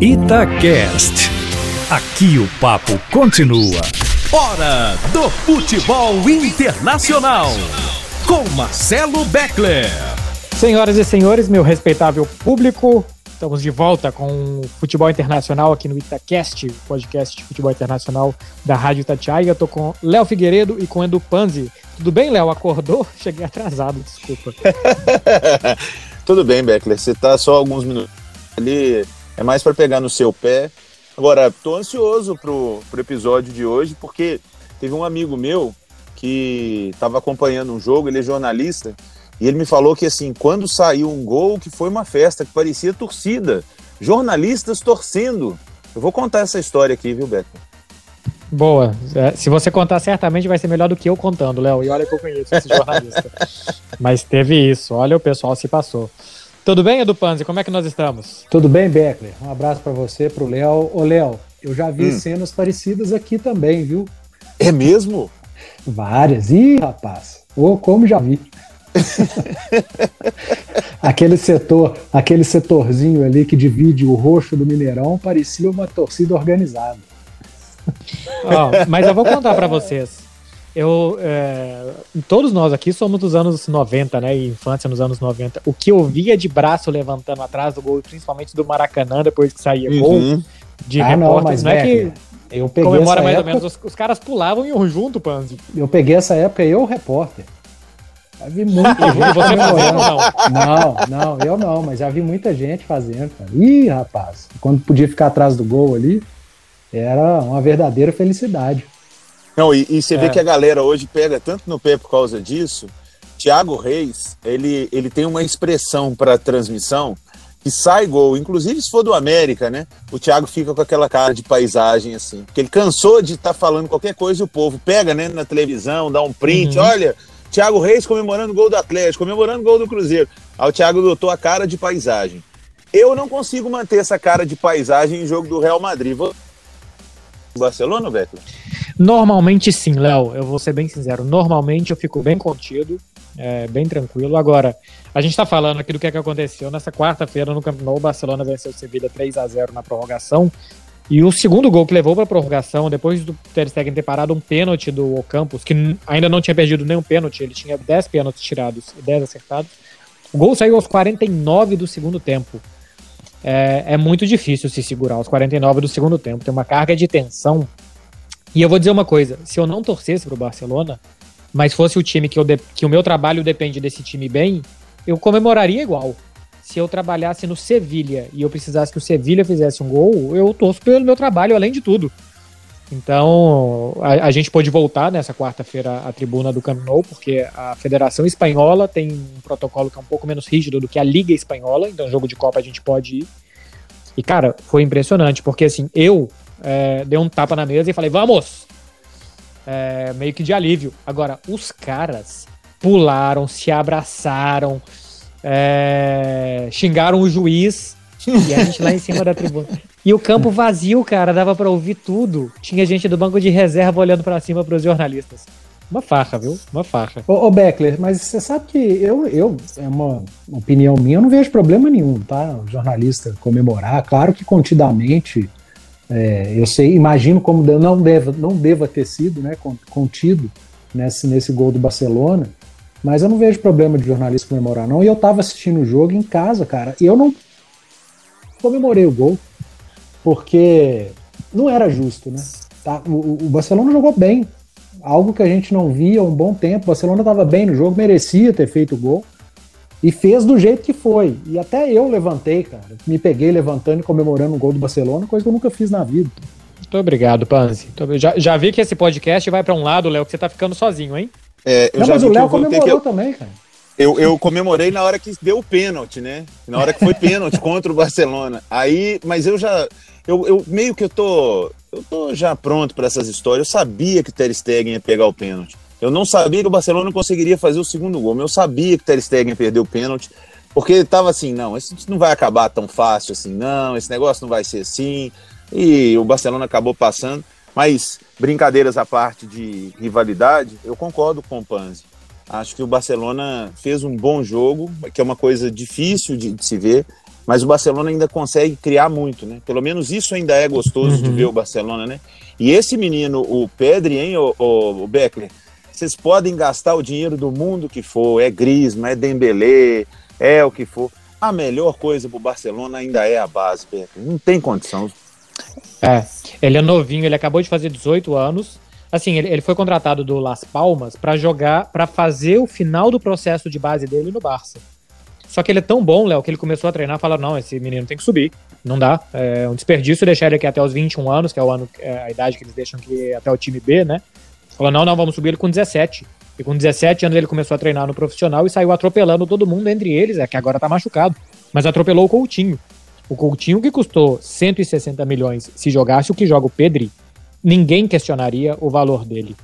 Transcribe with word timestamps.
Itacast. 0.00 1.28
Aqui 1.90 2.38
o 2.38 2.46
papo 2.60 2.96
continua. 3.10 3.80
Hora 4.30 4.96
do 5.12 5.28
futebol 5.28 6.14
internacional. 6.30 7.48
Com 8.24 8.48
Marcelo 8.50 9.24
Beckler. 9.24 9.90
Senhoras 10.56 10.96
e 10.96 11.04
senhores, 11.04 11.48
meu 11.48 11.64
respeitável 11.64 12.24
público, 12.44 13.04
estamos 13.28 13.60
de 13.60 13.70
volta 13.70 14.12
com 14.12 14.60
o 14.60 14.68
futebol 14.78 15.10
internacional 15.10 15.72
aqui 15.72 15.88
no 15.88 15.98
Itacast, 15.98 16.68
podcast 16.86 17.36
de 17.36 17.42
futebol 17.42 17.72
internacional 17.72 18.32
da 18.64 18.76
Rádio 18.76 19.00
Itatiaia. 19.00 19.50
Eu 19.50 19.56
tô 19.56 19.66
com 19.66 19.92
Léo 20.00 20.24
Figueiredo 20.24 20.76
e 20.78 20.86
com 20.86 21.02
Edu 21.02 21.18
Panzi. 21.18 21.72
Tudo 21.96 22.12
bem, 22.12 22.30
Léo? 22.30 22.50
Acordou? 22.50 23.04
Cheguei 23.20 23.44
atrasado, 23.44 23.98
desculpa. 23.98 24.54
Tudo 26.24 26.44
bem, 26.44 26.62
Beckler. 26.62 26.96
Você 26.96 27.16
tá 27.16 27.36
só 27.36 27.54
alguns 27.54 27.82
minutos 27.82 28.10
ali 28.56 29.04
é 29.38 29.42
mais 29.44 29.62
para 29.62 29.72
pegar 29.72 30.00
no 30.00 30.10
seu 30.10 30.32
pé. 30.32 30.70
Agora, 31.16 31.50
tô 31.50 31.76
ansioso 31.76 32.36
pro, 32.36 32.80
pro 32.90 33.00
episódio 33.00 33.52
de 33.52 33.64
hoje, 33.64 33.96
porque 34.00 34.40
teve 34.80 34.92
um 34.92 35.04
amigo 35.04 35.36
meu 35.36 35.74
que 36.16 36.90
estava 36.92 37.18
acompanhando 37.18 37.72
um 37.72 37.78
jogo, 37.78 38.08
ele 38.08 38.18
é 38.18 38.22
jornalista, 38.22 38.94
e 39.40 39.46
ele 39.46 39.56
me 39.56 39.64
falou 39.64 39.94
que 39.94 40.06
assim, 40.06 40.34
quando 40.34 40.66
saiu 40.66 41.08
um 41.08 41.24
gol, 41.24 41.58
que 41.58 41.70
foi 41.70 41.88
uma 41.88 42.04
festa, 42.04 42.44
que 42.44 42.52
parecia 42.52 42.92
torcida, 42.92 43.62
jornalistas 44.00 44.80
torcendo. 44.80 45.56
Eu 45.94 46.00
vou 46.00 46.10
contar 46.10 46.40
essa 46.40 46.58
história 46.58 46.94
aqui, 46.94 47.14
viu, 47.14 47.26
Beto? 47.26 47.48
Boa. 48.50 48.94
É, 49.14 49.32
se 49.32 49.48
você 49.48 49.70
contar, 49.70 50.00
certamente 50.00 50.48
vai 50.48 50.58
ser 50.58 50.68
melhor 50.68 50.88
do 50.88 50.96
que 50.96 51.08
eu 51.08 51.16
contando, 51.16 51.60
Léo. 51.60 51.84
E 51.84 51.90
olha 51.90 52.06
que 52.06 52.14
eu 52.14 52.18
conheço 52.18 52.54
esse 52.54 52.68
jornalista. 52.74 53.30
Mas 54.00 54.22
teve 54.22 54.70
isso. 54.70 54.94
Olha, 54.94 55.16
o 55.16 55.20
pessoal 55.20 55.54
se 55.54 55.68
passou. 55.68 56.10
Tudo 56.68 56.84
bem, 56.84 57.00
Edu 57.00 57.14
Panzi? 57.14 57.46
Como 57.46 57.58
é 57.58 57.64
que 57.64 57.70
nós 57.70 57.86
estamos? 57.86 58.44
Tudo 58.50 58.68
bem, 58.68 58.90
Beckler? 58.90 59.32
Um 59.40 59.50
abraço 59.50 59.80
para 59.80 59.90
você, 59.90 60.28
pro 60.28 60.46
Léo. 60.46 60.90
Ô, 60.92 61.02
Léo, 61.02 61.40
eu 61.62 61.74
já 61.74 61.90
vi 61.90 62.08
hum. 62.08 62.20
cenas 62.20 62.52
parecidas 62.52 63.10
aqui 63.10 63.38
também, 63.38 63.84
viu? 63.84 64.04
É 64.58 64.70
mesmo? 64.70 65.30
Várias. 65.86 66.50
Ih, 66.50 66.78
rapaz. 66.78 67.44
Ô, 67.56 67.68
oh, 67.68 67.78
como 67.78 68.06
já 68.06 68.18
vi. 68.18 68.38
aquele 71.00 71.38
setor, 71.38 71.96
aquele 72.12 72.44
setorzinho 72.44 73.24
ali 73.24 73.46
que 73.46 73.56
divide 73.56 74.04
o 74.04 74.12
roxo 74.12 74.54
do 74.54 74.66
Mineirão 74.66 75.16
parecia 75.16 75.70
uma 75.70 75.86
torcida 75.86 76.34
organizada. 76.34 76.98
Oh, 78.44 78.84
mas 78.86 79.06
eu 79.06 79.14
vou 79.14 79.24
contar 79.24 79.54
para 79.54 79.66
vocês 79.66 80.27
eu, 80.78 81.18
é, 81.20 81.90
todos 82.28 82.52
nós 82.52 82.72
aqui 82.72 82.92
somos 82.92 83.18
dos 83.18 83.34
anos 83.34 83.66
90, 83.66 84.20
né? 84.20 84.36
infância 84.36 84.88
nos 84.88 85.00
anos 85.00 85.18
90. 85.18 85.60
O 85.66 85.72
que 85.72 85.90
eu 85.90 86.04
via 86.04 86.36
de 86.36 86.48
braço 86.48 86.88
levantando 86.88 87.42
atrás 87.42 87.74
do 87.74 87.82
gol, 87.82 88.00
principalmente 88.00 88.54
do 88.54 88.64
Maracanã, 88.64 89.24
depois 89.24 89.52
que 89.52 89.60
saía 89.60 89.90
uhum. 89.90 89.98
gol, 89.98 90.42
de 90.86 91.00
ah, 91.00 91.08
repórter, 91.08 91.56
não, 91.56 91.62
não 91.64 91.70
é 91.72 91.82
que 91.82 92.12
eu 92.52 92.68
peguei 92.68 92.90
comemora 92.90 93.22
mais 93.22 93.34
época... 93.34 93.50
ou 93.50 93.56
menos. 93.56 93.64
Os, 93.64 93.80
os, 93.82 93.94
caras 93.96 94.20
pulavam 94.20 94.64
e 94.64 94.68
iam 94.68 94.88
junto, 94.88 95.18
Panzi. 95.18 95.56
Eu 95.76 95.88
peguei 95.88 96.14
essa 96.14 96.36
época, 96.36 96.62
eu, 96.62 96.84
repórter. 96.84 97.44
Já 98.38 98.48
vi 98.48 98.64
muita 98.64 98.94
gente 99.10 99.34
você 99.34 99.56
fazendo, 99.56 99.98
não? 99.98 100.16
Não, 100.52 100.96
não, 101.08 101.38
eu 101.44 101.58
não, 101.58 101.82
mas 101.82 101.98
já 101.98 102.08
vi 102.08 102.22
muita 102.22 102.54
gente 102.54 102.84
fazendo, 102.84 103.36
cara. 103.36 103.50
Ih, 103.52 103.88
rapaz, 103.88 104.48
quando 104.60 104.80
podia 104.80 105.08
ficar 105.08 105.26
atrás 105.26 105.56
do 105.56 105.64
gol 105.64 105.96
ali, 105.96 106.22
era 106.92 107.40
uma 107.40 107.60
verdadeira 107.60 108.12
felicidade. 108.12 108.86
Não, 109.58 109.74
e, 109.74 109.84
e 109.90 110.00
você 110.00 110.14
é. 110.14 110.18
vê 110.18 110.30
que 110.30 110.38
a 110.38 110.44
galera 110.44 110.84
hoje 110.84 111.08
pega 111.12 111.40
tanto 111.40 111.64
no 111.66 111.80
pé 111.80 111.96
por 111.96 112.08
causa 112.08 112.40
disso. 112.40 112.86
Thiago 113.36 113.74
Reis, 113.74 114.36
ele, 114.44 114.88
ele 114.92 115.10
tem 115.10 115.26
uma 115.26 115.42
expressão 115.42 116.14
para 116.14 116.38
transmissão 116.38 117.16
que 117.60 117.68
sai 117.68 118.06
gol, 118.06 118.36
inclusive 118.36 118.80
se 118.80 118.88
for 118.88 119.02
do 119.02 119.12
América, 119.12 119.68
né? 119.68 119.88
O 120.12 120.18
Thiago 120.18 120.46
fica 120.46 120.72
com 120.72 120.80
aquela 120.80 121.08
cara 121.08 121.34
de 121.34 121.42
paisagem 121.42 122.14
assim, 122.14 122.44
porque 122.44 122.60
ele 122.60 122.68
cansou 122.68 123.20
de 123.20 123.34
estar 123.34 123.52
tá 123.52 123.54
falando 123.54 123.88
qualquer 123.88 124.14
coisa 124.14 124.42
e 124.42 124.44
o 124.44 124.48
povo 124.48 124.80
pega, 124.84 125.12
né, 125.12 125.28
na 125.28 125.44
televisão, 125.44 126.10
dá 126.10 126.22
um 126.22 126.32
print, 126.32 126.78
uhum. 126.78 126.84
olha, 126.84 127.16
Thiago 127.50 127.80
Reis 127.80 128.06
comemorando 128.06 128.52
o 128.52 128.54
gol 128.54 128.70
do 128.70 128.76
Atlético, 128.76 129.24
comemorando 129.24 129.60
o 129.60 129.64
gol 129.64 129.78
do 129.78 129.88
Cruzeiro. 129.88 130.28
Aí 130.56 130.68
o 130.68 130.72
Thiago 130.72 131.00
adotou 131.00 131.30
a 131.30 131.36
cara 131.36 131.66
de 131.66 131.76
paisagem. 131.76 132.44
Eu 132.92 133.16
não 133.16 133.28
consigo 133.28 133.68
manter 133.68 133.98
essa 133.98 134.20
cara 134.20 134.46
de 134.46 134.54
paisagem 134.54 135.22
em 135.22 135.26
jogo 135.26 135.48
do 135.48 135.58
Real 135.58 135.80
Madrid. 135.80 136.16
Vou... 136.16 136.32
Barcelona, 137.56 138.08
Beto? 138.08 138.38
Normalmente 138.98 139.72
sim, 139.72 139.92
Léo, 139.92 140.34
eu 140.34 140.42
vou 140.42 140.58
ser 140.58 140.72
bem 140.72 140.88
sincero. 140.88 141.22
Normalmente 141.22 141.92
eu 141.92 141.96
fico 141.96 142.20
bem 142.20 142.36
contido, 142.36 142.98
é, 143.36 143.68
bem 143.68 143.86
tranquilo. 143.86 144.36
Agora, 144.36 144.76
a 145.14 145.20
gente 145.20 145.30
está 145.30 145.46
falando 145.46 145.78
aqui 145.78 145.92
do 145.92 145.98
que, 146.00 146.08
é 146.08 146.10
que 146.10 146.18
aconteceu 146.18 146.68
nessa 146.70 146.90
quarta-feira 146.90 147.54
no 147.54 147.62
Camp 147.62 147.80
Nou. 147.80 147.96
O 147.96 148.00
Barcelona 148.00 148.42
venceu 148.42 148.72
o 148.72 148.74
Sevilla 148.74 149.08
3 149.08 149.38
a 149.38 149.46
0 149.46 149.72
na 149.72 149.84
prorrogação. 149.84 150.50
E 151.08 151.22
o 151.22 151.30
segundo 151.30 151.70
gol 151.70 151.86
que 151.86 151.94
levou 151.94 152.14
para 152.14 152.24
a 152.24 152.26
prorrogação, 152.26 152.90
depois 152.90 153.24
do 153.24 153.34
Ter 153.54 153.68
Stegen 153.68 153.94
ter 153.94 154.02
parado 154.02 154.34
um 154.34 154.40
pênalti 154.40 154.90
do 154.90 155.14
Ocampos, 155.14 155.64
que 155.64 155.96
ainda 156.06 156.28
não 156.28 156.40
tinha 156.40 156.54
perdido 156.54 156.84
nenhum 156.84 157.02
pênalti, 157.02 157.42
ele 157.42 157.54
tinha 157.54 157.78
10 157.78 158.08
pênaltis 158.08 158.42
tirados 158.42 158.92
e 158.98 159.00
10 159.00 159.22
acertados. 159.22 159.70
O 160.32 160.36
gol 160.36 160.54
saiu 160.54 160.74
aos 160.74 160.86
49 160.86 161.76
do 161.76 161.86
segundo 161.86 162.20
tempo. 162.20 162.60
É, 163.42 163.84
é 163.86 163.96
muito 163.96 164.26
difícil 164.26 164.68
se 164.68 164.82
segurar 164.82 165.14
aos 165.14 165.28
49 165.28 165.80
do 165.80 165.88
segundo 165.88 166.18
tempo. 166.18 166.44
Tem 166.44 166.52
uma 166.52 166.64
carga 166.64 166.94
de 166.94 167.06
tensão 167.06 167.66
e 168.54 168.62
eu 168.62 168.68
vou 168.68 168.78
dizer 168.78 168.90
uma 168.90 169.04
coisa: 169.04 169.38
se 169.44 169.58
eu 169.58 169.66
não 169.66 169.82
torcesse 169.82 170.26
pro 170.26 170.36
Barcelona, 170.36 171.00
mas 171.52 171.72
fosse 171.72 171.98
o 171.98 172.02
time 172.02 172.28
que, 172.28 172.38
eu 172.38 172.46
que 172.74 172.86
o 172.86 172.88
meu 172.88 173.02
trabalho 173.02 173.42
depende 173.42 173.80
desse 173.80 174.02
time 174.02 174.28
bem, 174.28 174.62
eu 175.06 175.18
comemoraria 175.18 175.82
igual. 175.82 176.14
Se 176.62 176.78
eu 176.78 176.86
trabalhasse 176.86 177.46
no 177.46 177.56
Sevilha 177.56 178.28
e 178.32 178.42
eu 178.42 178.50
precisasse 178.50 178.92
que 178.92 178.98
o 178.98 179.00
Sevilha 179.00 179.44
fizesse 179.44 179.82
um 179.82 179.88
gol, 179.88 180.36
eu 180.36 180.52
torço 180.52 180.82
pelo 180.82 181.04
meu 181.04 181.16
trabalho, 181.16 181.56
além 181.56 181.72
de 181.72 181.80
tudo. 181.80 182.12
Então, 182.90 183.94
a, 184.00 184.26
a 184.26 184.30
gente 184.30 184.50
pode 184.50 184.68
voltar 184.70 185.12
nessa 185.12 185.34
quarta-feira 185.34 185.98
à 186.06 186.12
tribuna 186.12 186.52
do 186.52 186.60
Camp 186.60 186.84
Nou, 186.84 187.02
porque 187.02 187.46
a 187.54 187.74
Federação 187.76 188.24
Espanhola 188.26 188.88
tem 188.88 189.12
um 189.12 189.40
protocolo 189.42 189.90
que 189.90 189.98
é 189.98 190.00
um 190.00 190.04
pouco 190.04 190.26
menos 190.26 190.46
rígido 190.46 190.80
do 190.80 190.88
que 190.88 190.98
a 190.98 191.04
Liga 191.04 191.32
Espanhola, 191.32 191.88
então 191.88 192.10
jogo 192.10 192.26
de 192.26 192.36
Copa 192.36 192.58
a 192.58 192.62
gente 192.62 192.80
pode 192.80 193.18
ir. 193.18 193.26
E, 194.16 194.22
cara, 194.22 194.54
foi 194.66 194.82
impressionante, 194.82 195.42
porque 195.42 195.64
assim, 195.66 195.88
eu 195.94 196.28
é, 196.62 197.04
dei 197.04 197.18
um 197.18 197.28
tapa 197.28 197.54
na 197.54 197.66
mesa 197.66 197.90
e 197.90 197.92
falei, 197.92 198.10
vamos! 198.10 198.66
É, 199.66 200.12
meio 200.14 200.32
que 200.32 200.42
de 200.42 200.52
alívio. 200.52 200.92
Agora, 201.06 201.38
os 201.48 201.70
caras 201.70 202.46
pularam, 202.80 203.46
se 203.46 203.70
abraçaram, 203.70 204.80
é, 205.42 206.68
xingaram 206.70 207.20
o 207.20 207.28
juiz 207.28 207.96
e 208.26 208.54
a 208.54 208.64
gente 208.64 208.82
lá 208.82 208.92
em 208.92 208.98
cima 208.98 209.24
da 209.24 209.34
tribuna. 209.34 209.66
E 210.04 210.14
o 210.14 210.18
campo 210.18 210.50
vazio, 210.50 211.04
cara, 211.04 211.32
dava 211.32 211.54
para 211.54 211.68
ouvir 211.68 211.94
tudo. 211.94 212.50
Tinha 212.60 212.84
gente 212.86 213.08
do 213.08 213.16
banco 213.16 213.40
de 213.40 213.50
reserva 213.50 214.00
olhando 214.00 214.22
para 214.22 214.40
cima 214.40 214.64
para 214.64 214.76
os 214.76 214.82
jornalistas. 214.82 215.44
Uma 215.90 216.02
farra, 216.02 216.38
viu? 216.38 216.58
Uma 216.72 216.84
farra. 216.84 217.22
Ô, 217.26 217.46
ô, 217.46 217.50
Beckler, 217.50 217.98
mas 217.98 218.20
você 218.20 218.40
sabe 218.40 218.66
que 218.66 218.78
eu, 218.78 219.26
eu, 219.26 219.56
é 219.76 219.88
uma 219.88 220.22
opinião 220.52 220.94
minha, 220.96 221.16
eu 221.16 221.22
não 221.22 221.30
vejo 221.30 221.50
problema 221.50 221.88
nenhum, 221.88 222.20
tá? 222.20 222.58
O 222.62 222.70
jornalista 222.70 223.34
comemorar, 223.40 224.02
claro 224.02 224.34
que 224.34 224.44
contidamente 224.44 225.48
é, 226.10 226.54
eu 226.56 226.66
sei, 226.66 226.94
imagino 226.94 227.40
como 227.40 227.62
não 227.62 228.00
deva, 228.00 228.32
não 228.36 228.56
deva 228.56 228.88
ter 228.88 229.06
sido 229.06 229.40
né, 229.40 229.56
contido 229.90 230.50
nesse, 230.94 231.26
nesse 231.26 231.52
gol 231.52 231.70
do 231.70 231.78
Barcelona, 231.78 232.48
mas 233.02 233.22
eu 233.22 233.28
não 233.28 233.38
vejo 233.38 233.58
problema 233.60 233.98
de 233.98 234.04
jornalista 234.04 234.48
comemorar, 234.48 234.88
não. 234.88 235.02
E 235.02 235.06
eu 235.06 235.14
tava 235.14 235.40
assistindo 235.40 235.80
o 235.80 235.84
jogo 235.84 236.12
em 236.12 236.22
casa, 236.22 236.64
cara, 236.64 236.96
e 237.00 237.04
eu 237.04 237.16
não 237.16 237.34
comemorei 238.60 239.06
o 239.06 239.12
gol, 239.12 239.38
porque 240.24 241.08
não 241.52 241.68
era 241.68 241.88
justo, 241.88 242.30
né? 242.30 242.42
Tá? 242.82 243.02
O, 243.06 243.38
o 243.40 243.48
Barcelona 243.48 243.92
jogou 243.92 244.12
bem, 244.16 244.46
algo 245.02 245.32
que 245.32 245.42
a 245.42 245.46
gente 245.46 245.72
não 245.72 245.92
via 245.92 246.20
há 246.20 246.24
um 246.24 246.34
bom 246.34 246.54
tempo. 246.54 246.84
O 246.84 246.86
Barcelona 246.88 247.20
estava 247.20 247.44
bem 247.44 247.66
no 247.66 247.74
jogo, 247.74 247.96
merecia 247.96 248.52
ter 248.52 248.66
feito 248.66 248.94
o 248.94 248.98
gol. 248.98 249.24
E 250.02 250.12
fez 250.12 250.44
do 250.44 250.58
jeito 250.58 250.82
que 250.82 250.92
foi. 250.92 251.36
E 251.46 251.58
até 251.58 251.92
eu 251.92 252.08
levantei, 252.08 252.62
cara. 252.62 252.96
Me 253.06 253.18
peguei 253.18 253.50
levantando 253.50 254.00
e 254.00 254.02
comemorando 254.02 254.54
o 254.54 254.58
gol 254.58 254.72
do 254.72 254.78
Barcelona, 254.78 255.26
coisa 255.26 255.42
que 255.42 255.48
eu 255.48 255.52
nunca 255.52 255.70
fiz 255.70 255.90
na 255.90 256.04
vida. 256.04 256.30
Muito 256.76 256.98
obrigado, 256.98 257.44
Panzi. 257.44 257.88
Já, 258.16 258.34
já 258.38 258.56
vi 258.56 258.72
que 258.72 258.80
esse 258.80 258.94
podcast 258.94 259.50
vai 259.50 259.62
para 259.62 259.74
um 259.74 259.82
lado, 259.82 260.08
Léo, 260.08 260.24
que 260.24 260.30
você 260.30 260.38
tá 260.38 260.48
ficando 260.48 260.74
sozinho, 260.74 261.16
hein? 261.16 261.28
É, 261.64 261.90
Não, 261.94 262.06
mas 262.06 262.22
o 262.22 262.28
Léo 262.28 262.48
comemorou 262.48 262.88
eu... 262.88 263.00
também, 263.00 263.32
cara. 263.32 263.50
Eu, 263.98 264.18
eu 264.20 264.38
comemorei 264.38 264.92
na 264.92 265.02
hora 265.02 265.18
que 265.18 265.34
deu 265.42 265.58
o 265.58 265.62
pênalti, 265.62 266.20
né? 266.20 266.46
Na 266.68 266.78
hora 266.78 266.92
que 266.92 267.00
foi 267.00 267.12
pênalti 267.14 267.58
contra 267.58 267.90
o 267.90 267.94
Barcelona. 267.94 268.62
Aí, 268.70 269.18
mas 269.24 269.44
eu 269.44 269.58
já. 269.58 269.88
Eu, 270.24 270.46
eu 270.46 270.64
meio 270.68 270.94
que 270.94 271.02
eu 271.02 271.08
tô. 271.08 271.72
Eu 271.90 272.04
tô 272.08 272.32
já 272.32 272.54
pronto 272.54 272.94
para 272.94 273.08
essas 273.08 273.26
histórias. 273.26 273.66
Eu 273.66 273.70
sabia 273.72 274.22
que 274.22 274.30
o 274.30 274.32
Ter 274.32 274.54
Stegen 274.54 274.92
ia 274.92 275.00
pegar 275.00 275.26
o 275.26 275.32
pênalti. 275.32 275.76
Eu 276.00 276.10
não 276.10 276.24
sabia 276.24 276.60
que 276.60 276.66
o 276.66 276.70
Barcelona 276.70 277.12
conseguiria 277.12 277.58
fazer 277.58 277.80
o 277.80 277.84
segundo 277.84 278.20
gol. 278.20 278.38
Eu 278.38 278.48
sabia 278.48 278.96
que 278.96 279.02
o 279.02 279.06
Ter 279.06 279.20
Stegen 279.20 279.54
perdeu 279.56 279.82
o 279.82 279.86
pênalti, 279.86 280.30
porque 280.72 280.92
estava 280.94 281.30
assim, 281.30 281.52
não, 281.52 281.76
isso 281.76 281.94
não 282.08 282.18
vai 282.18 282.30
acabar 282.30 282.68
tão 282.68 282.86
fácil 282.86 283.32
assim, 283.32 283.52
não, 283.52 283.96
esse 283.96 284.08
negócio 284.08 284.42
não 284.42 284.48
vai 284.48 284.62
ser 284.62 284.80
assim. 284.80 285.32
E 285.72 286.16
o 286.16 286.24
Barcelona 286.24 286.64
acabou 286.64 286.94
passando. 286.94 287.44
Mas, 287.74 288.18
brincadeiras 288.38 288.96
à 288.96 289.04
parte 289.04 289.46
de 289.46 289.92
rivalidade, 290.00 290.78
eu 290.84 290.96
concordo 290.96 291.42
com 291.42 291.58
o 291.58 291.64
Panzi. 291.64 292.04
Acho 292.48 292.74
que 292.74 292.82
o 292.82 292.86
Barcelona 292.86 293.70
fez 293.76 294.02
um 294.02 294.16
bom 294.16 294.42
jogo, 294.42 294.90
que 295.12 295.20
é 295.20 295.24
uma 295.24 295.36
coisa 295.36 295.70
difícil 295.70 296.36
de, 296.36 296.52
de 296.52 296.64
se 296.64 296.78
ver. 296.78 297.04
mas 297.46 297.62
o 297.62 297.66
Barcelona 297.66 298.10
ainda 298.10 298.26
consegue 298.26 298.76
criar 298.76 299.08
muito, 299.08 299.46
né? 299.46 299.60
Pelo 299.64 299.80
menos 299.80 300.10
isso 300.10 300.34
ainda 300.34 300.54
é 300.54 300.68
gostoso 300.68 301.16
uhum. 301.16 301.22
de 301.22 301.30
ver 301.30 301.44
o 301.46 301.52
Barcelona, 301.52 302.06
né? 302.06 302.20
E 302.58 302.70
esse 302.70 302.96
menino, 302.96 303.40
o 303.40 303.68
Pedri, 303.68 304.18
hein, 304.18 304.36
o, 304.36 304.54
o, 304.58 305.04
o 305.04 305.06
Beckler, 305.06 305.50
vocês 305.98 306.14
podem 306.14 306.54
gastar 306.54 306.94
o 306.94 307.02
dinheiro 307.02 307.36
do 307.36 307.50
mundo 307.50 307.88
que 307.88 308.02
for, 308.02 308.40
é 308.40 308.48
Griezmann, 308.50 309.12
é 309.12 309.16
Dembélé, 309.16 310.06
é 310.38 310.64
o 310.64 310.70
que 310.70 310.86
for. 310.86 311.10
A 311.40 311.52
melhor 311.52 311.96
coisa 311.98 312.28
pro 312.28 312.38
Barcelona 312.38 312.98
ainda 312.98 313.26
é 313.26 313.36
a 313.36 313.46
base, 313.46 313.84
Beckler. 313.90 314.24
Não 314.24 314.38
tem 314.38 314.60
condição. 314.60 315.10
É, 316.00 316.24
ele 316.62 316.78
é 316.78 316.82
novinho, 316.82 317.24
ele 317.24 317.34
acabou 317.34 317.60
de 317.60 317.68
fazer 317.68 317.90
18 317.90 318.34
anos. 318.36 318.78
Assim, 319.10 319.38
ele, 319.38 319.48
ele 319.48 319.60
foi 319.60 319.74
contratado 319.74 320.22
do 320.22 320.38
Las 320.38 320.62
Palmas 320.62 321.16
para 321.16 321.36
jogar, 321.36 321.86
para 321.86 322.06
fazer 322.06 322.58
o 322.58 322.66
final 322.66 323.10
do 323.10 323.18
processo 323.18 323.68
de 323.68 323.78
base 323.78 324.06
dele 324.06 324.30
no 324.30 324.38
Barça. 324.38 324.78
Só 325.48 325.62
que 325.62 325.72
ele 325.72 325.78
é 325.80 325.82
tão 325.82 326.04
bom, 326.04 326.26
Léo, 326.26 326.42
que 326.42 326.50
ele 326.50 326.58
começou 326.58 326.88
a 326.88 326.92
treinar 326.92 327.16
e 327.16 327.20
falou: 327.20 327.38
não, 327.38 327.58
esse 327.58 327.80
menino 327.80 328.06
tem 328.06 328.16
que 328.16 328.22
subir. 328.22 328.52
Não 328.84 328.98
dá. 328.98 329.20
É 329.32 329.68
um 329.68 329.74
desperdício 329.74 330.26
deixar 330.26 330.46
ele 330.46 330.56
aqui 330.56 330.66
até 330.66 330.80
os 330.80 330.92
21 330.92 331.30
anos, 331.30 331.52
que 331.52 331.58
é 331.58 331.62
o 331.62 331.70
ano, 331.70 331.88
é 331.98 332.18
a 332.18 332.30
idade 332.30 332.56
que 332.56 332.64
eles 332.64 332.74
deixam 332.74 333.00
que 333.00 333.32
até 333.34 333.50
o 333.50 333.56
time 333.56 333.80
B, 333.80 334.04
né? 334.04 334.22
Falou: 334.78 334.92
não, 334.92 335.04
não, 335.04 335.16
vamos 335.16 335.34
subir 335.34 335.48
ele 335.48 335.56
com 335.56 335.68
17. 335.68 336.24
E 336.56 336.64
com 336.64 336.76
17 336.76 337.26
anos 337.26 337.36
ele 337.36 337.46
começou 337.46 337.74
a 337.74 337.78
treinar 337.78 338.06
no 338.06 338.14
profissional 338.14 338.66
e 338.66 338.70
saiu 338.70 338.90
atropelando 338.90 339.46
todo 339.46 339.66
mundo, 339.66 339.88
entre 339.88 340.12
eles, 340.12 340.38
é 340.38 340.46
que 340.46 340.56
agora 340.56 340.78
tá 340.78 340.88
machucado. 340.88 341.36
Mas 341.72 341.84
atropelou 341.84 342.24
o 342.24 342.28
Coutinho. 342.28 342.78
O 343.28 343.36
Coutinho 343.36 343.80
que 343.80 343.90
custou 343.90 344.38
160 344.40 345.24
milhões, 345.24 345.70
se 345.74 345.90
jogasse 345.90 346.32
o 346.32 346.34
que 346.34 346.46
joga 346.46 346.66
o 346.66 346.70
Pedri, 346.70 347.10
ninguém 347.62 348.08
questionaria 348.08 348.76
o 348.80 348.88
valor 348.88 349.24
dele. 349.24 349.54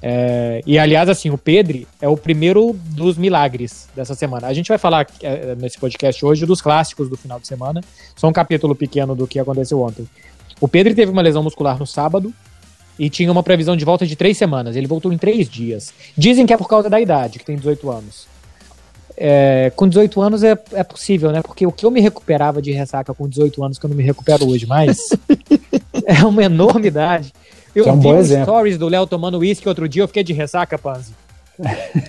É, 0.00 0.60
e 0.66 0.78
aliás, 0.78 1.08
assim, 1.08 1.30
o 1.30 1.38
Pedri 1.38 1.86
é 2.00 2.08
o 2.08 2.16
primeiro 2.16 2.74
dos 2.90 3.16
milagres 3.16 3.88
dessa 3.94 4.14
semana. 4.14 4.48
A 4.48 4.52
gente 4.52 4.68
vai 4.68 4.78
falar 4.78 5.06
é, 5.22 5.54
nesse 5.54 5.78
podcast 5.78 6.24
hoje 6.24 6.44
dos 6.44 6.60
clássicos 6.60 7.08
do 7.08 7.16
final 7.16 7.38
de 7.38 7.46
semana, 7.46 7.80
só 8.16 8.26
um 8.26 8.32
capítulo 8.32 8.74
pequeno 8.74 9.14
do 9.14 9.28
que 9.28 9.38
aconteceu 9.38 9.80
ontem. 9.80 10.08
O 10.60 10.66
Pedri 10.66 10.94
teve 10.94 11.12
uma 11.12 11.22
lesão 11.22 11.42
muscular 11.42 11.78
no 11.78 11.86
sábado 11.86 12.32
e 13.02 13.10
tinha 13.10 13.32
uma 13.32 13.42
previsão 13.42 13.76
de 13.76 13.84
volta 13.84 14.06
de 14.06 14.14
três 14.14 14.38
semanas. 14.38 14.76
Ele 14.76 14.86
voltou 14.86 15.12
em 15.12 15.18
três 15.18 15.50
dias. 15.50 15.92
Dizem 16.16 16.46
que 16.46 16.52
é 16.52 16.56
por 16.56 16.68
causa 16.68 16.88
da 16.88 17.00
idade, 17.00 17.40
que 17.40 17.44
tem 17.44 17.56
18 17.56 17.90
anos. 17.90 18.28
É, 19.16 19.72
com 19.74 19.88
18 19.88 20.20
anos 20.22 20.44
é, 20.44 20.56
é 20.72 20.84
possível, 20.84 21.32
né? 21.32 21.42
Porque 21.42 21.66
o 21.66 21.72
que 21.72 21.84
eu 21.84 21.90
me 21.90 22.00
recuperava 22.00 22.62
de 22.62 22.70
ressaca 22.70 23.12
com 23.12 23.28
18 23.28 23.64
anos 23.64 23.76
que 23.76 23.84
eu 23.84 23.90
não 23.90 23.96
me 23.96 24.04
recupero 24.04 24.48
hoje 24.48 24.66
mais 24.66 25.08
é 26.06 26.24
uma 26.24 26.44
enormidade. 26.44 27.32
Eu 27.74 27.86
é 27.86 27.92
um 27.92 27.96
vi 27.96 28.04
bom 28.04 28.16
exemplo. 28.16 28.44
stories 28.44 28.78
do 28.78 28.86
Léo 28.86 29.04
tomando 29.04 29.38
uísque 29.38 29.68
outro 29.68 29.88
dia, 29.88 30.04
eu 30.04 30.06
fiquei 30.06 30.22
de 30.22 30.32
ressaca, 30.32 30.78
Panzi. 30.78 31.10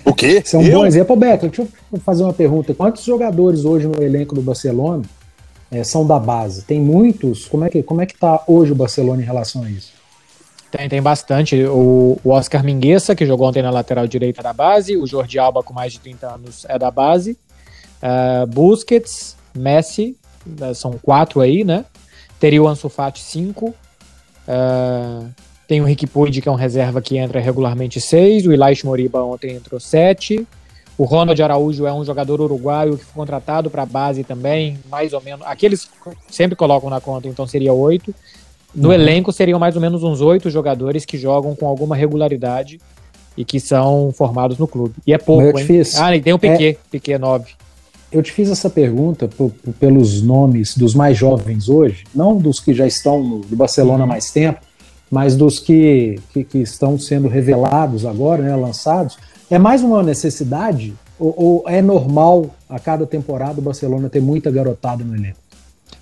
O 0.04 0.14
quê? 0.14 0.42
Isso 0.44 0.54
é 0.54 0.58
um 0.60 0.62
eu? 0.62 0.78
bom 0.78 0.86
exemplo. 0.86 1.16
Beto, 1.16 1.48
deixa 1.48 1.62
eu 1.92 1.98
fazer 1.98 2.22
uma 2.22 2.32
pergunta. 2.32 2.72
Quantos 2.72 3.02
jogadores 3.02 3.64
hoje 3.64 3.88
no 3.88 4.00
elenco 4.00 4.32
do 4.32 4.42
Barcelona 4.42 5.02
é, 5.72 5.82
são 5.82 6.06
da 6.06 6.20
base? 6.20 6.62
Tem 6.62 6.80
muitos? 6.80 7.46
Como 7.46 7.64
é, 7.64 7.68
que, 7.68 7.82
como 7.82 8.00
é 8.00 8.06
que 8.06 8.16
tá 8.16 8.44
hoje 8.46 8.70
o 8.70 8.76
Barcelona 8.76 9.20
em 9.20 9.24
relação 9.24 9.64
a 9.64 9.68
isso? 9.68 9.93
Tem, 10.76 10.88
tem 10.88 11.00
bastante. 11.00 11.64
O, 11.66 12.18
o 12.24 12.30
Oscar 12.30 12.64
Mingueza, 12.64 13.14
que 13.14 13.24
jogou 13.24 13.46
ontem 13.46 13.62
na 13.62 13.70
lateral 13.70 14.08
direita 14.08 14.42
da 14.42 14.52
base. 14.52 14.96
O 14.96 15.06
Jordi 15.06 15.38
Alba, 15.38 15.62
com 15.62 15.72
mais 15.72 15.92
de 15.92 16.00
30 16.00 16.34
anos, 16.34 16.66
é 16.68 16.76
da 16.76 16.90
base. 16.90 17.38
Uh, 18.02 18.44
Busquets, 18.48 19.36
Messi, 19.56 20.16
uh, 20.60 20.74
são 20.74 20.98
quatro 20.98 21.40
aí, 21.40 21.62
né? 21.62 21.84
Teria 22.40 22.60
o 22.60 22.66
Ansu 22.66 22.88
Fati, 22.88 23.20
cinco. 23.20 23.72
Uh, 24.48 25.30
tem 25.68 25.80
o 25.80 25.84
Rick 25.84 26.08
Puig, 26.08 26.42
que 26.42 26.48
é 26.48 26.52
um 26.52 26.56
reserva 26.56 27.00
que 27.00 27.16
entra 27.18 27.38
regularmente 27.38 28.00
seis. 28.00 28.44
O 28.44 28.52
Ilaix 28.52 28.82
Moriba 28.82 29.22
ontem 29.22 29.54
entrou 29.54 29.78
sete. 29.78 30.44
O 30.98 31.04
Ronald 31.04 31.40
Araújo 31.40 31.86
é 31.86 31.92
um 31.92 32.04
jogador 32.04 32.40
uruguaio 32.40 32.98
que 32.98 33.04
foi 33.04 33.14
contratado 33.14 33.70
para 33.70 33.82
a 33.82 33.86
base 33.86 34.24
também, 34.24 34.78
mais 34.90 35.12
ou 35.12 35.20
menos. 35.20 35.46
Aqueles 35.46 35.88
sempre 36.28 36.56
colocam 36.56 36.90
na 36.90 37.00
conta, 37.00 37.28
então 37.28 37.46
seria 37.46 37.72
oito. 37.72 38.12
No 38.74 38.88
uhum. 38.88 38.94
elenco 38.94 39.32
seriam 39.32 39.58
mais 39.58 39.76
ou 39.76 39.80
menos 39.80 40.02
uns 40.02 40.20
oito 40.20 40.50
jogadores 40.50 41.04
que 41.04 41.16
jogam 41.16 41.54
com 41.54 41.66
alguma 41.66 41.94
regularidade 41.94 42.80
e 43.36 43.44
que 43.44 43.60
são 43.60 44.12
formados 44.12 44.58
no 44.58 44.66
clube. 44.66 44.94
E 45.06 45.12
é 45.12 45.18
pouco, 45.18 45.58
hein? 45.58 45.64
Fiz, 45.64 45.98
ah, 45.98 46.14
e 46.14 46.20
tem 46.20 46.32
o 46.32 46.38
Piquet, 46.38 46.70
é, 46.70 46.76
Piquet 46.90 47.18
9. 47.18 47.52
Eu 48.12 48.22
te 48.22 48.32
fiz 48.32 48.48
essa 48.48 48.70
pergunta 48.70 49.28
pelos 49.78 50.22
nomes 50.22 50.76
dos 50.76 50.94
mais 50.94 51.16
jovens 51.16 51.68
hoje, 51.68 52.04
não 52.14 52.36
dos 52.36 52.60
que 52.60 52.72
já 52.72 52.86
estão 52.86 53.22
no 53.22 53.38
do 53.40 53.56
Barcelona 53.56 54.00
há 54.00 54.02
uhum. 54.02 54.08
mais 54.08 54.30
tempo, 54.30 54.60
mas 55.10 55.36
dos 55.36 55.58
que, 55.58 56.20
que, 56.32 56.44
que, 56.44 56.58
estão 56.58 56.98
sendo 56.98 57.28
revelados 57.28 58.06
agora, 58.06 58.42
né, 58.42 58.54
lançados, 58.56 59.16
é 59.50 59.58
mais 59.58 59.82
uma 59.82 60.02
necessidade 60.02 60.94
ou, 61.18 61.34
ou, 61.36 61.64
é 61.68 61.80
normal 61.80 62.50
a 62.68 62.78
cada 62.78 63.06
temporada 63.06 63.60
o 63.60 63.62
Barcelona 63.62 64.08
ter 64.08 64.20
muita 64.20 64.50
garotada 64.50 65.04
no 65.04 65.14
elenco? 65.14 65.38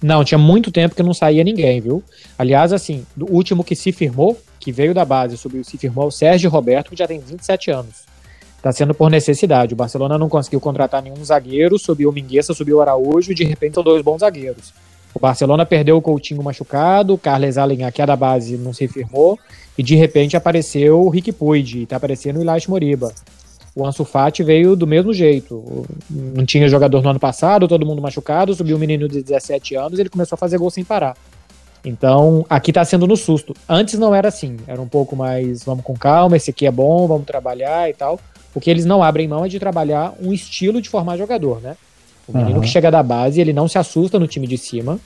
Não, 0.02 0.24
tinha 0.24 0.38
muito 0.38 0.72
tempo 0.72 0.94
que 0.96 1.02
não 1.02 1.14
saía 1.14 1.44
ninguém, 1.44 1.80
viu? 1.80 2.02
Aliás, 2.36 2.72
assim, 2.72 3.06
o 3.18 3.32
último 3.32 3.62
que 3.62 3.76
se 3.76 3.92
firmou, 3.92 4.36
que 4.58 4.72
veio 4.72 4.92
da 4.92 5.04
base, 5.04 5.36
subiu, 5.36 5.62
se 5.62 5.78
firmou, 5.78 6.04
é 6.04 6.08
o 6.08 6.10
Sérgio 6.10 6.50
Roberto, 6.50 6.90
que 6.90 6.96
já 6.96 7.06
tem 7.06 7.20
27 7.20 7.70
anos. 7.70 8.02
Está 8.56 8.72
sendo 8.72 8.94
por 8.94 9.10
necessidade. 9.10 9.74
O 9.74 9.76
Barcelona 9.76 10.18
não 10.18 10.28
conseguiu 10.28 10.60
contratar 10.60 11.02
nenhum 11.02 11.24
zagueiro, 11.24 11.78
subiu 11.78 12.10
o 12.10 12.12
Mingueza, 12.12 12.52
subiu 12.52 12.78
o 12.78 12.80
Araújo, 12.80 13.32
e 13.32 13.34
de 13.34 13.44
repente 13.44 13.74
são 13.74 13.82
dois 13.82 14.02
bons 14.02 14.18
zagueiros. 14.18 14.72
O 15.14 15.20
Barcelona 15.20 15.66
perdeu 15.66 15.96
o 15.96 16.02
Coutinho 16.02 16.42
machucado, 16.42 17.14
o 17.14 17.18
Carles 17.18 17.58
Allen, 17.58 17.84
aqui 17.84 18.00
é 18.00 18.06
da 18.06 18.16
base, 18.16 18.56
não 18.56 18.72
se 18.72 18.88
firmou, 18.88 19.38
e 19.76 19.82
de 19.82 19.94
repente 19.94 20.36
apareceu 20.36 21.00
o 21.00 21.08
Rick 21.08 21.32
Puig, 21.32 21.86
tá 21.86 21.96
aparecendo 21.96 22.38
o 22.38 22.42
Ilaix 22.42 22.66
Moriba. 22.66 23.12
O 23.74 23.86
Ansu 23.86 24.04
Fati 24.04 24.42
veio 24.42 24.76
do 24.76 24.86
mesmo 24.86 25.12
jeito. 25.12 25.86
Não 26.10 26.44
tinha 26.44 26.68
jogador 26.68 27.02
no 27.02 27.08
ano 27.08 27.20
passado, 27.20 27.66
todo 27.66 27.86
mundo 27.86 28.02
machucado, 28.02 28.54
subiu 28.54 28.76
um 28.76 28.80
menino 28.80 29.08
de 29.08 29.22
17 29.22 29.74
anos, 29.76 29.98
ele 29.98 30.10
começou 30.10 30.36
a 30.36 30.38
fazer 30.38 30.58
gol 30.58 30.70
sem 30.70 30.84
parar. 30.84 31.16
Então, 31.84 32.46
aqui 32.48 32.72
tá 32.72 32.84
sendo 32.84 33.06
no 33.06 33.16
susto. 33.16 33.54
Antes 33.68 33.98
não 33.98 34.14
era 34.14 34.28
assim, 34.28 34.56
era 34.66 34.80
um 34.80 34.86
pouco 34.86 35.16
mais, 35.16 35.64
vamos 35.64 35.84
com 35.84 35.94
calma, 35.94 36.36
esse 36.36 36.50
aqui 36.50 36.66
é 36.66 36.70
bom, 36.70 37.06
vamos 37.06 37.26
trabalhar 37.26 37.88
e 37.88 37.94
tal. 37.94 38.20
O 38.54 38.60
que 38.60 38.70
eles 38.70 38.84
não 38.84 39.02
abrem 39.02 39.26
mão 39.26 39.44
é 39.44 39.48
de 39.48 39.58
trabalhar 39.58 40.14
um 40.20 40.32
estilo 40.32 40.80
de 40.80 40.88
formar 40.88 41.16
jogador, 41.16 41.60
né? 41.60 41.76
O 42.28 42.36
menino 42.36 42.56
uhum. 42.56 42.60
que 42.60 42.68
chega 42.68 42.90
da 42.90 43.02
base, 43.02 43.40
ele 43.40 43.52
não 43.52 43.66
se 43.66 43.78
assusta 43.78 44.18
no 44.18 44.28
time 44.28 44.46
de 44.46 44.56
cima, 44.56 45.00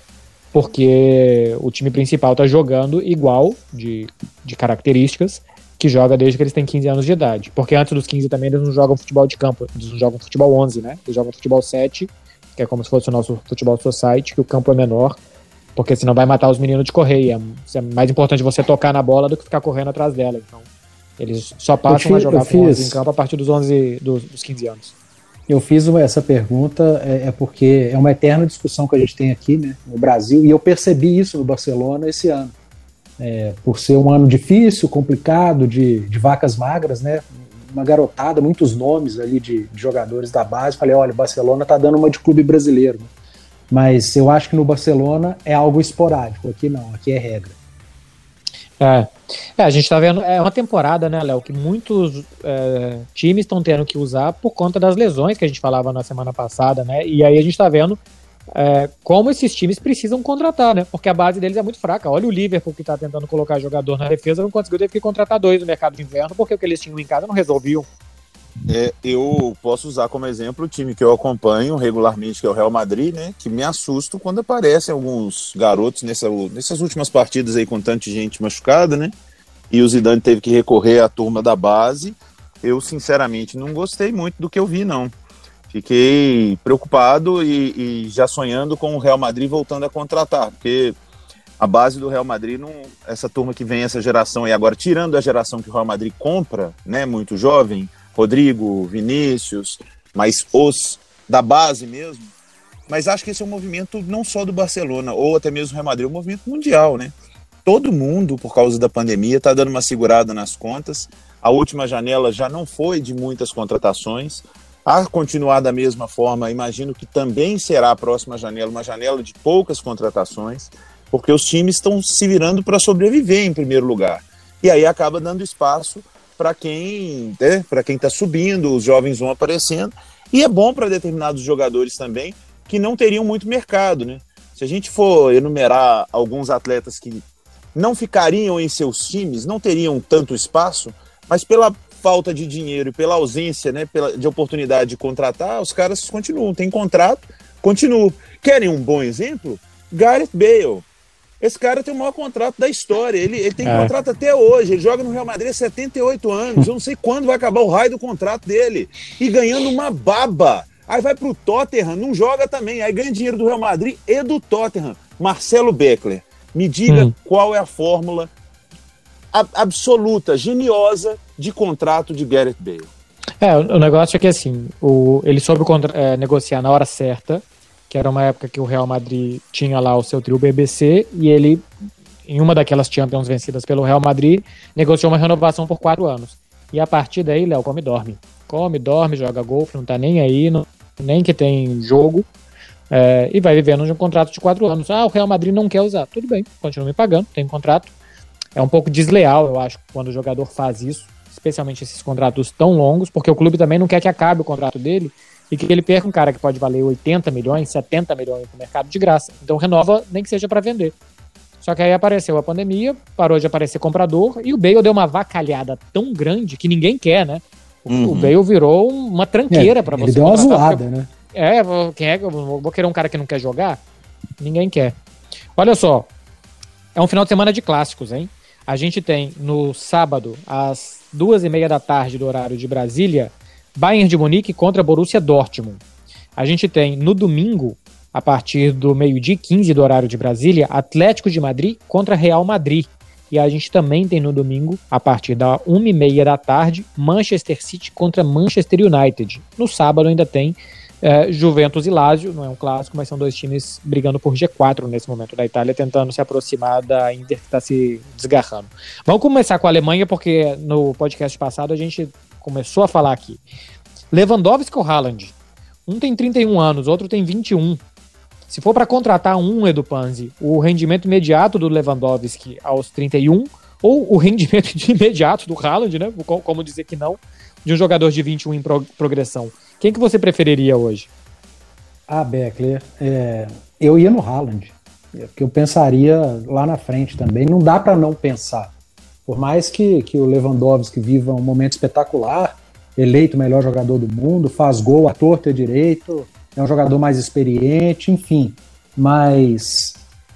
porque 0.52 1.56
o 1.60 1.70
time 1.70 1.90
principal 1.90 2.34
tá 2.36 2.46
jogando 2.46 3.02
igual 3.02 3.54
de, 3.72 4.06
de 4.44 4.56
características 4.56 5.40
que 5.87 5.88
joga 5.88 6.17
desde 6.17 6.37
que 6.37 6.43
eles 6.43 6.53
têm 6.53 6.67
15 6.67 6.88
anos 6.88 7.06
de 7.06 7.12
idade. 7.12 7.53
Porque 7.55 7.77
antes 7.77 7.93
dos 7.93 8.06
15 8.06 8.29
também 8.29 8.49
eles 8.49 8.61
não 8.61 8.73
jogam 8.73 8.97
futebol 8.97 9.27
de 9.27 9.37
campo, 9.37 9.67
eles 9.75 9.91
não 9.91 9.99
jogam 9.99 10.19
futebol 10.19 10.53
11, 10.59 10.83
né? 10.83 10.99
Eles 11.06 11.15
jogam 11.15 11.31
futebol 11.31 11.62
7, 11.62 12.09
que 12.56 12.62
é 12.62 12.67
como 12.67 12.83
se 12.83 12.91
fosse 12.91 13.09
o 13.09 13.12
nosso 13.12 13.38
futebol 13.44 13.79
society, 13.79 14.35
que 14.35 14.41
o 14.41 14.44
campo 14.44 14.73
é 14.73 14.75
menor, 14.75 15.15
porque 15.77 15.94
senão 15.94 16.12
vai 16.12 16.27
matar 16.27 16.50
os 16.50 16.59
meninos 16.59 16.85
de 16.85 16.91
correia. 16.91 17.41
É 17.73 17.81
mais 17.81 18.11
importante 18.11 18.43
você 18.43 18.64
tocar 18.64 18.93
na 18.93 19.00
bola 19.00 19.28
do 19.28 19.37
que 19.37 19.45
ficar 19.45 19.61
correndo 19.61 19.88
atrás 19.88 20.12
dela. 20.12 20.40
Então, 20.45 20.61
eles 21.21 21.55
só 21.57 21.76
passam 21.76 22.00
fiz, 22.00 22.16
a 22.16 22.19
jogar 22.19 22.45
com 22.45 22.66
11 22.66 22.85
em 22.85 22.90
campo 22.90 23.11
a 23.11 23.14
partir 23.14 23.37
dos 23.37 23.49
11, 23.49 24.00
dos, 24.02 24.25
dos 24.25 24.43
15 24.43 24.66
anos. 24.66 24.95
Eu 25.49 25.61
fiz 25.61 25.87
essa 25.87 26.21
pergunta 26.21 27.00
é, 27.05 27.28
é, 27.28 27.31
porque 27.31 27.90
é 27.93 27.97
uma 27.97 28.11
eterna 28.11 28.45
discussão 28.45 28.88
que 28.88 28.97
a 28.97 28.99
gente 28.99 29.14
tem 29.14 29.31
aqui 29.31 29.57
né, 29.57 29.76
no 29.87 29.97
Brasil, 29.97 30.45
e 30.45 30.50
eu 30.50 30.59
percebi 30.59 31.16
isso 31.16 31.38
no 31.38 31.45
Barcelona 31.45 32.09
esse 32.09 32.28
ano. 32.28 32.50
É, 33.18 33.54
por 33.64 33.78
ser 33.78 33.96
um 33.96 34.11
ano 34.11 34.26
difícil, 34.26 34.88
complicado, 34.88 35.66
de, 35.66 36.00
de 36.00 36.18
vacas 36.18 36.56
magras, 36.56 37.00
né? 37.00 37.20
Uma 37.73 37.85
garotada, 37.85 38.40
muitos 38.40 38.76
nomes 38.76 39.18
ali 39.18 39.40
de, 39.40 39.66
de 39.66 39.80
jogadores 39.80 40.30
da 40.30 40.44
base. 40.44 40.76
Falei, 40.76 40.94
olha, 40.94 41.12
o 41.12 41.16
Barcelona 41.16 41.64
tá 41.64 41.78
dando 41.78 41.96
uma 41.96 42.11
de 42.11 42.18
clube 42.18 42.42
brasileiro. 42.42 42.99
Né? 42.99 43.06
Mas 43.70 44.14
eu 44.16 44.30
acho 44.30 44.50
que 44.50 44.56
no 44.56 44.64
Barcelona 44.64 45.37
é 45.44 45.54
algo 45.54 45.80
esporádico. 45.80 46.49
Aqui 46.49 46.68
não, 46.68 46.94
aqui 46.94 47.12
é 47.12 47.18
regra. 47.18 47.52
É. 48.78 49.06
é, 49.56 49.62
a 49.62 49.70
gente 49.70 49.88
tá 49.88 49.99
vendo, 49.99 50.20
é 50.20 50.40
uma 50.40 50.50
temporada, 50.50 51.08
né, 51.08 51.23
Léo, 51.23 51.40
que 51.40 51.52
muitos 51.52 52.23
é, 52.44 52.99
times 53.14 53.44
estão 53.44 53.62
tendo 53.62 53.87
que 53.87 53.96
usar 53.96 54.35
por 54.35 54.50
conta 54.50 54.78
das 54.78 54.96
lesões 54.96 55.38
que 55.38 55.44
a 55.44 55.49
gente 55.49 55.61
falava 55.61 55.94
na 55.94 56.02
semana 56.02 56.30
passada, 56.30 56.85
né, 56.85 57.06
e 57.06 57.25
aí 57.25 57.38
a 57.38 57.42
gente 57.42 57.56
tá 57.56 57.70
vendo 57.70 57.99
é, 58.55 58.88
como 59.03 59.31
esses 59.31 59.55
times 59.55 59.79
precisam 59.79 60.23
contratar, 60.23 60.75
né, 60.75 60.87
porque 60.91 61.09
a 61.09 61.15
base 61.15 61.41
deles 61.41 61.57
é 61.57 61.62
muito 61.62 61.79
fraca. 61.79 62.11
Olha 62.11 62.26
o 62.26 62.31
Liverpool 62.31 62.75
que 62.75 62.85
tá 62.85 62.97
tentando 62.97 63.26
colocar 63.26 63.59
jogador 63.59 63.99
na 63.99 64.09
defesa, 64.09 64.43
não 64.43 64.50
conseguiu, 64.50 64.79
teve 64.79 64.93
que 64.93 65.00
contratar 65.00 65.38
dois 65.38 65.61
no 65.61 65.67
mercado 65.67 65.97
de 65.97 66.03
inverno, 66.03 66.35
porque 66.35 66.55
o 66.55 66.59
que 66.59 66.67
eles 66.67 66.81
tinham 66.81 66.99
em 66.99 67.05
casa 67.05 67.26
não 67.26 67.35
resolviam. 67.35 67.85
É, 68.69 68.93
eu 69.05 69.57
posso 69.61 69.87
usar 69.87 70.09
como 70.09 70.26
exemplo 70.26 70.65
o 70.65 70.69
time 70.69 70.95
que 70.95 71.05
eu 71.05 71.12
acompanho 71.12 71.76
regularmente, 71.76 72.41
que 72.41 72.47
é 72.47 72.50
o 72.50 72.55
Real 72.55 72.71
Madrid, 72.71 73.15
né? 73.15 73.35
Que 73.38 73.50
me 73.50 73.62
assusto 73.62 74.19
quando 74.19 74.41
aparecem 74.41 74.93
alguns 74.93 75.53
garotos 75.55 76.03
nessa, 76.03 76.29
nessas 76.50 76.81
últimas 76.81 77.11
partidas 77.11 77.57
aí 77.57 77.67
com 77.67 77.81
tanta 77.81 78.11
gente 78.11 78.43
machucada, 78.43 78.97
né? 78.97 79.11
E 79.71 79.83
o 79.83 79.88
Zidane 79.88 80.21
teve 80.21 80.41
que 80.41 80.50
recorrer 80.50 81.00
à 81.00 81.09
turma 81.09 81.43
da 81.43 81.55
base. 81.55 82.15
Eu, 82.62 82.81
sinceramente, 82.81 83.59
não 83.59 83.73
gostei 83.75 84.11
muito 84.11 84.37
do 84.38 84.49
que 84.49 84.59
eu 84.59 84.67
vi, 84.67 84.85
não. 84.85 85.11
Fiquei 85.76 86.59
preocupado 86.64 87.42
e, 87.42 88.04
e 88.06 88.09
já 88.09 88.26
sonhando 88.26 88.78
com 88.78 88.97
o 88.97 88.99
Real 88.99 89.18
Madrid 89.18 89.47
voltando 89.47 89.85
a 89.85 89.90
contratar, 89.90 90.50
porque 90.50 90.95
a 91.61 91.66
base 91.66 92.00
do 92.00 92.09
Real 92.09 92.25
Madrid, 92.25 92.59
não, 92.59 92.73
essa 93.06 93.28
turma 93.28 93.52
que 93.52 93.62
vem, 93.62 93.83
essa 93.83 94.00
geração 94.00 94.47
aí 94.47 94.54
agora, 94.54 94.75
tirando 94.75 95.18
a 95.18 95.21
geração 95.21 95.61
que 95.61 95.68
o 95.68 95.73
Real 95.75 95.85
Madrid 95.85 96.14
compra, 96.18 96.73
né, 96.87 97.04
muito 97.04 97.37
jovem, 97.37 97.87
Rodrigo, 98.14 98.87
Vinícius, 98.87 99.78
mas 100.14 100.47
os 100.50 100.99
da 101.28 101.42
base 101.42 101.87
mesmo, 101.87 102.25
mas 102.88 103.06
acho 103.06 103.23
que 103.23 103.33
esse 103.33 103.42
é 103.42 103.45
um 103.45 103.50
movimento 103.50 104.02
não 104.02 104.25
só 104.25 104.47
do 104.47 104.54
Barcelona, 104.54 105.12
ou 105.12 105.37
até 105.37 105.50
mesmo 105.50 105.68
do 105.68 105.75
Real 105.75 105.85
Madrid, 105.85 106.06
é 106.06 106.09
um 106.09 106.12
movimento 106.12 106.49
mundial, 106.49 106.97
né? 106.97 107.12
Todo 107.62 107.92
mundo, 107.92 108.37
por 108.38 108.54
causa 108.54 108.78
da 108.78 108.88
pandemia, 108.88 109.37
está 109.37 109.52
dando 109.52 109.68
uma 109.68 109.83
segurada 109.83 110.33
nas 110.33 110.56
contas. 110.56 111.06
A 111.42 111.50
última 111.50 111.87
janela 111.87 112.33
já 112.33 112.49
não 112.49 112.64
foi 112.64 112.99
de 112.99 113.12
muitas 113.12 113.52
contratações. 113.52 114.42
A 114.87 115.05
continuar 115.05 115.59
da 115.59 115.73
mesma 115.73 116.07
forma, 116.07 116.49
imagino 116.49 116.95
que 116.95 117.05
também 117.05 117.59
será 117.59 117.90
a 117.90 117.97
próxima 117.97 118.38
janela, 118.38 118.71
uma 118.71 118.85
janela 118.85 119.21
de 119.21 119.35
poucas 119.35 119.81
contratações, 119.81 120.71
porque 121.11 121.33
os 121.33 121.45
times 121.45 121.75
estão 121.75 122.00
se 122.00 122.28
virando 122.28 122.62
para 122.62 122.78
sobreviver 122.78 123.45
em 123.45 123.52
primeiro 123.52 123.85
lugar. 123.85 124.23
E 124.62 124.71
aí 124.71 124.87
acaba 124.87 125.21
dando 125.21 125.43
espaço 125.43 126.05
para 126.38 126.55
quem 126.55 127.37
né, 127.40 127.64
para 127.69 127.83
quem 127.83 127.97
está 127.97 128.09
subindo, 128.09 128.76
os 128.76 128.85
jovens 128.85 129.19
vão 129.19 129.28
aparecendo. 129.28 129.93
E 130.33 130.45
é 130.45 130.49
bom 130.49 130.73
para 130.73 130.88
determinados 130.88 131.43
jogadores 131.43 131.97
também 131.97 132.33
que 132.69 132.78
não 132.78 132.97
teriam 132.97 133.25
muito 133.25 133.49
mercado. 133.49 134.05
Né? 134.05 134.21
Se 134.55 134.62
a 134.62 134.69
gente 134.69 134.88
for 134.88 135.35
enumerar 135.35 136.07
alguns 136.12 136.49
atletas 136.49 137.00
que 137.00 137.21
não 137.75 137.93
ficariam 137.93 138.61
em 138.61 138.69
seus 138.69 138.99
times, 138.99 139.45
não 139.45 139.59
teriam 139.59 139.99
tanto 139.99 140.33
espaço, 140.33 140.95
mas 141.28 141.43
pela 141.43 141.75
falta 142.00 142.33
de 142.33 142.47
dinheiro 142.47 142.91
e 142.91 142.93
pela 142.93 143.15
ausência 143.15 143.73
né, 143.73 143.87
pela, 143.87 144.17
de 144.17 144.29
oportunidade 144.29 144.91
de 144.91 144.97
contratar, 144.97 145.61
os 145.61 145.73
caras 145.73 146.09
continuam, 146.09 146.55
têm 146.55 146.71
contrato, 146.71 147.29
continuam. 147.61 148.12
Querem 148.43 148.69
um 148.69 148.81
bom 148.81 149.03
exemplo? 149.03 149.59
Gareth 149.93 150.31
Bale. 150.33 150.83
Esse 151.41 151.59
cara 151.59 151.83
tem 151.83 151.93
o 151.93 151.97
maior 151.97 152.12
contrato 152.12 152.55
da 152.59 152.69
história. 152.69 153.19
Ele, 153.19 153.38
ele 153.38 153.55
tem 153.55 153.69
é. 153.69 153.79
contrato 153.79 154.11
até 154.11 154.35
hoje. 154.35 154.73
Ele 154.73 154.81
joga 154.81 155.03
no 155.03 155.11
Real 155.11 155.25
Madrid 155.25 155.50
há 155.50 155.53
78 155.53 156.31
anos. 156.31 156.67
Eu 156.67 156.75
não 156.75 156.81
sei 156.81 156.97
quando 157.00 157.26
vai 157.26 157.37
acabar 157.37 157.61
o 157.61 157.69
raio 157.69 157.91
do 157.91 157.99
contrato 157.99 158.47
dele. 158.49 158.88
E 159.21 159.29
ganhando 159.29 159.69
uma 159.69 159.91
baba. 159.91 160.65
Aí 160.88 161.03
vai 161.03 161.15
pro 161.15 161.35
Tottenham, 161.35 161.97
não 161.97 162.15
joga 162.15 162.49
também. 162.49 162.81
Aí 162.81 162.93
ganha 162.93 163.12
dinheiro 163.12 163.37
do 163.37 163.47
Real 163.47 163.59
Madrid 163.59 163.97
e 164.07 164.23
do 164.23 164.41
Tottenham. 164.41 164.97
Marcelo 165.19 165.73
Beckler, 165.73 166.23
me 166.55 166.69
diga 166.69 167.07
hum. 167.07 167.15
qual 167.25 167.55
é 167.55 167.59
a 167.59 167.67
fórmula 167.67 168.31
absoluta, 169.55 170.37
geniosa 170.37 171.16
de 171.38 171.52
contrato 171.52 172.14
de 172.14 172.25
Gareth 172.25 172.57
Bale. 172.59 172.87
É, 173.40 173.57
o 173.57 173.78
negócio 173.78 174.16
é 174.16 174.21
que 174.21 174.26
assim, 174.26 174.69
o, 174.81 175.21
ele 175.25 175.40
soube 175.40 175.62
é, 175.93 176.16
negociar 176.16 176.62
na 176.62 176.71
hora 176.71 176.85
certa, 176.85 177.43
que 177.88 177.99
era 177.99 178.09
uma 178.09 178.23
época 178.23 178.49
que 178.49 178.61
o 178.61 178.64
Real 178.64 178.87
Madrid 178.87 179.40
tinha 179.52 179.78
lá 179.78 179.97
o 179.97 180.02
seu 180.02 180.21
trio 180.21 180.38
BBC, 180.38 181.07
e 181.12 181.28
ele, 181.28 181.61
em 182.26 182.40
uma 182.40 182.55
daquelas 182.55 182.88
Champions 182.90 183.28
vencidas 183.28 183.64
pelo 183.64 183.83
Real 183.83 184.00
Madrid, 184.00 184.43
negociou 184.75 185.11
uma 185.11 185.19
renovação 185.19 185.66
por 185.66 185.78
quatro 185.78 186.07
anos. 186.07 186.37
E 186.73 186.81
a 186.81 186.87
partir 186.87 187.23
daí, 187.23 187.47
Léo, 187.47 187.62
come 187.62 187.83
dorme. 187.83 188.19
Come, 188.49 188.78
dorme, 188.78 189.16
joga 189.16 189.43
golfe, 189.43 189.76
não 189.76 189.85
tá 189.85 189.99
nem 189.99 190.21
aí, 190.21 190.50
não, 190.50 190.66
nem 191.00 191.23
que 191.23 191.35
tem 191.35 191.83
jogo, 191.83 192.25
é, 192.90 193.28
e 193.33 193.40
vai 193.40 193.55
vivendo 193.55 193.85
de 193.85 193.93
um 193.93 193.97
contrato 193.97 194.33
de 194.33 194.40
quatro 194.40 194.66
anos. 194.66 194.90
Ah, 194.90 195.05
o 195.05 195.09
Real 195.09 195.26
Madrid 195.26 195.52
não 195.52 195.69
quer 195.69 195.83
usar. 195.83 196.07
Tudo 196.07 196.26
bem, 196.28 196.45
continua 196.61 196.87
me 196.87 196.93
pagando, 196.93 197.26
tem 197.35 197.45
um 197.45 197.49
contrato. 197.49 197.88
É 198.56 198.62
um 198.62 198.68
pouco 198.68 198.90
desleal, 198.90 199.48
eu 199.48 199.60
acho, 199.60 199.78
quando 199.92 200.08
o 200.08 200.12
jogador 200.12 200.46
faz 200.46 200.80
isso, 200.80 201.06
especialmente 201.30 201.84
esses 201.84 202.00
contratos 202.00 202.50
tão 202.50 202.72
longos, 202.72 203.10
porque 203.10 203.30
o 203.30 203.34
clube 203.34 203.58
também 203.58 203.78
não 203.78 203.86
quer 203.86 204.00
que 204.00 204.08
acabe 204.08 204.40
o 204.40 204.44
contrato 204.44 204.78
dele 204.78 205.12
e 205.50 205.58
que 205.58 205.70
ele 205.70 205.82
perca 205.82 206.08
um 206.08 206.10
cara 206.10 206.32
que 206.32 206.38
pode 206.38 206.58
valer 206.58 206.82
80 206.82 207.30
milhões, 207.30 207.68
70 207.68 208.14
milhões 208.14 208.46
no 208.50 208.58
mercado 208.58 208.88
de 208.88 208.98
graça. 208.98 209.30
Então 209.42 209.58
renova, 209.58 210.02
nem 210.10 210.22
que 210.22 210.30
seja 210.30 210.48
para 210.48 210.62
vender. 210.62 210.94
Só 211.60 211.75
que 211.75 211.82
aí 211.82 211.92
apareceu 211.92 212.38
a 212.38 212.42
pandemia, 212.42 212.96
parou 213.14 213.38
de 213.38 213.46
aparecer 213.46 213.78
comprador 213.78 214.40
e 214.42 214.54
o 214.54 214.56
Bale 214.56 214.80
deu 214.80 214.92
uma 214.92 215.06
vacalhada 215.06 215.78
tão 215.92 216.14
grande 216.14 216.56
que 216.56 216.66
ninguém 216.66 216.96
quer, 216.96 217.26
né? 217.26 217.42
O, 217.84 217.92
uhum. 217.92 218.14
Bale 218.14 218.42
virou 218.42 218.88
uma 218.88 219.26
tranqueira 219.26 219.80
é, 219.80 219.82
para 219.82 219.98
você. 219.98 220.04
Ele 220.04 220.12
deu 220.12 220.25
uma 220.25 220.36
zoada, 220.38 220.76
porque... 220.78 220.96
né? 220.96 221.06
É, 221.34 221.60
quem 221.94 222.08
é? 222.08 222.16
Vou 222.16 222.72
querer 222.72 222.86
um 222.86 222.92
cara 222.92 223.10
que 223.10 223.18
não 223.18 223.26
quer 223.26 223.38
jogar? 223.38 223.78
Ninguém 224.40 224.70
quer. 224.70 224.94
Olha 225.54 225.75
só, 225.75 226.06
é 226.94 227.02
um 227.02 227.06
final 227.06 227.26
de 227.26 227.28
semana 227.28 227.52
de 227.52 227.60
clássicos, 227.60 228.10
hein? 228.10 228.30
A 228.66 228.75
gente 228.75 229.00
tem 229.00 229.30
no 229.37 229.73
sábado, 229.73 230.37
às 230.44 231.00
duas 231.12 231.44
e 231.44 231.49
meia 231.49 231.68
da 231.68 231.78
tarde 231.78 232.18
do 232.18 232.26
horário 232.26 232.56
de 232.56 232.66
Brasília, 232.66 233.30
Bayern 233.76 234.08
de 234.08 234.16
Munique 234.16 234.52
contra 234.52 234.82
Borussia 234.82 235.20
Dortmund. 235.20 235.76
A 236.37 236.44
gente 236.44 236.68
tem 236.68 236.96
no 236.96 237.14
domingo, 237.14 237.76
a 238.12 238.20
partir 238.20 238.73
do 238.73 238.92
meio-dia 238.92 239.37
15 239.37 239.73
do 239.73 239.82
horário 239.82 240.08
de 240.08 240.16
Brasília, 240.16 240.66
Atlético 240.68 241.30
de 241.30 241.40
Madrid 241.40 241.76
contra 241.87 242.16
Real 242.16 242.44
Madrid. 242.44 242.87
E 243.30 243.38
a 243.38 243.49
gente 243.49 243.70
também 243.70 244.08
tem 244.08 244.20
no 244.20 244.32
domingo, 244.32 244.76
a 244.90 244.99
partir 244.99 245.35
da 245.35 245.58
1h30 245.61 246.25
da 246.25 246.37
tarde, 246.37 246.85
Manchester 246.96 247.62
City 247.62 247.92
contra 247.92 248.25
Manchester 248.25 248.80
United. 248.80 249.40
No 249.56 249.68
sábado 249.68 250.08
ainda 250.08 250.26
tem 250.26 250.56
é, 251.00 251.31
Juventus 251.31 251.87
e 251.87 251.91
Lazio, 251.91 252.33
não 252.33 252.45
é 252.45 252.49
um 252.49 252.57
clássico, 252.57 252.97
mas 252.97 253.09
são 253.09 253.19
dois 253.19 253.35
times 253.35 253.81
brigando 253.85 254.19
por 254.19 254.35
G4 254.35 254.87
nesse 254.87 255.09
momento 255.09 255.37
da 255.37 255.45
Itália, 255.45 255.75
tentando 255.75 256.12
se 256.12 256.21
aproximar 256.21 256.83
da 256.83 257.12
Inter 257.12 257.38
que 257.38 257.45
está 257.45 257.61
se 257.61 258.00
desgarrando. 258.17 258.67
Vamos 259.05 259.21
começar 259.21 259.59
com 259.59 259.67
a 259.67 259.71
Alemanha, 259.71 260.07
porque 260.07 260.57
no 260.61 260.95
podcast 260.95 261.37
passado 261.37 261.73
a 261.73 261.76
gente 261.76 262.09
começou 262.41 262.83
a 262.83 262.88
falar 262.88 263.12
aqui. 263.12 263.38
Lewandowski 264.11 264.79
ou 264.79 264.85
Haaland? 264.85 265.35
Um 265.87 265.99
tem 265.99 266.17
31 266.17 266.59
anos, 266.59 266.88
outro 266.88 267.09
tem 267.09 267.25
21. 267.25 267.76
Se 268.49 268.61
for 268.61 268.73
para 268.73 268.87
contratar 268.87 269.37
um, 269.37 269.67
Edu 269.67 269.85
Panzi, 269.85 270.33
o 270.41 270.59
rendimento 270.59 271.05
imediato 271.05 271.59
do 271.59 271.69
Lewandowski 271.69 272.59
aos 272.62 272.88
31 272.91 273.45
ou 273.83 274.12
o 274.12 274.17
rendimento 274.19 274.75
imediato 274.91 275.47
do 275.47 275.55
Haaland, 275.55 275.99
né? 275.99 276.12
Como 276.25 276.65
dizer 276.65 276.85
que 276.85 276.97
não, 276.97 277.19
de 277.66 277.73
um 277.73 277.76
jogador 277.76 278.12
de 278.12 278.23
21 278.23 278.54
em 278.54 278.62
progressão. 278.96 279.50
Quem 279.80 279.92
que 279.92 279.99
você 279.99 280.20
preferiria 280.20 280.76
hoje? 280.76 281.08
Ah, 282.06 282.23
Beckler, 282.23 282.80
é, 283.00 283.49
eu 283.80 283.99
ia 283.99 284.08
no 284.08 284.20
Haaland, 284.20 284.73
porque 285.11 285.42
eu 285.42 285.49
pensaria 285.49 286.16
lá 286.46 286.64
na 286.64 286.76
frente 286.76 287.16
também. 287.16 287.44
Não 287.44 287.58
dá 287.58 287.80
para 287.80 287.96
não 287.96 288.14
pensar. 288.14 288.73
Por 289.26 289.37
mais 289.37 289.68
que, 289.68 290.00
que 290.02 290.16
o 290.16 290.25
Lewandowski 290.25 291.00
viva 291.00 291.35
um 291.35 291.42
momento 291.42 291.73
espetacular, 291.73 292.56
eleito 292.96 293.37
o 293.37 293.38
melhor 293.38 293.64
jogador 293.64 293.99
do 293.99 294.14
mundo, 294.14 294.49
faz 294.49 294.80
gol 294.80 295.08
à 295.08 295.12
torta 295.12 295.50
e 295.50 295.52
direito, 295.52 296.25
é 296.56 296.62
um 296.62 296.66
jogador 296.68 297.00
mais 297.00 297.18
experiente, 297.18 298.12
enfim. 298.12 298.54
Mas 298.96 299.94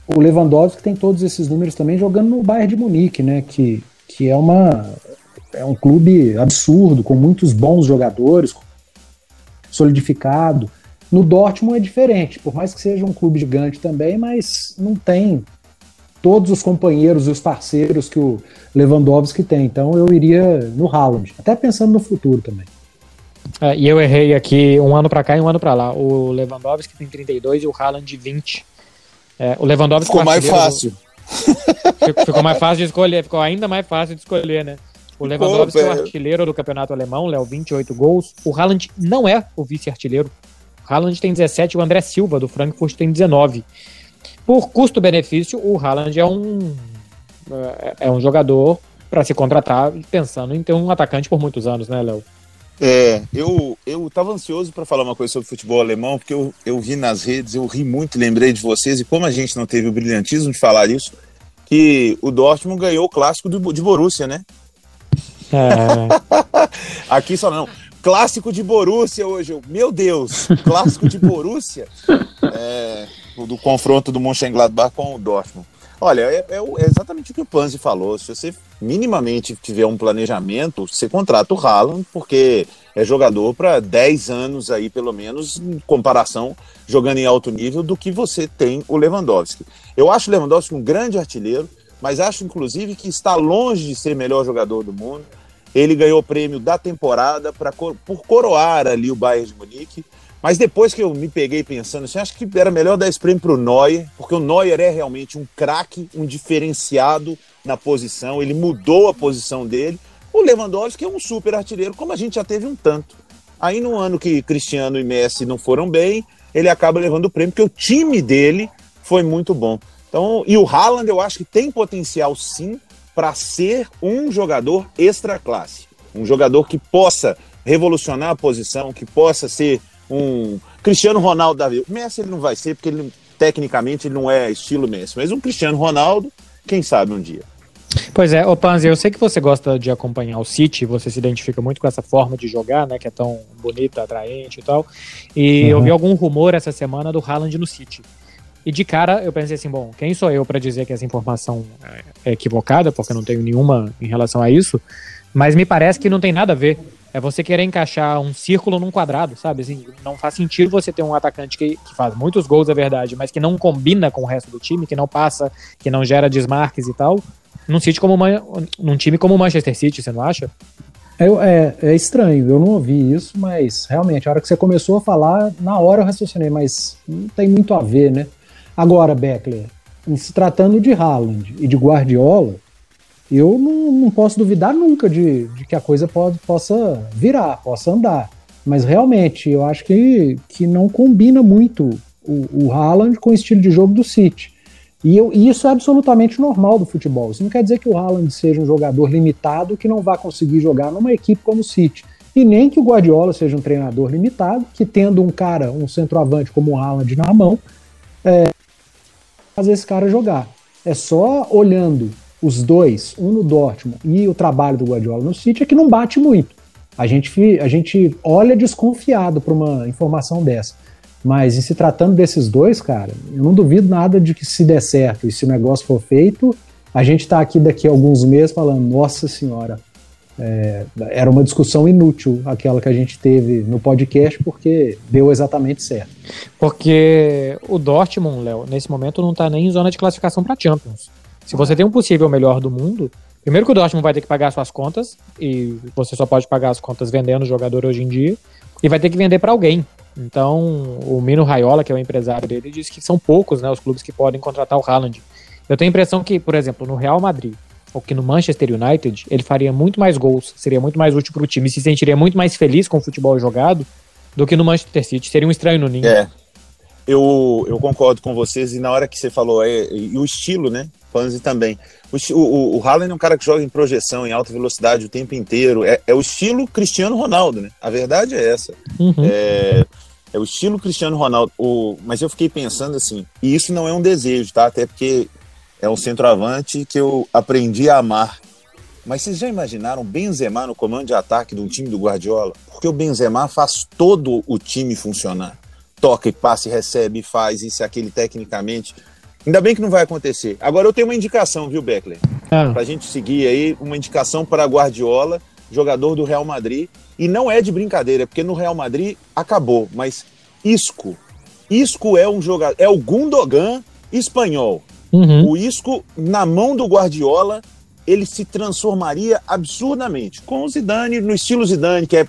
o 0.08 0.18
Lewandowski 0.18 0.82
tem 0.82 0.96
todos 0.96 1.22
esses 1.22 1.48
números 1.48 1.76
também 1.76 1.96
jogando 1.96 2.28
no 2.28 2.42
Bayern 2.42 2.66
de 2.66 2.76
Munique, 2.76 3.22
né? 3.22 3.40
Que, 3.46 3.84
que 4.08 4.28
é, 4.28 4.34
uma, 4.34 4.92
é 5.54 5.64
um 5.64 5.74
clube 5.74 6.36
absurdo, 6.36 7.02
com 7.02 7.14
muitos 7.14 7.52
bons 7.52 7.86
jogadores, 7.86 8.54
solidificado. 9.70 10.70
No 11.10 11.24
Dortmund 11.24 11.76
é 11.76 11.80
diferente, 11.80 12.38
por 12.38 12.54
mais 12.54 12.72
que 12.72 12.80
seja 12.80 13.04
um 13.04 13.12
clube 13.12 13.40
gigante 13.40 13.78
também, 13.78 14.16
mas 14.16 14.74
não 14.78 14.94
tem 14.94 15.44
todos 16.22 16.50
os 16.50 16.62
companheiros 16.62 17.26
e 17.26 17.30
os 17.30 17.40
parceiros 17.40 18.08
que 18.08 18.18
o 18.18 18.40
Lewandowski 18.74 19.42
tem. 19.42 19.64
Então 19.64 19.92
eu 19.94 20.12
iria 20.12 20.58
no 20.76 20.88
Haaland, 20.94 21.34
até 21.38 21.56
pensando 21.56 21.92
no 21.92 22.00
futuro 22.00 22.40
também. 22.40 22.66
É, 23.60 23.76
e 23.76 23.88
eu 23.88 24.00
errei 24.00 24.34
aqui 24.34 24.78
um 24.78 24.94
ano 24.94 25.08
para 25.08 25.24
cá 25.24 25.36
e 25.36 25.40
um 25.40 25.48
ano 25.48 25.58
para 25.58 25.74
lá. 25.74 25.92
O 25.92 26.30
Lewandowski 26.30 26.96
tem 26.96 27.06
32 27.06 27.62
e 27.62 27.66
o 27.66 27.72
Haaland 27.76 28.16
20. 28.16 28.64
É, 29.38 29.56
o 29.58 29.66
Lewandowski 29.66 30.06
ficou 30.06 30.24
mais 30.24 30.46
fácil. 30.46 30.92
Ficou, 32.04 32.24
ficou 32.24 32.42
mais 32.42 32.58
fácil 32.58 32.78
de 32.78 32.84
escolher, 32.84 33.22
ficou 33.22 33.40
ainda 33.40 33.68
mais 33.68 33.86
fácil 33.86 34.16
de 34.16 34.22
escolher, 34.22 34.64
né? 34.64 34.76
O 35.20 35.26
Lewandowski 35.26 35.72
Pô, 35.72 35.78
é 35.80 35.88
o 35.88 35.92
artilheiro 36.00 36.46
do 36.46 36.54
campeonato 36.54 36.94
alemão, 36.94 37.26
Léo, 37.26 37.44
28 37.44 37.94
gols. 37.94 38.34
O 38.42 38.58
Haaland 38.58 38.90
não 38.96 39.28
é 39.28 39.46
o 39.54 39.62
vice-artilheiro. 39.62 40.30
O 40.82 40.92
Haaland 40.92 41.20
tem 41.20 41.30
17 41.30 41.76
e 41.76 41.78
o 41.78 41.82
André 41.82 42.00
Silva, 42.00 42.40
do 42.40 42.48
Frankfurt, 42.48 42.96
tem 42.96 43.12
19. 43.12 43.62
Por 44.46 44.70
custo-benefício, 44.70 45.60
o 45.62 45.78
Haaland 45.78 46.18
é 46.18 46.24
um, 46.24 46.74
é, 47.50 47.96
é 48.00 48.10
um 48.10 48.18
jogador 48.18 48.78
para 49.10 49.22
se 49.22 49.34
contratar 49.34 49.92
pensando 50.10 50.54
em 50.54 50.62
ter 50.62 50.72
um 50.72 50.90
atacante 50.90 51.28
por 51.28 51.38
muitos 51.38 51.66
anos, 51.66 51.86
né, 51.86 52.00
Léo? 52.02 52.24
É, 52.80 53.20
eu, 53.34 53.76
eu 53.84 54.08
tava 54.08 54.32
ansioso 54.32 54.72
para 54.72 54.86
falar 54.86 55.02
uma 55.02 55.14
coisa 55.14 55.30
sobre 55.30 55.46
futebol 55.46 55.82
alemão, 55.82 56.16
porque 56.16 56.32
eu, 56.32 56.54
eu 56.64 56.80
vi 56.80 56.96
nas 56.96 57.24
redes, 57.24 57.54
eu 57.54 57.66
ri 57.66 57.84
muito, 57.84 58.18
lembrei 58.18 58.54
de 58.54 58.62
vocês, 58.62 59.00
e 59.00 59.04
como 59.04 59.26
a 59.26 59.30
gente 59.30 59.54
não 59.54 59.66
teve 59.66 59.86
o 59.86 59.92
brilhantismo 59.92 60.50
de 60.50 60.58
falar 60.58 60.88
isso, 60.88 61.12
que 61.66 62.16
o 62.22 62.30
Dortmund 62.30 62.80
ganhou 62.80 63.04
o 63.04 63.08
clássico 63.08 63.50
do, 63.50 63.70
de 63.70 63.82
Borussia, 63.82 64.26
né? 64.26 64.42
É. 65.52 66.08
Aqui 67.08 67.36
só 67.36 67.50
não. 67.50 67.68
Clássico 68.02 68.52
de 68.52 68.62
Borussia 68.62 69.26
hoje. 69.26 69.58
Meu 69.68 69.92
Deus, 69.92 70.48
clássico 70.64 71.08
de 71.08 71.18
Borussia. 71.18 71.86
É, 72.54 73.06
do 73.36 73.58
confronto 73.58 74.10
do 74.10 74.18
Mönchengladbach 74.18 74.94
com 74.94 75.14
o 75.14 75.18
Dortmund. 75.18 75.66
Olha, 76.00 76.22
é, 76.22 76.46
é, 76.48 76.56
é, 76.56 76.86
exatamente 76.86 77.30
o 77.30 77.34
que 77.34 77.42
o 77.42 77.44
Panzi 77.44 77.76
falou. 77.76 78.16
Se 78.16 78.34
você 78.34 78.54
minimamente 78.80 79.54
tiver 79.54 79.84
um 79.84 79.98
planejamento, 79.98 80.88
você 80.88 81.10
contrata 81.10 81.52
o 81.52 81.58
Haaland, 81.58 82.06
porque 82.10 82.66
é 82.96 83.04
jogador 83.04 83.54
para 83.54 83.80
10 83.80 84.30
anos 84.30 84.70
aí, 84.70 84.88
pelo 84.88 85.12
menos, 85.12 85.58
em 85.58 85.78
comparação, 85.86 86.56
jogando 86.86 87.18
em 87.18 87.26
alto 87.26 87.50
nível, 87.50 87.82
do 87.82 87.98
que 87.98 88.10
você 88.10 88.48
tem 88.48 88.82
o 88.88 88.96
Lewandowski. 88.96 89.66
Eu 89.94 90.10
acho 90.10 90.30
o 90.30 90.32
Lewandowski 90.32 90.74
um 90.74 90.80
grande 90.80 91.18
artilheiro, 91.18 91.68
mas 92.00 92.18
acho, 92.18 92.44
inclusive, 92.44 92.96
que 92.96 93.08
está 93.08 93.34
longe 93.34 93.86
de 93.86 93.94
ser 93.94 94.16
melhor 94.16 94.42
jogador 94.42 94.82
do 94.82 94.94
mundo. 94.94 95.26
Ele 95.74 95.94
ganhou 95.94 96.18
o 96.18 96.22
prêmio 96.22 96.58
da 96.58 96.76
temporada 96.76 97.52
pra, 97.52 97.72
por 97.72 98.22
coroar 98.26 98.86
ali 98.86 99.10
o 99.10 99.16
Bayern 99.16 99.46
de 99.46 99.54
Munique. 99.54 100.04
Mas 100.42 100.56
depois 100.56 100.94
que 100.94 101.02
eu 101.02 101.12
me 101.14 101.28
peguei 101.28 101.62
pensando 101.62 102.04
assim, 102.04 102.18
acho 102.18 102.34
que 102.34 102.48
era 102.58 102.70
melhor 102.70 102.96
dar 102.96 103.08
esse 103.08 103.20
prêmio 103.20 103.40
para 103.40 103.52
o 103.52 103.56
Neuer, 103.58 104.08
porque 104.16 104.34
o 104.34 104.40
Neuer 104.40 104.80
é 104.80 104.88
realmente 104.88 105.38
um 105.38 105.46
craque, 105.54 106.08
um 106.14 106.24
diferenciado 106.24 107.38
na 107.64 107.76
posição, 107.76 108.42
ele 108.42 108.54
mudou 108.54 109.08
a 109.08 109.14
posição 109.14 109.66
dele. 109.66 109.98
O 110.32 110.40
Lewandowski 110.40 111.04
é 111.04 111.08
um 111.08 111.20
super 111.20 111.54
artilheiro, 111.54 111.94
como 111.94 112.12
a 112.12 112.16
gente 112.16 112.36
já 112.36 112.44
teve 112.44 112.66
um 112.66 112.74
tanto. 112.74 113.16
Aí 113.60 113.80
no 113.80 113.96
ano 113.96 114.18
que 114.18 114.40
Cristiano 114.40 114.98
e 114.98 115.04
Messi 115.04 115.44
não 115.44 115.58
foram 115.58 115.90
bem, 115.90 116.24
ele 116.54 116.70
acaba 116.70 116.98
levando 116.98 117.26
o 117.26 117.30
prêmio, 117.30 117.52
porque 117.52 117.62
o 117.62 117.68
time 117.68 118.22
dele 118.22 118.70
foi 119.02 119.22
muito 119.22 119.52
bom. 119.52 119.78
Então, 120.08 120.42
e 120.46 120.56
o 120.56 120.66
Haaland 120.66 121.08
eu 121.08 121.20
acho 121.20 121.38
que 121.38 121.44
tem 121.44 121.70
potencial 121.70 122.34
sim 122.34 122.80
para 123.14 123.34
ser 123.34 123.88
um 124.02 124.30
jogador 124.30 124.86
extra 124.98 125.38
classe, 125.38 125.86
um 126.14 126.24
jogador 126.24 126.66
que 126.66 126.78
possa 126.78 127.36
revolucionar 127.64 128.30
a 128.30 128.36
posição, 128.36 128.92
que 128.92 129.04
possa 129.04 129.48
ser 129.48 129.80
um 130.10 130.58
Cristiano 130.82 131.20
Ronaldo 131.20 131.58
da 131.58 131.68
vida. 131.68 131.84
Messi 131.88 132.20
ele 132.20 132.30
não 132.30 132.40
vai 132.40 132.56
ser, 132.56 132.74
porque 132.74 132.88
ele, 132.88 133.12
tecnicamente 133.38 134.08
ele 134.08 134.14
não 134.14 134.30
é 134.30 134.50
estilo 134.50 134.88
Messi, 134.88 135.16
mas 135.16 135.30
um 135.30 135.40
Cristiano 135.40 135.76
Ronaldo, 135.76 136.32
quem 136.66 136.82
sabe 136.82 137.12
um 137.12 137.20
dia. 137.20 137.42
Pois 138.14 138.32
é, 138.32 138.46
ô 138.46 138.56
Panzi, 138.56 138.86
eu 138.86 138.94
sei 138.94 139.10
que 139.10 139.18
você 139.18 139.40
gosta 139.40 139.78
de 139.78 139.90
acompanhar 139.90 140.38
o 140.38 140.44
City, 140.44 140.86
você 140.86 141.10
se 141.10 141.18
identifica 141.18 141.60
muito 141.60 141.80
com 141.80 141.88
essa 141.88 142.00
forma 142.00 142.36
de 142.36 142.46
jogar, 142.46 142.86
né, 142.86 142.98
que 142.98 143.08
é 143.08 143.10
tão 143.10 143.40
bonita, 143.60 144.02
atraente 144.02 144.60
e 144.60 144.62
tal. 144.62 144.86
E 145.34 145.64
uhum. 145.64 145.70
eu 145.70 145.82
vi 145.82 145.90
algum 145.90 146.14
rumor 146.14 146.54
essa 146.54 146.70
semana 146.70 147.12
do 147.12 147.18
Haaland 147.18 147.56
no 147.58 147.66
City. 147.66 148.00
E 148.64 148.70
de 148.70 148.84
cara 148.84 149.22
eu 149.22 149.32
pensei 149.32 149.54
assim, 149.54 149.70
bom, 149.70 149.90
quem 149.96 150.12
sou 150.14 150.30
eu 150.30 150.44
para 150.44 150.58
dizer 150.58 150.84
que 150.86 150.92
essa 150.92 151.04
informação 151.04 151.64
é 152.24 152.32
equivocada, 152.32 152.92
porque 152.92 153.14
não 153.14 153.22
tenho 153.22 153.42
nenhuma 153.42 153.92
em 154.00 154.06
relação 154.06 154.42
a 154.42 154.50
isso, 154.50 154.80
mas 155.32 155.54
me 155.54 155.64
parece 155.64 155.98
que 155.98 156.10
não 156.10 156.20
tem 156.20 156.32
nada 156.32 156.52
a 156.52 156.56
ver. 156.56 156.78
É 157.12 157.20
você 157.20 157.42
querer 157.42 157.64
encaixar 157.64 158.20
um 158.20 158.32
círculo 158.32 158.78
num 158.78 158.90
quadrado, 158.90 159.34
sabe? 159.34 159.62
Assim, 159.62 159.84
não 160.04 160.16
faz 160.16 160.34
sentido 160.34 160.70
você 160.70 160.92
ter 160.92 161.02
um 161.02 161.12
atacante 161.12 161.58
que, 161.58 161.70
que 161.76 161.94
faz 161.96 162.14
muitos 162.14 162.46
gols, 162.46 162.68
é 162.68 162.74
verdade, 162.74 163.16
mas 163.16 163.32
que 163.32 163.40
não 163.40 163.58
combina 163.58 164.12
com 164.12 164.22
o 164.22 164.26
resto 164.26 164.48
do 164.48 164.60
time, 164.60 164.86
que 164.86 164.94
não 164.94 165.08
passa, 165.08 165.50
que 165.78 165.90
não 165.90 166.04
gera 166.04 166.30
desmarques 166.30 166.86
e 166.86 166.94
tal, 166.94 167.18
num, 167.66 167.80
City 167.80 168.00
como 168.00 168.14
uma, 168.14 168.42
num 168.78 168.96
time 168.96 169.18
como 169.18 169.34
o 169.34 169.38
Manchester 169.38 169.76
City, 169.76 170.02
você 170.02 170.12
não 170.12 170.22
acha? 170.22 170.50
É, 171.18 171.26
é, 171.26 171.76
é, 171.82 171.94
estranho, 171.94 172.48
eu 172.48 172.58
não 172.58 172.68
ouvi 172.68 173.12
isso, 173.12 173.38
mas 173.38 173.86
realmente, 173.86 174.26
a 174.26 174.32
hora 174.32 174.40
que 174.40 174.48
você 174.48 174.56
começou 174.56 174.96
a 174.96 175.00
falar, 175.00 175.52
na 175.60 175.78
hora 175.78 176.00
eu 176.00 176.06
raciocinei, 176.06 176.48
mas 176.48 176.96
não 177.06 177.28
tem 177.28 177.48
muito 177.48 177.74
a 177.74 177.82
ver, 177.82 178.10
né? 178.10 178.26
Agora, 178.80 179.14
Beckler, 179.14 179.66
em 180.08 180.16
se 180.16 180.32
tratando 180.32 180.80
de 180.80 180.94
Haaland 180.94 181.54
e 181.58 181.68
de 181.68 181.76
Guardiola, 181.76 182.54
eu 183.30 183.58
não, 183.58 183.92
não 183.92 184.10
posso 184.10 184.38
duvidar 184.38 184.72
nunca 184.72 185.06
de, 185.06 185.48
de, 185.48 185.66
que 185.66 185.76
a 185.76 185.80
coisa 185.82 186.08
pode, 186.08 186.38
possa 186.38 187.06
virar, 187.12 187.58
possa 187.58 187.90
andar. 187.90 188.30
Mas 188.64 188.82
realmente, 188.82 189.50
eu 189.50 189.66
acho 189.66 189.84
que, 189.84 190.38
que 190.48 190.66
não 190.66 190.88
combina 190.88 191.42
muito 191.42 191.90
o, 192.24 192.46
o 192.68 192.72
Haaland 192.72 193.20
com 193.20 193.28
o 193.28 193.34
estilo 193.34 193.60
de 193.60 193.70
jogo 193.70 193.92
do 193.92 194.02
City. 194.02 194.50
E, 195.04 195.14
eu, 195.14 195.30
e, 195.30 195.50
isso 195.50 195.68
é 195.68 195.70
absolutamente 195.72 196.40
normal 196.40 196.78
do 196.78 196.86
futebol. 196.86 197.32
Isso 197.32 197.42
não 197.42 197.50
quer 197.50 197.62
dizer 197.62 197.80
que 197.80 197.88
o 197.88 197.98
Haaland 197.98 198.30
seja 198.32 198.62
um 198.62 198.66
jogador 198.66 199.10
limitado 199.10 199.76
que 199.76 199.88
não 199.88 199.98
vai 199.98 200.16
conseguir 200.16 200.60
jogar 200.60 200.90
numa 200.90 201.12
equipe 201.12 201.42
como 201.44 201.60
o 201.60 201.64
City. 201.64 202.02
E 202.34 202.46
nem 202.46 202.70
que 202.70 202.80
o 202.80 202.82
Guardiola 202.82 203.34
seja 203.34 203.58
um 203.58 203.60
treinador 203.60 204.10
limitado, 204.10 204.64
que 204.72 204.86
tendo 204.86 205.22
um 205.22 205.28
cara, 205.28 205.70
um 205.70 205.86
centroavante 205.86 206.50
como 206.50 206.70
o 206.70 206.78
Haaland 206.78 207.14
na 207.14 207.34
mão, 207.34 207.58
é, 208.24 208.44
fazer 209.54 209.72
esse 209.72 209.86
cara 209.86 210.08
jogar. 210.08 210.48
É 210.84 210.94
só 210.94 211.46
olhando 211.50 212.10
os 212.42 212.62
dois, 212.62 213.14
um 213.18 213.30
no 213.30 213.42
Dortmund 213.42 213.98
e 214.04 214.26
o 214.26 214.34
trabalho 214.34 214.78
do 214.78 214.84
Guardiola 214.86 215.22
no 215.22 215.34
City, 215.34 215.62
é 215.62 215.66
que 215.66 215.74
não 215.74 215.88
bate 215.88 216.18
muito. 216.18 216.54
A 216.96 217.06
gente, 217.06 217.58
a 217.60 217.68
gente 217.68 218.16
olha 218.24 218.56
desconfiado 218.56 219.40
para 219.40 219.52
uma 219.52 219.88
informação 219.88 220.42
dessa. 220.42 220.74
Mas 221.22 221.56
em 221.56 221.60
se 221.60 221.74
tratando 221.74 222.14
desses 222.14 222.48
dois, 222.48 222.80
cara, 222.80 223.12
eu 223.32 223.42
não 223.42 223.52
duvido 223.52 223.88
nada 223.88 224.18
de 224.18 224.34
que 224.34 224.44
se 224.44 224.64
der 224.64 224.80
certo 224.80 225.26
e 225.26 225.32
se 225.32 225.44
o 225.44 225.48
negócio 225.48 225.86
for 225.86 226.00
feito, 226.00 226.56
a 226.94 227.04
gente 227.04 227.20
está 227.20 227.40
aqui 227.40 227.58
daqui 227.58 227.86
a 227.86 227.90
alguns 227.90 228.24
meses 228.24 228.52
falando, 228.52 228.80
nossa 228.80 229.28
senhora, 229.28 229.78
é, 230.40 230.86
era 231.10 231.30
uma 231.30 231.44
discussão 231.44 231.86
inútil 231.86 232.40
aquela 232.46 232.80
que 232.80 232.88
a 232.88 232.92
gente 232.92 233.18
teve 233.18 233.60
no 233.60 233.78
podcast, 233.78 234.42
porque 234.42 234.96
deu 235.10 235.30
exatamente 235.30 235.82
certo. 235.82 236.10
Porque 236.58 237.58
o 237.68 237.78
Dortmund, 237.78 238.42
Léo, 238.42 238.64
nesse 238.68 238.90
momento 238.90 239.20
não 239.20 239.32
está 239.32 239.50
nem 239.50 239.66
em 239.66 239.70
zona 239.70 239.90
de 239.90 239.98
classificação 239.98 240.42
para 240.42 240.56
Champions. 240.58 241.10
Se 241.44 241.56
você 241.56 241.76
tem 241.76 241.84
um 241.84 241.90
possível 241.90 242.28
melhor 242.28 242.58
do 242.58 242.70
mundo, 242.70 243.10
primeiro 243.42 243.66
que 243.66 243.72
o 243.72 243.74
Dortmund 243.74 244.02
vai 244.02 244.14
ter 244.14 244.22
que 244.22 244.26
pagar 244.26 244.50
suas 244.50 244.70
contas, 244.70 245.18
e 245.38 245.76
você 245.94 246.16
só 246.16 246.24
pode 246.24 246.48
pagar 246.48 246.70
as 246.70 246.80
contas 246.80 247.10
vendendo 247.10 247.42
o 247.42 247.46
jogador 247.46 247.84
hoje 247.84 248.02
em 248.02 248.08
dia, 248.08 248.34
e 248.82 248.88
vai 248.88 248.98
ter 248.98 249.10
que 249.10 249.18
vender 249.18 249.38
para 249.38 249.52
alguém. 249.52 249.84
Então, 250.16 250.98
o 251.06 251.20
Mino 251.20 251.44
Raiola, 251.44 251.84
que 251.84 251.92
é 251.92 251.94
o 251.94 251.98
empresário 251.98 252.48
dele, 252.48 252.70
disse 252.70 252.90
que 252.90 253.00
são 253.00 253.18
poucos 253.18 253.60
né, 253.60 253.70
os 253.70 253.78
clubes 253.78 254.02
que 254.02 254.10
podem 254.10 254.40
contratar 254.40 254.78
o 254.78 254.82
Haaland. 254.84 255.22
Eu 255.68 255.76
tenho 255.76 255.88
a 255.88 255.90
impressão 255.90 256.24
que, 256.24 256.40
por 256.40 256.54
exemplo, 256.54 256.86
no 256.86 256.96
Real 256.96 257.20
Madrid, 257.20 257.54
ou 257.92 258.00
que 258.00 258.14
no 258.14 258.22
Manchester 258.22 258.70
United, 258.72 259.26
ele 259.30 259.42
faria 259.42 259.72
muito 259.72 259.98
mais 259.98 260.16
gols, 260.16 260.54
seria 260.56 260.80
muito 260.80 260.98
mais 260.98 261.14
útil 261.14 261.32
para 261.32 261.42
o 261.42 261.46
time, 261.46 261.70
se 261.70 261.80
sentiria 261.80 262.16
muito 262.16 262.36
mais 262.36 262.56
feliz 262.56 262.86
com 262.88 262.98
o 262.98 263.00
futebol 263.00 263.38
jogado 263.38 263.86
do 264.36 264.46
que 264.46 264.56
no 264.56 264.64
Manchester 264.64 265.04
City. 265.04 265.28
Seria 265.28 265.48
um 265.48 265.50
estranho 265.50 265.80
no 265.80 265.88
ninho. 265.88 266.06
É. 266.06 266.28
Eu, 267.06 267.64
eu 267.68 267.78
concordo 267.78 268.22
com 268.22 268.34
vocês, 268.34 268.72
e 268.72 268.78
na 268.78 268.90
hora 268.90 269.08
que 269.08 269.18
você 269.18 269.30
falou, 269.30 269.64
é, 269.64 269.88
e 269.92 270.16
o 270.16 270.24
estilo, 270.24 270.70
né? 270.70 270.88
Panzi 271.12 271.40
também. 271.40 271.78
O, 272.12 272.34
o, 272.34 272.76
o 272.78 272.88
Haaland 272.88 273.10
é 273.10 273.14
um 273.14 273.18
cara 273.18 273.36
que 273.36 273.44
joga 273.44 273.62
em 273.62 273.68
projeção, 273.68 274.26
em 274.26 274.32
alta 274.32 274.52
velocidade 274.52 275.06
o 275.06 275.08
tempo 275.08 275.34
inteiro. 275.34 275.84
É, 275.84 276.00
é 276.06 276.14
o 276.14 276.20
estilo 276.20 276.66
Cristiano 276.66 277.16
Ronaldo, 277.16 277.60
né? 277.60 277.70
A 277.80 277.90
verdade 277.90 278.34
é 278.34 278.52
essa. 278.52 278.72
Uhum. 278.98 279.14
É, 279.24 279.84
é, 280.32 280.38
o 280.38 280.44
estilo 280.44 280.78
Cristiano 280.78 281.16
Ronaldo. 281.16 281.52
O, 281.58 281.96
mas 282.04 282.22
eu 282.22 282.28
fiquei 282.28 282.48
pensando 282.48 282.96
assim, 282.96 283.26
e 283.42 283.54
isso 283.54 283.72
não 283.72 283.88
é 283.88 283.92
um 283.92 284.00
desejo, 284.00 284.52
tá? 284.52 284.66
Até 284.66 284.86
porque 284.86 285.28
é 285.80 285.88
um 285.88 285.96
centroavante 285.96 286.84
que 286.84 286.98
eu 286.98 287.26
aprendi 287.32 287.88
a 287.88 287.98
amar. 287.98 288.38
Mas 289.04 289.22
vocês 289.22 289.38
já 289.38 289.48
imaginaram 289.48 290.04
Benzema 290.04 290.66
no 290.66 290.74
comando 290.74 291.06
de 291.06 291.14
ataque 291.14 291.54
de 291.54 291.60
um 291.60 291.66
time 291.66 291.88
do 291.88 291.98
Guardiola? 291.98 292.52
Porque 292.70 292.86
o 292.86 292.92
Benzema 292.92 293.48
faz 293.48 293.86
todo 293.96 294.44
o 294.46 294.58
time 294.58 294.94
funcionar. 294.94 295.58
Toca 296.00 296.28
e 296.28 296.32
passa 296.32 296.68
e 296.68 296.72
recebe, 296.72 297.22
faz 297.22 297.62
isso 297.62 297.82
e 297.82 297.84
aquele 297.84 298.10
tecnicamente. 298.10 298.94
Ainda 299.46 299.60
bem 299.60 299.74
que 299.74 299.80
não 299.80 299.88
vai 299.88 300.02
acontecer. 300.02 300.56
Agora 300.60 300.86
eu 300.86 300.92
tenho 300.92 301.06
uma 301.06 301.14
indicação, 301.14 301.68
viu, 301.68 301.80
Beckler? 301.80 302.18
Ah. 302.50 302.70
Pra 302.72 302.84
gente 302.84 303.06
seguir 303.06 303.46
aí, 303.46 303.76
uma 303.80 303.96
indicação 303.96 304.44
para 304.44 304.66
Guardiola, 304.66 305.40
jogador 305.72 306.14
do 306.14 306.24
Real 306.24 306.44
Madrid. 306.44 306.88
E 307.18 307.26
não 307.26 307.50
é 307.50 307.62
de 307.62 307.72
brincadeira, 307.72 308.26
porque 308.26 308.42
no 308.42 308.52
Real 308.52 308.74
Madrid 308.74 309.16
acabou, 309.34 309.88
mas 309.94 310.26
Isco. 310.64 311.16
Isco 311.70 312.18
é 312.18 312.28
um 312.28 312.40
jogador, 312.40 312.74
é 312.78 312.88
o 312.88 312.98
Gundogan 312.98 313.82
espanhol. 314.12 314.82
Uhum. 315.12 315.48
O 315.48 315.56
Isco, 315.56 316.04
na 316.16 316.46
mão 316.46 316.76
do 316.76 316.86
Guardiola, 316.86 317.60
ele 318.06 318.26
se 318.26 318.44
transformaria 318.44 319.40
absurdamente. 319.46 320.42
Com 320.42 320.64
o 320.64 320.68
Zidane, 320.68 321.20
no 321.20 321.34
estilo 321.34 321.66
Zidane, 321.66 322.06
que 322.06 322.16
é 322.16 322.28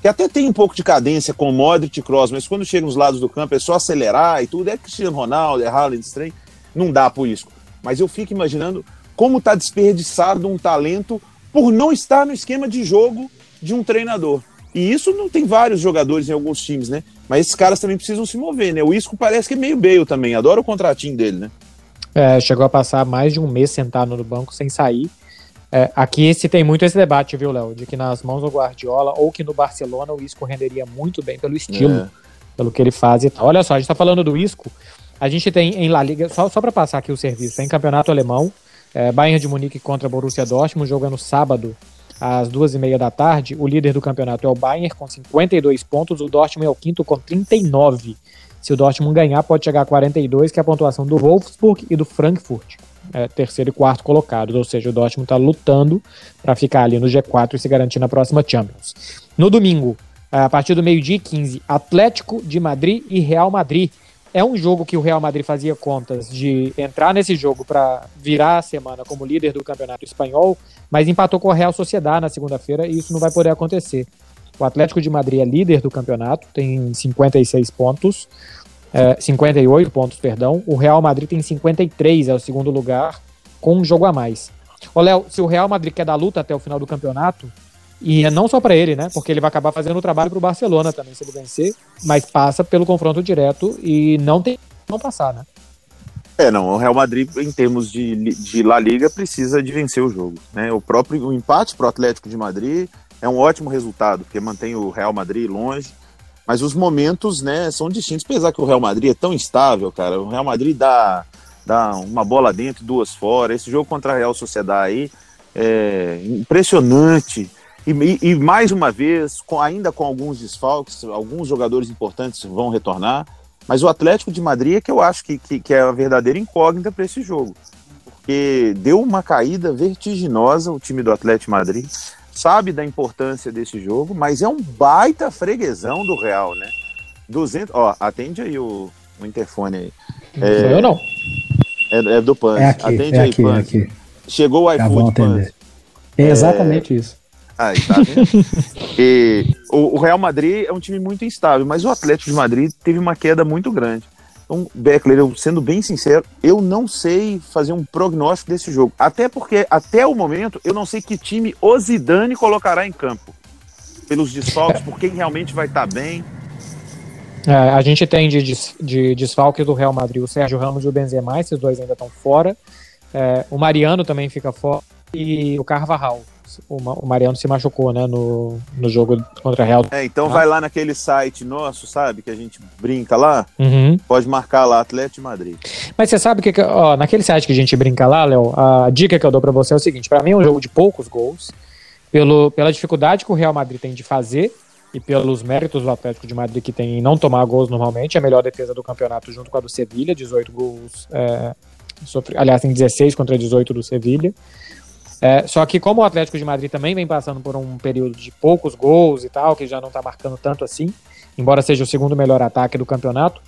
que 0.00 0.06
até 0.06 0.28
tem 0.28 0.48
um 0.48 0.52
pouco 0.52 0.76
de 0.76 0.84
cadência 0.84 1.34
com 1.34 1.50
o 1.50 1.52
Modric 1.52 1.98
e 1.98 2.02
Kroos, 2.02 2.30
mas 2.30 2.46
quando 2.46 2.64
chega 2.64 2.86
nos 2.86 2.94
lados 2.94 3.18
do 3.18 3.28
campo 3.28 3.56
é 3.56 3.58
só 3.58 3.74
acelerar 3.74 4.40
e 4.40 4.46
tudo. 4.46 4.68
É 4.68 4.76
Cristiano 4.76 5.16
Ronaldo, 5.16 5.64
é 5.64 5.66
Haaland, 5.66 6.00
estranho 6.00 6.32
não 6.74 6.92
dá 6.92 7.10
por 7.10 7.26
isso. 7.26 7.46
Mas 7.82 8.00
eu 8.00 8.08
fico 8.08 8.32
imaginando 8.32 8.84
como 9.16 9.38
está 9.38 9.54
desperdiçado 9.54 10.48
um 10.48 10.56
talento 10.56 11.20
por 11.52 11.72
não 11.72 11.90
estar 11.90 12.24
no 12.24 12.32
esquema 12.32 12.68
de 12.68 12.84
jogo 12.84 13.30
de 13.60 13.74
um 13.74 13.82
treinador. 13.82 14.40
E 14.74 14.92
isso 14.92 15.12
não 15.12 15.28
tem 15.28 15.44
vários 15.44 15.80
jogadores 15.80 16.28
em 16.28 16.32
alguns 16.32 16.60
times, 16.60 16.88
né? 16.88 17.02
Mas 17.28 17.40
esses 17.40 17.54
caras 17.54 17.80
também 17.80 17.96
precisam 17.96 18.24
se 18.24 18.36
mover, 18.36 18.72
né? 18.72 18.82
O 18.82 18.94
Isco 18.94 19.16
parece 19.16 19.48
que 19.48 19.54
é 19.54 19.56
meio 19.56 19.76
Bale 19.76 20.06
também, 20.06 20.34
adora 20.34 20.60
o 20.60 20.64
contratinho 20.64 21.16
dele, 21.16 21.38
né? 21.38 21.50
É, 22.14 22.40
chegou 22.40 22.64
a 22.64 22.68
passar 22.68 23.04
mais 23.04 23.32
de 23.32 23.40
um 23.40 23.46
mês 23.46 23.70
sentado 23.70 24.16
no 24.16 24.24
banco 24.24 24.54
sem 24.54 24.68
sair. 24.68 25.10
É, 25.70 25.90
aqui 25.94 26.32
se 26.32 26.48
tem 26.48 26.64
muito 26.64 26.84
esse 26.84 26.96
debate, 26.96 27.36
viu, 27.36 27.52
Léo? 27.52 27.74
De 27.74 27.84
que 27.84 27.96
nas 27.96 28.22
mãos 28.22 28.40
do 28.40 28.48
Guardiola 28.48 29.12
ou 29.16 29.30
que 29.30 29.44
no 29.44 29.52
Barcelona 29.52 30.12
o 30.12 30.22
Isco 30.22 30.44
renderia 30.44 30.86
muito 30.86 31.22
bem 31.22 31.38
pelo 31.38 31.56
estilo, 31.56 32.00
é. 32.00 32.08
pelo 32.56 32.70
que 32.70 32.80
ele 32.80 32.90
faz 32.90 33.24
e 33.24 33.30
tal. 33.30 33.46
Olha 33.46 33.62
só, 33.62 33.74
a 33.74 33.78
gente 33.78 33.88
tá 33.88 33.94
falando 33.94 34.24
do 34.24 34.36
Isco, 34.36 34.70
a 35.20 35.28
gente 35.28 35.50
tem 35.50 35.74
em 35.74 35.88
La 35.88 36.02
Liga, 36.02 36.28
só, 36.28 36.48
só 36.48 36.60
para 36.60 36.72
passar 36.72 36.98
aqui 36.98 37.12
o 37.12 37.16
serviço, 37.16 37.56
tem 37.56 37.68
campeonato 37.68 38.10
alemão, 38.10 38.50
é, 38.94 39.12
Bayern 39.12 39.38
de 39.38 39.46
Munique 39.46 39.78
contra 39.78 40.08
Borussia 40.08 40.46
Dortmund, 40.46 40.88
jogando 40.88 41.12
no 41.12 41.18
sábado 41.18 41.76
às 42.20 42.48
duas 42.48 42.74
e 42.74 42.78
meia 42.78 42.98
da 42.98 43.10
tarde. 43.10 43.54
O 43.58 43.66
líder 43.66 43.92
do 43.92 44.00
campeonato 44.00 44.46
é 44.46 44.50
o 44.50 44.54
Bayern 44.54 44.88
com 44.90 45.06
52 45.06 45.82
pontos, 45.82 46.20
o 46.20 46.28
Dortmund 46.28 46.66
é 46.66 46.70
o 46.70 46.74
quinto 46.74 47.04
com 47.04 47.18
39. 47.18 48.16
Se 48.60 48.72
o 48.72 48.76
Dortmund 48.76 49.14
ganhar, 49.14 49.42
pode 49.42 49.64
chegar 49.64 49.82
a 49.82 49.86
42, 49.86 50.50
que 50.50 50.58
é 50.58 50.62
a 50.62 50.64
pontuação 50.64 51.06
do 51.06 51.16
Wolfsburg 51.16 51.86
e 51.88 51.96
do 51.96 52.04
Frankfurt, 52.04 52.76
é, 53.12 53.28
terceiro 53.28 53.70
e 53.70 53.72
quarto 53.72 54.04
colocados. 54.04 54.54
Ou 54.54 54.64
seja, 54.64 54.90
o 54.90 54.92
Dortmund 54.92 55.24
está 55.24 55.36
lutando 55.36 56.02
para 56.42 56.54
ficar 56.54 56.82
ali 56.82 56.98
no 56.98 57.06
G4 57.06 57.54
e 57.54 57.58
se 57.58 57.68
garantir 57.68 57.98
na 57.98 58.08
próxima 58.08 58.44
Champions. 58.46 58.94
No 59.36 59.48
domingo, 59.48 59.96
a 60.30 60.48
partir 60.50 60.74
do 60.74 60.82
meio-dia 60.82 61.18
15, 61.18 61.62
Atlético 61.66 62.42
de 62.42 62.60
Madrid 62.60 63.02
e 63.08 63.20
Real 63.20 63.50
Madrid 63.50 63.90
é 64.32 64.44
um 64.44 64.56
jogo 64.56 64.84
que 64.84 64.96
o 64.96 65.00
Real 65.00 65.20
Madrid 65.20 65.44
fazia 65.44 65.74
contas 65.74 66.30
de 66.30 66.72
entrar 66.76 67.14
nesse 67.14 67.34
jogo 67.34 67.64
para 67.64 68.06
virar 68.16 68.58
a 68.58 68.62
semana 68.62 69.04
como 69.04 69.24
líder 69.24 69.52
do 69.52 69.64
campeonato 69.64 70.04
espanhol, 70.04 70.56
mas 70.90 71.08
empatou 71.08 71.40
com 71.40 71.50
a 71.50 71.54
Real 71.54 71.72
Sociedad 71.72 72.20
na 72.20 72.28
segunda-feira 72.28 72.86
e 72.86 72.98
isso 72.98 73.12
não 73.12 73.20
vai 73.20 73.30
poder 73.30 73.50
acontecer. 73.50 74.06
O 74.58 74.64
Atlético 74.64 75.00
de 75.00 75.08
Madrid 75.08 75.40
é 75.40 75.44
líder 75.44 75.80
do 75.80 75.90
campeonato, 75.90 76.46
tem 76.52 76.92
56 76.92 77.70
pontos, 77.70 78.28
é, 78.92 79.20
58 79.20 79.90
pontos, 79.90 80.18
perdão. 80.18 80.62
O 80.66 80.76
Real 80.76 81.00
Madrid 81.00 81.28
tem 81.28 81.40
53, 81.40 82.28
é 82.28 82.34
o 82.34 82.38
segundo 82.38 82.70
lugar, 82.70 83.20
com 83.60 83.76
um 83.76 83.84
jogo 83.84 84.04
a 84.04 84.12
mais. 84.12 84.50
Ô, 84.94 85.00
Léo, 85.00 85.26
se 85.28 85.40
o 85.40 85.46
Real 85.46 85.68
Madrid 85.68 85.92
quer 85.92 86.04
dar 86.04 86.14
luta 86.14 86.40
até 86.40 86.54
o 86.54 86.58
final 86.58 86.78
do 86.78 86.86
campeonato, 86.86 87.50
e 88.00 88.24
é 88.24 88.30
não 88.30 88.46
só 88.46 88.60
para 88.60 88.76
ele, 88.76 88.94
né? 88.94 89.08
Porque 89.12 89.32
ele 89.32 89.40
vai 89.40 89.48
acabar 89.48 89.72
fazendo 89.72 89.96
o 89.98 90.02
trabalho 90.02 90.30
para 90.30 90.38
o 90.38 90.40
Barcelona 90.40 90.92
também, 90.92 91.14
se 91.14 91.24
ele 91.24 91.32
vencer, 91.32 91.74
mas 92.04 92.24
passa 92.24 92.62
pelo 92.62 92.86
confronto 92.86 93.22
direto 93.22 93.78
e 93.82 94.18
não 94.18 94.40
tem 94.40 94.58
não 94.88 94.98
passar, 94.98 95.34
né? 95.34 95.44
É, 96.38 96.52
não, 96.52 96.68
o 96.68 96.76
Real 96.76 96.94
Madrid, 96.94 97.28
em 97.36 97.50
termos 97.50 97.90
de, 97.90 98.14
de 98.14 98.62
La 98.62 98.78
Liga, 98.78 99.10
precisa 99.10 99.60
de 99.60 99.72
vencer 99.72 100.02
o 100.02 100.08
jogo. 100.08 100.36
Né? 100.52 100.72
O 100.72 100.80
próprio 100.80 101.26
o 101.26 101.32
empate 101.32 101.74
para 101.74 101.86
o 101.86 101.88
Atlético 101.88 102.28
de 102.28 102.36
Madrid 102.36 102.88
é 103.20 103.28
um 103.28 103.38
ótimo 103.38 103.68
resultado, 103.68 104.24
porque 104.24 104.40
mantém 104.40 104.74
o 104.74 104.90
Real 104.90 105.12
Madrid 105.12 105.50
longe. 105.50 105.92
Mas 106.46 106.62
os 106.62 106.72
momentos 106.72 107.42
né, 107.42 107.70
são 107.70 107.90
distintos, 107.90 108.24
apesar 108.24 108.52
que 108.52 108.60
o 108.60 108.64
Real 108.64 108.80
Madrid 108.80 109.10
é 109.10 109.14
tão 109.14 109.34
estável, 109.34 109.92
cara. 109.92 110.18
O 110.18 110.28
Real 110.28 110.44
Madrid 110.44 110.74
dá, 110.76 111.24
dá 111.66 111.94
uma 111.96 112.24
bola 112.24 112.52
dentro, 112.52 112.84
duas 112.84 113.14
fora. 113.14 113.54
Esse 113.54 113.70
jogo 113.70 113.84
contra 113.84 114.14
a 114.14 114.16
Real 114.16 114.32
Sociedade 114.32 114.92
aí 114.92 115.12
é 115.54 116.22
impressionante. 116.24 117.50
E, 117.86 117.90
e, 117.90 118.30
e 118.30 118.34
mais 118.34 118.72
uma 118.72 118.90
vez, 118.90 119.40
com, 119.40 119.60
ainda 119.60 119.92
com 119.92 120.04
alguns 120.04 120.38
desfalques, 120.38 121.04
alguns 121.04 121.48
jogadores 121.48 121.90
importantes 121.90 122.42
vão 122.44 122.70
retornar. 122.70 123.26
Mas 123.66 123.82
o 123.82 123.88
Atlético 123.88 124.32
de 124.32 124.40
Madrid 124.40 124.76
é 124.76 124.80
que 124.80 124.90
eu 124.90 125.00
acho 125.02 125.22
que, 125.22 125.36
que, 125.36 125.60
que 125.60 125.74
é 125.74 125.82
a 125.82 125.92
verdadeira 125.92 126.38
incógnita 126.38 126.90
para 126.90 127.04
esse 127.04 127.22
jogo. 127.22 127.54
Porque 128.04 128.74
deu 128.78 129.00
uma 129.00 129.22
caída 129.22 129.72
vertiginosa 129.72 130.72
o 130.72 130.80
time 130.80 131.02
do 131.02 131.12
Atlético 131.12 131.46
de 131.46 131.50
Madrid. 131.50 131.86
Sabe 132.38 132.70
da 132.70 132.84
importância 132.84 133.50
desse 133.50 133.80
jogo, 133.80 134.14
mas 134.14 134.42
é 134.42 134.46
um 134.46 134.62
baita 134.62 135.28
freguesão 135.28 136.06
do 136.06 136.14
Real, 136.22 136.54
né? 136.54 136.68
200, 137.28 137.74
ó, 137.74 137.96
atende 137.98 138.40
aí 138.40 138.56
o, 138.56 138.88
o 139.20 139.26
interfone 139.26 139.76
aí. 139.76 139.92
É, 140.40 140.72
eu 140.72 140.80
não. 140.80 140.96
É, 141.90 142.18
é 142.18 142.20
do 142.20 142.36
Pan. 142.36 142.56
É 142.56 142.66
aqui, 142.66 142.86
atende 142.86 143.16
é 143.16 143.20
aí, 143.22 143.30
aqui, 143.30 143.42
Pan. 143.42 143.56
é 143.56 143.58
aqui. 143.58 143.88
Chegou 144.28 144.68
o 144.68 144.76
Já 144.76 144.86
iFood, 144.86 145.14
Pan. 145.14 145.34
atender. 145.34 145.54
É 146.16 146.28
exatamente 146.28 146.94
isso. 146.94 147.16
Aí, 147.58 147.80
tá 147.80 147.96
vendo? 148.02 148.46
e, 148.96 149.44
o, 149.72 149.96
o, 149.96 149.98
Real 149.98 150.16
Madrid 150.16 150.64
é 150.64 150.72
um 150.72 150.78
time 150.78 151.00
muito 151.00 151.24
instável, 151.24 151.66
mas 151.66 151.84
o 151.84 151.88
Atlético 151.88 152.30
de 152.30 152.36
Madrid 152.36 152.70
teve 152.84 153.00
uma 153.00 153.16
queda 153.16 153.44
muito 153.44 153.72
grande. 153.72 154.04
Então, 154.48 154.66
Beckler, 154.74 155.18
eu, 155.18 155.36
sendo 155.36 155.60
bem 155.60 155.82
sincero, 155.82 156.24
eu 156.42 156.62
não 156.62 156.88
sei 156.88 157.38
fazer 157.38 157.74
um 157.74 157.84
prognóstico 157.84 158.50
desse 158.50 158.72
jogo. 158.72 158.90
Até 158.98 159.28
porque, 159.28 159.66
até 159.68 160.06
o 160.06 160.14
momento, 160.14 160.58
eu 160.64 160.72
não 160.72 160.86
sei 160.86 161.02
que 161.02 161.18
time 161.18 161.54
o 161.60 161.78
Zidane 161.78 162.34
colocará 162.34 162.86
em 162.86 162.92
campo. 162.92 163.34
Pelos 164.08 164.32
desfalques, 164.32 164.80
por 164.80 164.98
quem 164.98 165.10
realmente 165.10 165.52
vai 165.52 165.66
estar 165.66 165.86
tá 165.86 165.94
bem. 165.94 166.24
É, 167.46 167.52
a 167.52 167.82
gente 167.82 168.06
tem 168.06 168.26
de, 168.28 168.42
de 168.80 169.14
desfalques 169.14 169.66
do 169.66 169.74
Real 169.74 169.92
Madrid 169.92 170.22
o 170.22 170.26
Sérgio 170.26 170.58
Ramos 170.58 170.84
e 170.84 170.88
o 170.88 170.92
Benzema, 170.92 171.38
esses 171.38 171.58
dois 171.58 171.78
ainda 171.78 171.92
estão 171.92 172.08
fora. 172.08 172.56
É, 173.12 173.44
o 173.50 173.58
Mariano 173.58 174.02
também 174.02 174.30
fica 174.30 174.50
fora. 174.50 174.82
E 175.12 175.58
o 175.58 175.64
Carvajal 175.64 176.22
o 176.68 177.06
Mariano 177.06 177.36
se 177.36 177.46
machucou, 177.46 177.92
né, 177.92 178.06
no, 178.06 178.58
no 178.76 178.88
jogo 178.88 179.22
contra 179.42 179.64
a 179.64 179.66
Real. 179.66 179.86
É, 179.90 180.04
então 180.04 180.26
ah. 180.26 180.28
vai 180.28 180.46
lá 180.46 180.60
naquele 180.60 180.94
site 180.94 181.44
nosso, 181.44 181.86
sabe, 181.86 182.22
que 182.22 182.30
a 182.30 182.34
gente 182.34 182.60
brinca 182.80 183.16
lá, 183.16 183.46
uhum. 183.58 183.96
pode 184.08 184.28
marcar 184.28 184.64
lá, 184.64 184.80
Atlético 184.80 185.16
de 185.16 185.20
Madrid. 185.20 185.56
Mas 185.96 186.10
você 186.10 186.18
sabe 186.18 186.42
que, 186.42 186.60
ó, 186.60 186.96
naquele 186.96 187.22
site 187.22 187.46
que 187.46 187.52
a 187.52 187.56
gente 187.56 187.76
brinca 187.76 188.06
lá, 188.06 188.24
Léo, 188.24 188.52
a 188.58 188.90
dica 188.90 189.18
que 189.18 189.26
eu 189.26 189.30
dou 189.30 189.40
para 189.40 189.52
você 189.52 189.72
é 189.72 189.76
o 189.76 189.80
seguinte, 189.80 190.08
para 190.08 190.22
mim 190.22 190.32
é 190.32 190.36
um 190.36 190.42
jogo 190.42 190.60
de 190.60 190.68
poucos 190.68 191.08
gols, 191.08 191.50
pelo, 192.10 192.50
pela 192.50 192.72
dificuldade 192.72 193.24
que 193.24 193.32
o 193.32 193.34
Real 193.34 193.52
Madrid 193.52 193.80
tem 193.80 193.92
de 193.92 194.02
fazer 194.02 194.52
e 194.94 195.00
pelos 195.00 195.42
méritos 195.42 195.82
do 195.82 195.90
Atlético 195.90 196.26
de 196.26 196.34
Madrid 196.34 196.62
que 196.62 196.72
tem 196.72 196.98
em 196.98 197.02
não 197.02 197.16
tomar 197.16 197.44
gols 197.44 197.68
normalmente, 197.68 198.16
é 198.16 198.20
a 198.20 198.22
melhor 198.22 198.42
defesa 198.42 198.72
do 198.72 198.82
campeonato 198.82 199.30
junto 199.32 199.50
com 199.50 199.58
a 199.58 199.60
do 199.60 199.68
Sevilha, 199.68 200.14
18 200.14 200.50
gols, 200.50 201.06
é, 201.12 201.54
sofre, 202.06 202.36
aliás, 202.36 202.62
tem 202.62 202.72
16 202.72 203.14
contra 203.14 203.36
18 203.36 203.74
do 203.74 203.82
Sevilha. 203.82 204.32
É, 205.20 205.46
só 205.46 205.64
que 205.66 205.80
como 205.80 206.00
o 206.00 206.04
Atlético 206.04 206.38
de 206.38 206.44
Madrid 206.44 206.70
também 206.70 206.94
vem 206.94 207.06
passando 207.06 207.40
por 207.40 207.56
um 207.56 207.76
período 207.76 208.16
de 208.16 208.30
poucos 208.30 208.74
gols 208.74 209.24
e 209.24 209.28
tal, 209.28 209.56
que 209.56 209.66
já 209.66 209.80
não 209.80 209.90
tá 209.90 210.00
marcando 210.00 210.36
tanto 210.36 210.64
assim, 210.64 210.92
embora 211.36 211.60
seja 211.60 211.84
o 211.84 211.86
segundo 211.86 212.14
melhor 212.14 212.40
ataque 212.40 212.78
do 212.78 212.86
campeonato, 212.86 213.40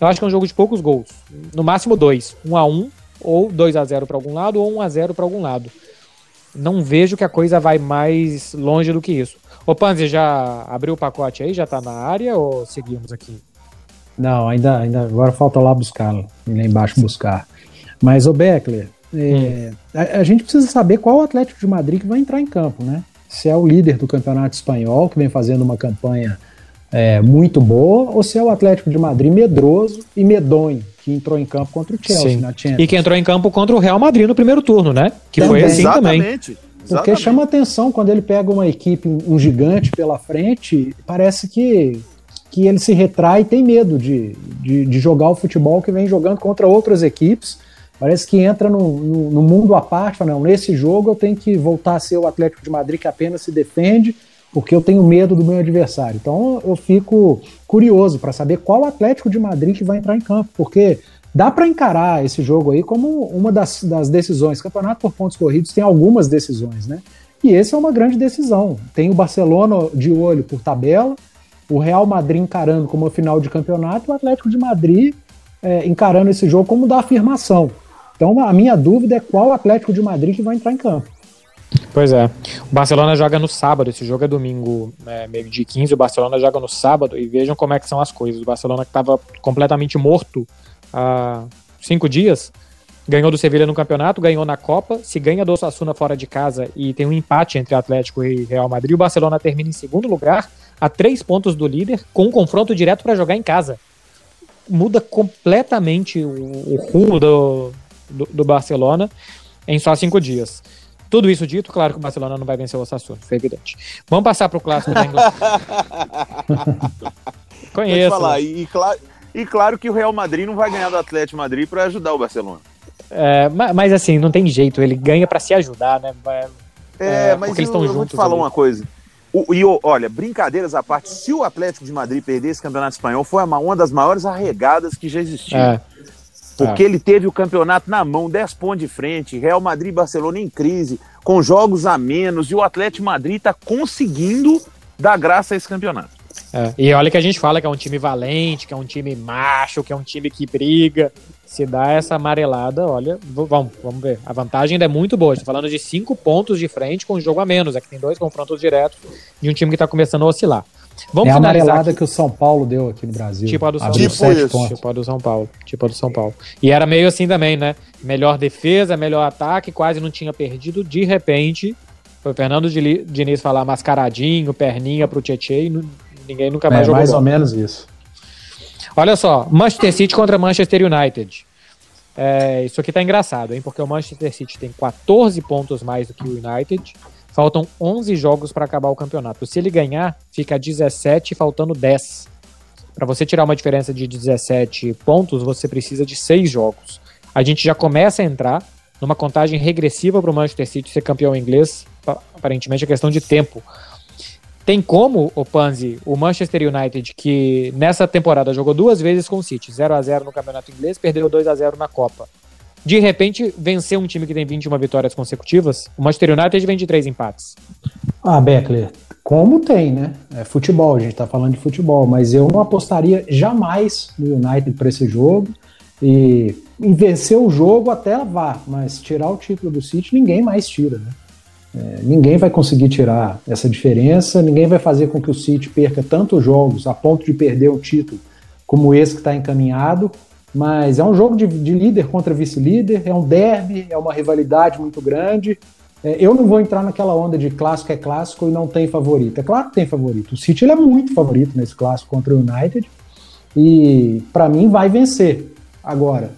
eu 0.00 0.06
acho 0.06 0.18
que 0.18 0.24
é 0.24 0.28
um 0.28 0.30
jogo 0.30 0.46
de 0.46 0.54
poucos 0.54 0.80
gols. 0.80 1.08
No 1.54 1.62
máximo 1.62 1.96
dois. 1.96 2.36
Um 2.46 2.56
a 2.56 2.64
um, 2.64 2.90
ou 3.20 3.50
2 3.50 3.76
a 3.76 3.84
0 3.84 4.06
para 4.06 4.16
algum 4.16 4.32
lado, 4.32 4.60
ou 4.60 4.76
1 4.76 4.82
a 4.82 4.88
0 4.88 5.14
para 5.14 5.24
algum 5.24 5.42
lado. 5.42 5.70
Não 6.54 6.82
vejo 6.82 7.16
que 7.16 7.24
a 7.24 7.28
coisa 7.28 7.60
vai 7.60 7.78
mais 7.78 8.54
longe 8.54 8.92
do 8.92 9.00
que 9.00 9.12
isso. 9.12 9.36
Ô 9.66 9.74
Panzi, 9.74 10.08
já 10.08 10.62
abriu 10.62 10.94
o 10.94 10.96
pacote 10.96 11.42
aí? 11.42 11.52
Já 11.52 11.66
tá 11.66 11.80
na 11.80 11.92
área 11.92 12.36
ou 12.36 12.64
seguimos 12.64 13.12
aqui? 13.12 13.42
Não, 14.16 14.48
ainda, 14.48 14.78
ainda 14.78 15.02
agora 15.02 15.30
falta 15.30 15.60
lá 15.60 15.74
buscar, 15.74 16.12
lá 16.12 16.24
embaixo 16.46 17.00
buscar. 17.00 17.46
Mas 18.02 18.26
o 18.26 18.32
Beckler, 18.32 18.88
é, 19.14 19.70
a, 19.94 20.18
a, 20.18 20.24
gente 20.24 20.42
precisa 20.42 20.66
saber 20.66 20.98
qual 20.98 21.16
o 21.16 21.20
Atlético 21.22 21.58
de 21.58 21.66
Madrid 21.66 22.00
que 22.00 22.06
vai 22.06 22.18
entrar 22.18 22.40
em 22.40 22.46
campo, 22.46 22.84
né? 22.84 23.02
Se 23.28 23.48
é 23.48 23.56
o 23.56 23.66
líder 23.66 23.96
do 23.96 24.06
campeonato 24.06 24.54
espanhol, 24.54 25.08
que 25.08 25.18
vem 25.18 25.28
fazendo 25.28 25.62
uma 25.62 25.76
campanha 25.76 26.38
é, 26.90 27.20
muito 27.20 27.60
boa, 27.60 28.10
ou 28.10 28.22
se 28.22 28.38
é 28.38 28.42
o 28.42 28.50
Atlético 28.50 28.90
de 28.90 28.98
Madrid 28.98 29.32
medroso 29.32 30.00
e 30.16 30.24
medonho, 30.24 30.82
que 31.02 31.12
entrou 31.12 31.38
em 31.38 31.44
campo 31.44 31.70
contra 31.72 31.96
o 31.96 31.98
Chelsea 32.00 32.30
Sim. 32.30 32.36
na 32.36 32.52
Champions. 32.54 32.80
E 32.80 32.86
que 32.86 32.96
entrou 32.96 33.16
em 33.16 33.24
campo 33.24 33.50
contra 33.50 33.74
o 33.74 33.78
Real 33.78 33.98
Madrid 33.98 34.26
no 34.26 34.34
primeiro 34.34 34.62
turno, 34.62 34.92
né? 34.92 35.12
Que 35.30 35.40
também. 35.40 35.62
foi 35.62 35.70
assim 35.70 35.80
Exatamente. 35.80 36.54
também. 36.54 36.68
Porque 36.88 37.16
chama 37.16 37.42
atenção 37.42 37.92
quando 37.92 38.08
ele 38.08 38.22
pega 38.22 38.50
uma 38.50 38.66
equipe, 38.66 39.06
um 39.08 39.38
gigante 39.38 39.90
pela 39.90 40.18
frente, 40.18 40.94
parece 41.06 41.46
que, 41.46 42.00
que 42.50 42.66
ele 42.66 42.78
se 42.78 42.94
retrai 42.94 43.42
e 43.42 43.44
tem 43.44 43.62
medo 43.62 43.98
de, 43.98 44.34
de, 44.62 44.86
de 44.86 44.98
jogar 44.98 45.28
o 45.28 45.34
futebol 45.34 45.82
que 45.82 45.92
vem 45.92 46.06
jogando 46.06 46.38
contra 46.38 46.66
outras 46.66 47.02
equipes 47.02 47.58
Parece 47.98 48.26
que 48.26 48.38
entra 48.38 48.68
no, 48.68 48.98
no, 48.98 49.30
no, 49.30 49.42
mundo 49.42 49.74
à 49.74 49.80
parte, 49.80 50.22
não, 50.24 50.40
nesse 50.40 50.76
jogo 50.76 51.10
eu 51.10 51.14
tenho 51.16 51.36
que 51.36 51.56
voltar 51.56 51.96
a 51.96 52.00
ser 52.00 52.16
o 52.16 52.26
Atlético 52.26 52.62
de 52.62 52.70
Madrid 52.70 53.00
que 53.00 53.08
apenas 53.08 53.42
se 53.42 53.50
defende, 53.50 54.14
porque 54.52 54.74
eu 54.74 54.80
tenho 54.80 55.02
medo 55.02 55.34
do 55.34 55.44
meu 55.44 55.58
adversário. 55.58 56.18
Então 56.20 56.62
eu 56.64 56.76
fico 56.76 57.40
curioso 57.66 58.18
para 58.18 58.32
saber 58.32 58.58
qual 58.58 58.84
Atlético 58.84 59.28
de 59.28 59.38
Madrid 59.38 59.76
que 59.76 59.84
vai 59.84 59.98
entrar 59.98 60.16
em 60.16 60.20
campo, 60.20 60.48
porque 60.56 61.00
dá 61.34 61.50
para 61.50 61.66
encarar 61.66 62.24
esse 62.24 62.42
jogo 62.42 62.70
aí 62.70 62.82
como 62.82 63.24
uma 63.24 63.50
das, 63.50 63.82
das 63.82 64.08
decisões. 64.08 64.62
Campeonato 64.62 65.00
por 65.00 65.12
pontos 65.12 65.36
corridos 65.36 65.72
tem 65.72 65.82
algumas 65.82 66.28
decisões, 66.28 66.86
né? 66.86 67.00
E 67.42 67.50
esse 67.50 67.74
é 67.74 67.78
uma 67.78 67.92
grande 67.92 68.16
decisão. 68.16 68.76
Tem 68.94 69.10
o 69.10 69.14
Barcelona 69.14 69.88
de 69.92 70.12
olho 70.12 70.42
por 70.42 70.60
tabela, 70.60 71.14
o 71.68 71.78
Real 71.78 72.06
Madrid 72.06 72.42
encarando 72.42 72.88
como 72.88 73.04
uma 73.04 73.10
final 73.10 73.40
de 73.40 73.50
campeonato, 73.50 74.10
o 74.10 74.14
Atlético 74.14 74.48
de 74.48 74.56
Madrid 74.56 75.14
é, 75.62 75.86
encarando 75.86 76.30
esse 76.30 76.48
jogo 76.48 76.64
como 76.64 76.86
da 76.86 76.98
afirmação. 76.98 77.70
Então 78.18 78.40
a 78.40 78.52
minha 78.52 78.76
dúvida 78.76 79.14
é 79.14 79.20
qual 79.20 79.52
Atlético 79.52 79.92
de 79.92 80.02
Madrid 80.02 80.34
que 80.34 80.42
vai 80.42 80.56
entrar 80.56 80.72
em 80.72 80.76
campo. 80.76 81.08
Pois 81.94 82.12
é. 82.12 82.26
O 82.70 82.74
Barcelona 82.74 83.14
joga 83.14 83.38
no 83.38 83.46
sábado, 83.46 83.90
esse 83.90 84.04
jogo 84.04 84.24
é 84.24 84.28
domingo, 84.28 84.92
meio 85.28 85.48
dia 85.48 85.64
15, 85.64 85.94
o 85.94 85.96
Barcelona 85.96 86.36
joga 86.38 86.58
no 86.58 86.68
sábado 86.68 87.16
e 87.16 87.28
vejam 87.28 87.54
como 87.54 87.74
é 87.74 87.78
que 87.78 87.88
são 87.88 88.00
as 88.00 88.10
coisas. 88.10 88.42
O 88.42 88.44
Barcelona 88.44 88.84
que 88.84 88.90
estava 88.90 89.20
completamente 89.40 89.96
morto 89.96 90.46
há 90.92 91.44
cinco 91.80 92.08
dias, 92.08 92.52
ganhou 93.08 93.30
do 93.30 93.38
Sevilha 93.38 93.66
no 93.66 93.74
campeonato, 93.74 94.20
ganhou 94.20 94.44
na 94.44 94.56
Copa, 94.56 94.98
se 95.04 95.20
ganha 95.20 95.44
do 95.44 95.52
Osasuna 95.52 95.94
fora 95.94 96.16
de 96.16 96.26
casa 96.26 96.68
e 96.74 96.92
tem 96.92 97.06
um 97.06 97.12
empate 97.12 97.56
entre 97.56 97.76
Atlético 97.76 98.24
e 98.24 98.44
Real 98.44 98.68
Madrid, 98.68 98.92
o 98.92 98.98
Barcelona 98.98 99.38
termina 99.38 99.68
em 99.68 99.72
segundo 99.72 100.08
lugar, 100.08 100.50
a 100.80 100.88
três 100.88 101.22
pontos 101.22 101.54
do 101.54 101.68
líder, 101.68 102.04
com 102.12 102.24
um 102.24 102.30
confronto 102.32 102.74
direto 102.74 103.04
para 103.04 103.14
jogar 103.14 103.36
em 103.36 103.42
casa. 103.42 103.78
Muda 104.68 105.00
completamente 105.00 106.22
o, 106.22 106.28
o 106.28 106.90
rumo 106.90 107.18
do, 107.18 107.72
do, 108.08 108.28
do, 108.30 108.44
Barcelona 108.44 109.10
em 109.66 109.78
só 109.78 109.94
cinco 109.94 110.20
dias. 110.20 110.62
Tudo 111.10 111.30
isso 111.30 111.46
dito, 111.46 111.72
claro 111.72 111.94
que 111.94 111.98
o 111.98 112.02
Barcelona 112.02 112.36
não 112.36 112.44
vai 112.44 112.56
vencer 112.56 112.78
o 112.78 112.82
Osasuna, 112.82 113.18
foi 113.22 113.36
evidente. 113.36 113.76
Vamos 114.08 114.24
passar 114.24 114.48
para 114.48 114.58
o 114.58 114.60
clássico 114.60 114.92
da 114.92 115.06
Inglaterra. 115.06 115.60
Conheço. 117.72 118.10
Falar, 118.10 118.40
e, 118.40 118.66
claro, 118.66 118.98
e 119.34 119.46
claro 119.46 119.78
que 119.78 119.88
o 119.88 119.92
Real 119.92 120.12
Madrid 120.12 120.46
não 120.46 120.54
vai 120.54 120.70
ganhar 120.70 120.90
do 120.90 120.98
Atlético 120.98 121.38
Madrid 121.38 121.68
para 121.68 121.84
ajudar 121.84 122.12
o 122.12 122.18
Barcelona. 122.18 122.60
É, 123.10 123.48
mas, 123.48 123.74
mas, 123.74 123.92
assim, 123.92 124.18
não 124.18 124.30
tem 124.30 124.46
jeito, 124.48 124.82
ele 124.82 124.94
ganha 124.94 125.26
para 125.26 125.40
se 125.40 125.54
ajudar, 125.54 126.00
né? 126.00 126.12
É, 126.98 127.30
é 127.30 127.36
mas 127.36 127.48
porque 127.48 127.62
eles 127.62 127.68
estão 127.68 127.80
juntos. 127.80 127.94
Eu 127.94 127.94
vou 127.94 128.06
te 128.06 128.16
falar 128.16 128.34
ali. 128.34 128.42
uma 128.42 128.50
coisa. 128.50 128.84
O, 129.32 129.54
e 129.54 129.62
olha, 129.82 130.08
brincadeiras 130.08 130.74
à 130.74 130.82
parte, 130.82 131.10
se 131.10 131.32
o 131.32 131.44
Atlético 131.44 131.84
de 131.84 131.92
Madrid 131.92 132.22
perder 132.22 132.48
esse 132.48 132.62
campeonato 132.62 132.96
espanhol, 132.96 133.22
foi 133.24 133.44
uma, 133.44 133.58
uma 133.58 133.76
das 133.76 133.92
maiores 133.92 134.24
arregadas 134.24 134.94
que 134.94 135.08
já 135.08 135.20
existiu. 135.20 135.58
É. 135.58 135.80
Porque 136.58 136.82
é. 136.82 136.86
ele 136.86 136.98
teve 136.98 137.26
o 137.26 137.32
campeonato 137.32 137.88
na 137.88 138.04
mão, 138.04 138.28
10 138.28 138.54
pontos 138.54 138.80
de 138.80 138.88
frente, 138.88 139.38
Real 139.38 139.60
Madrid 139.60 139.90
e 139.90 139.94
Barcelona 139.94 140.40
em 140.40 140.50
crise, 140.50 140.98
com 141.22 141.40
jogos 141.40 141.86
a 141.86 141.96
menos, 141.96 142.50
e 142.50 142.54
o 142.54 142.62
Atlético 142.62 143.04
Madrid 143.04 143.36
está 143.36 143.54
conseguindo 143.54 144.60
dar 144.98 145.16
graça 145.16 145.54
a 145.54 145.56
esse 145.56 145.68
campeonato. 145.68 146.18
É. 146.52 146.74
E 146.76 146.92
olha 146.92 147.10
que 147.10 147.16
a 147.16 147.20
gente 147.20 147.38
fala 147.38 147.60
que 147.60 147.66
é 147.66 147.70
um 147.70 147.76
time 147.76 147.96
valente, 147.96 148.66
que 148.66 148.74
é 148.74 148.76
um 148.76 148.84
time 148.84 149.14
macho, 149.14 149.84
que 149.84 149.92
é 149.92 149.96
um 149.96 150.02
time 150.02 150.30
que 150.30 150.46
briga. 150.46 151.12
Se 151.46 151.64
dá 151.64 151.92
essa 151.92 152.16
amarelada, 152.16 152.86
olha, 152.86 153.18
vamos, 153.22 153.72
vamos 153.82 154.02
ver. 154.02 154.18
A 154.26 154.32
vantagem 154.32 154.74
ainda 154.74 154.84
é 154.84 154.88
muito 154.88 155.16
boa. 155.16 155.34
Estou 155.34 155.46
falando 155.46 155.68
de 155.68 155.78
cinco 155.78 156.16
pontos 156.16 156.58
de 156.58 156.68
frente 156.68 157.06
com 157.06 157.14
um 157.14 157.20
jogo 157.20 157.40
a 157.40 157.46
menos. 157.46 157.76
Aqui 157.76 157.88
tem 157.88 157.98
dois 157.98 158.18
confrontos 158.18 158.60
diretos 158.60 158.98
de 159.40 159.48
um 159.48 159.54
time 159.54 159.70
que 159.70 159.76
está 159.76 159.86
começando 159.86 160.22
a 160.22 160.26
oscilar. 160.26 160.64
Vamos 161.12 161.30
é 161.30 161.32
a 161.32 161.36
amarelada 161.36 161.90
aqui. 161.90 161.98
que 161.98 162.04
o 162.04 162.06
São 162.06 162.28
Paulo 162.30 162.66
deu 162.66 162.88
aqui 162.88 163.06
no 163.06 163.12
Brasil. 163.12 163.48
Tipo 163.48 163.66
a 163.66 163.70
do 163.70 163.78
São 163.78 163.90
Paulo. 163.90 164.34
Tipo, 164.34 164.68
tipo 164.68 164.88
a 164.88 164.92
do 164.92 165.04
São 165.04 165.18
Paulo. 165.18 165.50
Tipo 165.64 165.86
a 165.86 165.88
do 165.88 165.94
São 165.94 166.12
Paulo. 166.12 166.34
E 166.62 166.70
era 166.70 166.86
meio 166.86 167.08
assim 167.08 167.26
também, 167.26 167.56
né? 167.56 167.74
Melhor 168.02 168.38
defesa, 168.38 168.96
melhor 168.96 169.22
ataque, 169.22 169.72
quase 169.72 170.00
não 170.00 170.10
tinha 170.10 170.32
perdido. 170.32 170.84
De 170.84 171.04
repente, 171.04 171.76
foi 172.22 172.32
o 172.32 172.34
Fernando 172.34 172.68
Diniz 172.70 173.40
falar 173.40 173.64
mascaradinho, 173.64 174.52
perninha 174.52 175.06
pro 175.06 175.22
Tietchan 175.22 175.54
e 175.54 175.82
ninguém 176.26 176.50
nunca 176.50 176.68
mais 176.68 176.82
é, 176.82 176.84
jogou. 176.84 176.98
Mais 176.98 177.12
ou 177.12 177.20
menos 177.20 177.52
isso. 177.52 177.86
Olha 178.96 179.14
só, 179.14 179.46
Manchester 179.50 179.92
City 179.92 180.14
contra 180.14 180.36
Manchester 180.36 180.82
United. 180.84 181.46
É, 182.16 182.64
isso 182.64 182.80
aqui 182.80 182.90
tá 182.90 183.00
engraçado, 183.00 183.54
hein? 183.54 183.62
Porque 183.62 183.80
o 183.80 183.86
Manchester 183.86 184.34
City 184.34 184.58
tem 184.58 184.72
14 184.76 185.40
pontos 185.42 185.84
mais 185.84 186.08
do 186.08 186.14
que 186.14 186.24
o 186.24 186.32
United. 186.32 186.94
Faltam 187.28 187.66
11 187.80 188.16
jogos 188.16 188.52
para 188.52 188.64
acabar 188.64 188.88
o 188.88 188.96
campeonato. 188.96 189.46
Se 189.46 189.58
ele 189.58 189.70
ganhar, 189.70 190.18
fica 190.32 190.58
17, 190.58 191.34
faltando 191.34 191.72
10. 191.74 192.28
Para 192.94 193.06
você 193.06 193.24
tirar 193.24 193.44
uma 193.44 193.54
diferença 193.54 193.94
de 193.94 194.08
17 194.08 194.94
pontos, 195.04 195.42
você 195.42 195.68
precisa 195.68 196.04
de 196.04 196.16
6 196.16 196.50
jogos. 196.50 197.00
A 197.34 197.42
gente 197.42 197.62
já 197.62 197.74
começa 197.74 198.22
a 198.22 198.24
entrar 198.24 198.62
numa 199.00 199.14
contagem 199.14 199.58
regressiva 199.58 200.20
para 200.20 200.30
o 200.30 200.34
Manchester 200.34 200.66
City 200.66 200.90
ser 200.90 201.02
campeão 201.02 201.36
inglês. 201.36 201.86
Aparentemente 202.34 202.82
é 202.82 202.86
questão 202.86 203.10
de 203.10 203.20
tempo. 203.20 203.62
Tem 204.64 204.82
como, 204.82 205.32
o 205.34 205.44
Panzi, 205.44 205.98
o 206.04 206.16
Manchester 206.16 206.62
United, 206.62 207.14
que 207.14 207.72
nessa 207.74 208.06
temporada 208.06 208.52
jogou 208.52 208.74
duas 208.74 209.00
vezes 209.00 209.28
com 209.28 209.38
o 209.38 209.42
City, 209.42 209.72
0 209.72 209.94
a 209.94 210.02
0 210.02 210.24
no 210.26 210.32
Campeonato 210.32 210.70
Inglês, 210.70 210.98
perdeu 210.98 211.28
2 211.28 211.46
a 211.46 211.54
0 211.54 211.76
na 211.78 211.88
Copa. 211.88 212.28
De 212.88 212.98
repente, 212.98 213.52
vencer 213.58 213.98
um 213.98 214.06
time 214.06 214.26
que 214.26 214.32
tem 214.32 214.46
21 214.46 214.78
vitórias 214.78 215.14
consecutivas, 215.14 215.90
o 215.98 216.02
Manchester 216.02 216.30
United 216.30 216.66
vem 216.66 216.74
de 216.74 216.86
três 216.86 217.06
empates. 217.06 217.54
Ah, 218.24 218.40
Beckler, 218.40 218.88
como 219.22 219.60
tem, 219.60 219.92
né? 219.92 220.14
É 220.34 220.42
futebol, 220.42 220.96
a 220.96 220.98
gente 220.98 221.14
tá 221.14 221.26
falando 221.26 221.52
de 221.52 221.58
futebol, 221.58 222.06
mas 222.06 222.32
eu 222.32 222.48
não 222.48 222.60
apostaria 222.60 223.26
jamais 223.28 224.08
no 224.18 224.36
United 224.36 224.70
para 224.70 224.88
esse 224.88 225.06
jogo. 225.06 225.48
E 226.00 226.54
vencer 226.78 227.36
o 227.36 227.50
jogo 227.50 227.90
até 227.90 228.24
vá, 228.24 228.58
mas 228.66 229.02
tirar 229.02 229.28
o 229.28 229.36
título 229.36 229.70
do 229.70 229.82
City 229.82 230.14
ninguém 230.14 230.40
mais 230.40 230.66
tira, 230.66 230.96
né? 230.96 231.10
É, 231.76 232.00
ninguém 232.02 232.38
vai 232.38 232.48
conseguir 232.48 232.88
tirar 232.88 233.38
essa 233.46 233.68
diferença, 233.68 234.40
ninguém 234.40 234.66
vai 234.66 234.78
fazer 234.78 235.08
com 235.08 235.20
que 235.20 235.30
o 235.30 235.34
City 235.34 235.68
perca 235.68 236.02
tantos 236.02 236.42
jogos 236.42 236.86
a 236.86 236.94
ponto 236.94 237.26
de 237.26 237.34
perder 237.34 237.68
o 237.68 237.78
título 237.78 238.18
como 238.66 238.94
esse 238.94 239.12
que 239.12 239.20
está 239.20 239.34
encaminhado. 239.34 240.10
Mas 240.54 240.98
é 240.98 241.04
um 241.04 241.14
jogo 241.14 241.36
de, 241.36 241.46
de 241.46 241.72
líder 241.74 242.08
contra 242.08 242.32
vice-líder, 242.32 243.02
é 243.04 243.12
um 243.12 243.26
derby, 243.26 243.86
é 243.90 243.98
uma 243.98 244.12
rivalidade 244.12 244.80
muito 244.80 245.00
grande. 245.00 245.58
É, 246.02 246.16
eu 246.18 246.34
não 246.34 246.46
vou 246.46 246.60
entrar 246.60 246.82
naquela 246.82 247.14
onda 247.14 247.36
de 247.36 247.50
clássico 247.50 247.92
é 247.92 247.96
clássico 247.96 248.48
e 248.48 248.50
não 248.50 248.66
tem 248.66 248.86
favorito. 248.88 249.38
É 249.38 249.42
claro 249.42 249.68
que 249.68 249.74
tem 249.74 249.86
favorito. 249.86 250.32
O 250.32 250.36
City 250.36 250.64
é 250.64 250.74
muito 250.74 251.12
favorito 251.12 251.56
nesse 251.56 251.74
clássico 251.74 252.10
contra 252.10 252.34
o 252.34 252.38
United 252.38 252.88
e 253.56 254.22
para 254.32 254.48
mim 254.48 254.68
vai 254.68 254.88
vencer. 254.88 255.54
Agora, 255.82 256.30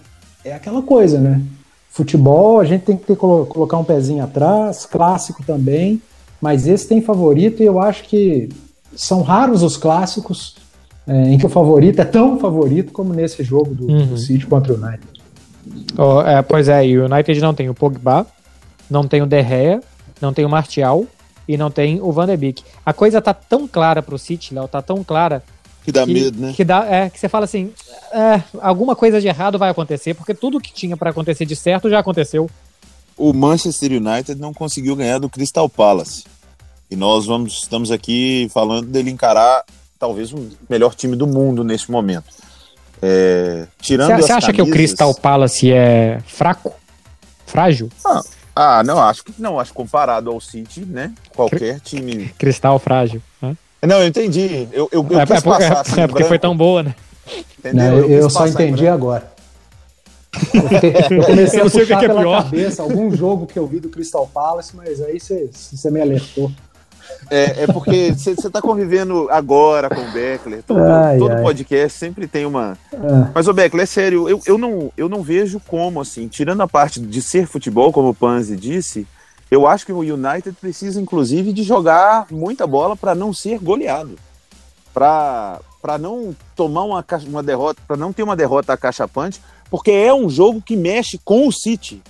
é 0.43 0.53
aquela 0.53 0.81
coisa, 0.81 1.19
né? 1.19 1.41
Futebol, 1.89 2.59
a 2.59 2.65
gente 2.65 2.85
tem 2.85 2.97
que 2.97 3.05
ter, 3.05 3.15
colocar 3.15 3.77
um 3.77 3.83
pezinho 3.83 4.23
atrás, 4.23 4.85
clássico 4.85 5.43
também, 5.43 6.01
mas 6.41 6.65
esse 6.67 6.87
tem 6.87 7.01
favorito 7.01 7.61
e 7.61 7.65
eu 7.65 7.79
acho 7.79 8.03
que 8.05 8.49
são 8.95 9.21
raros 9.21 9.61
os 9.61 9.77
clássicos 9.77 10.55
é, 11.07 11.33
em 11.33 11.37
que 11.37 11.45
o 11.45 11.49
favorito 11.49 11.99
é 11.99 12.05
tão 12.05 12.39
favorito 12.39 12.91
como 12.91 13.13
nesse 13.13 13.43
jogo 13.43 13.73
do, 13.73 13.87
uhum. 13.87 14.07
do 14.07 14.17
City 14.17 14.45
contra 14.45 14.73
o 14.73 14.75
United. 14.75 15.21
Oh, 15.97 16.21
é, 16.21 16.41
pois 16.41 16.67
é, 16.67 16.85
e 16.85 16.97
o 16.97 17.05
United 17.05 17.39
não 17.41 17.53
tem 17.53 17.69
o 17.69 17.73
Pogba, 17.73 18.25
não 18.89 19.07
tem 19.07 19.21
o 19.21 19.25
De 19.25 19.43
Gea, 19.43 19.81
não 20.21 20.33
tem 20.33 20.45
o 20.45 20.49
Martial 20.49 21.05
e 21.47 21.57
não 21.57 21.71
tem 21.71 22.01
o 22.01 22.11
Van 22.11 22.25
de 22.25 22.37
Beek. 22.37 22.63
A 22.85 22.93
coisa 22.93 23.21
tá 23.21 23.33
tão 23.33 23.67
clara 23.67 24.01
pro 24.01 24.17
City, 24.17 24.53
Léo, 24.53 24.67
tá 24.67 24.81
tão 24.81 25.03
clara 25.03 25.43
que 25.83 25.91
dá 25.91 26.05
que, 26.05 26.13
medo, 26.13 26.39
né? 26.39 26.53
Que, 26.55 26.63
dá, 26.63 26.85
é, 26.85 27.09
que 27.09 27.19
você 27.19 27.27
fala 27.27 27.45
assim: 27.45 27.71
é, 28.11 28.41
alguma 28.61 28.95
coisa 28.95 29.19
de 29.19 29.27
errado 29.27 29.57
vai 29.57 29.69
acontecer, 29.69 30.13
porque 30.13 30.33
tudo 30.33 30.59
que 30.59 30.71
tinha 30.71 30.95
para 30.95 31.09
acontecer 31.09 31.45
de 31.45 31.55
certo 31.55 31.89
já 31.89 31.99
aconteceu. 31.99 32.49
O 33.17 33.33
Manchester 33.33 33.91
United 33.93 34.35
não 34.39 34.53
conseguiu 34.53 34.95
ganhar 34.95 35.19
do 35.19 35.29
Crystal 35.29 35.67
Palace. 35.67 36.23
E 36.89 36.95
nós 36.95 37.25
vamos, 37.25 37.63
estamos 37.63 37.89
aqui 37.91 38.49
falando 38.53 38.87
dele 38.87 39.09
encarar 39.09 39.63
talvez 40.01 40.33
o 40.33 40.49
melhor 40.67 40.95
time 40.95 41.15
do 41.15 41.27
mundo 41.27 41.63
nesse 41.63 41.91
momento. 41.91 42.25
É, 42.99 43.67
tirando 43.79 44.15
Você 44.15 44.31
acha 44.31 44.47
camisas... 44.47 44.55
que 44.55 44.61
o 44.63 44.69
Crystal 44.73 45.13
Palace 45.13 45.71
é 45.71 46.19
fraco? 46.25 46.73
Frágil? 47.45 47.89
Ah, 48.03 48.21
ah, 48.55 48.83
não, 48.83 48.99
acho 48.99 49.23
que 49.23 49.33
não. 49.37 49.59
Acho 49.59 49.71
que 49.71 49.77
comparado 49.77 50.31
ao 50.31 50.41
City, 50.41 50.81
né? 50.81 51.13
Qualquer 51.35 51.79
time. 51.81 52.33
Cristal 52.37 52.79
frágil. 52.79 53.21
Né? 53.41 53.55
Não, 53.83 53.99
eu 53.99 54.07
entendi. 54.07 54.67
Eu, 54.71 54.89
eu, 54.91 55.05
eu 55.07 55.19
é, 55.19 55.23
é, 55.23 55.41
porque, 55.41 55.63
assim, 55.63 56.01
é 56.01 56.07
porque 56.07 56.23
foi 56.23 56.39
tão 56.39 56.57
boa, 56.57 56.81
né? 56.81 56.95
Entendeu? 57.59 57.91
Não, 57.91 57.97
eu, 57.97 58.09
eu 58.09 58.29
só 58.29 58.47
entendi 58.47 58.87
agora. 58.87 59.31
Eu 61.11 61.25
comecei 61.25 61.59
a 61.59 61.63
puxar 61.63 61.85
que 61.85 61.93
é 61.93 62.07
pela 62.07 62.21
pior. 62.21 62.43
cabeça 62.45 62.81
algum 62.81 63.13
jogo 63.13 63.45
que 63.45 63.59
eu 63.59 63.67
vi 63.67 63.81
do 63.81 63.89
Crystal 63.89 64.25
Palace, 64.25 64.73
mas 64.73 65.01
aí 65.01 65.19
você 65.19 65.91
me 65.91 65.99
alertou. 65.99 66.49
É, 67.29 67.63
é 67.63 67.67
porque 67.67 68.13
você 68.13 68.31
está 68.31 68.61
convivendo 68.61 69.27
agora 69.29 69.89
com 69.89 70.01
o 70.01 70.11
Beckler. 70.11 70.63
Todo, 70.63 70.83
ai, 70.83 71.17
todo 71.17 71.31
ai. 71.31 71.41
podcast 71.41 71.97
sempre 71.97 72.27
tem 72.27 72.45
uma. 72.45 72.77
Ah. 72.93 73.31
Mas, 73.33 73.47
o 73.47 73.53
Beckler, 73.53 73.83
é 73.83 73.85
sério, 73.85 74.27
eu, 74.27 74.41
eu, 74.45 74.57
não, 74.57 74.91
eu 74.97 75.07
não 75.07 75.21
vejo 75.23 75.61
como, 75.67 76.01
assim, 76.01 76.27
tirando 76.27 76.61
a 76.61 76.67
parte 76.67 76.99
de 76.99 77.21
ser 77.21 77.47
futebol, 77.47 77.91
como 77.91 78.09
o 78.09 78.13
Panzi 78.13 78.57
disse, 78.57 79.07
eu 79.49 79.67
acho 79.67 79.85
que 79.85 79.91
o 79.91 79.99
United 79.99 80.55
precisa, 80.59 80.99
inclusive, 81.01 81.53
de 81.53 81.63
jogar 81.63 82.25
muita 82.31 82.65
bola 82.65 82.95
para 82.95 83.13
não 83.13 83.33
ser 83.33 83.59
goleado. 83.59 84.17
Para 84.93 85.59
não 85.99 86.35
tomar 86.55 86.83
uma, 86.83 87.05
uma 87.27 87.43
derrota, 87.43 87.81
para 87.87 87.97
não 87.97 88.13
ter 88.13 88.23
uma 88.23 88.35
derrota 88.35 88.73
acachapante, 88.73 89.41
porque 89.69 89.91
é 89.91 90.13
um 90.13 90.29
jogo 90.29 90.61
que 90.61 90.75
mexe 90.75 91.17
com 91.23 91.47
o 91.47 91.51
City. 91.51 92.01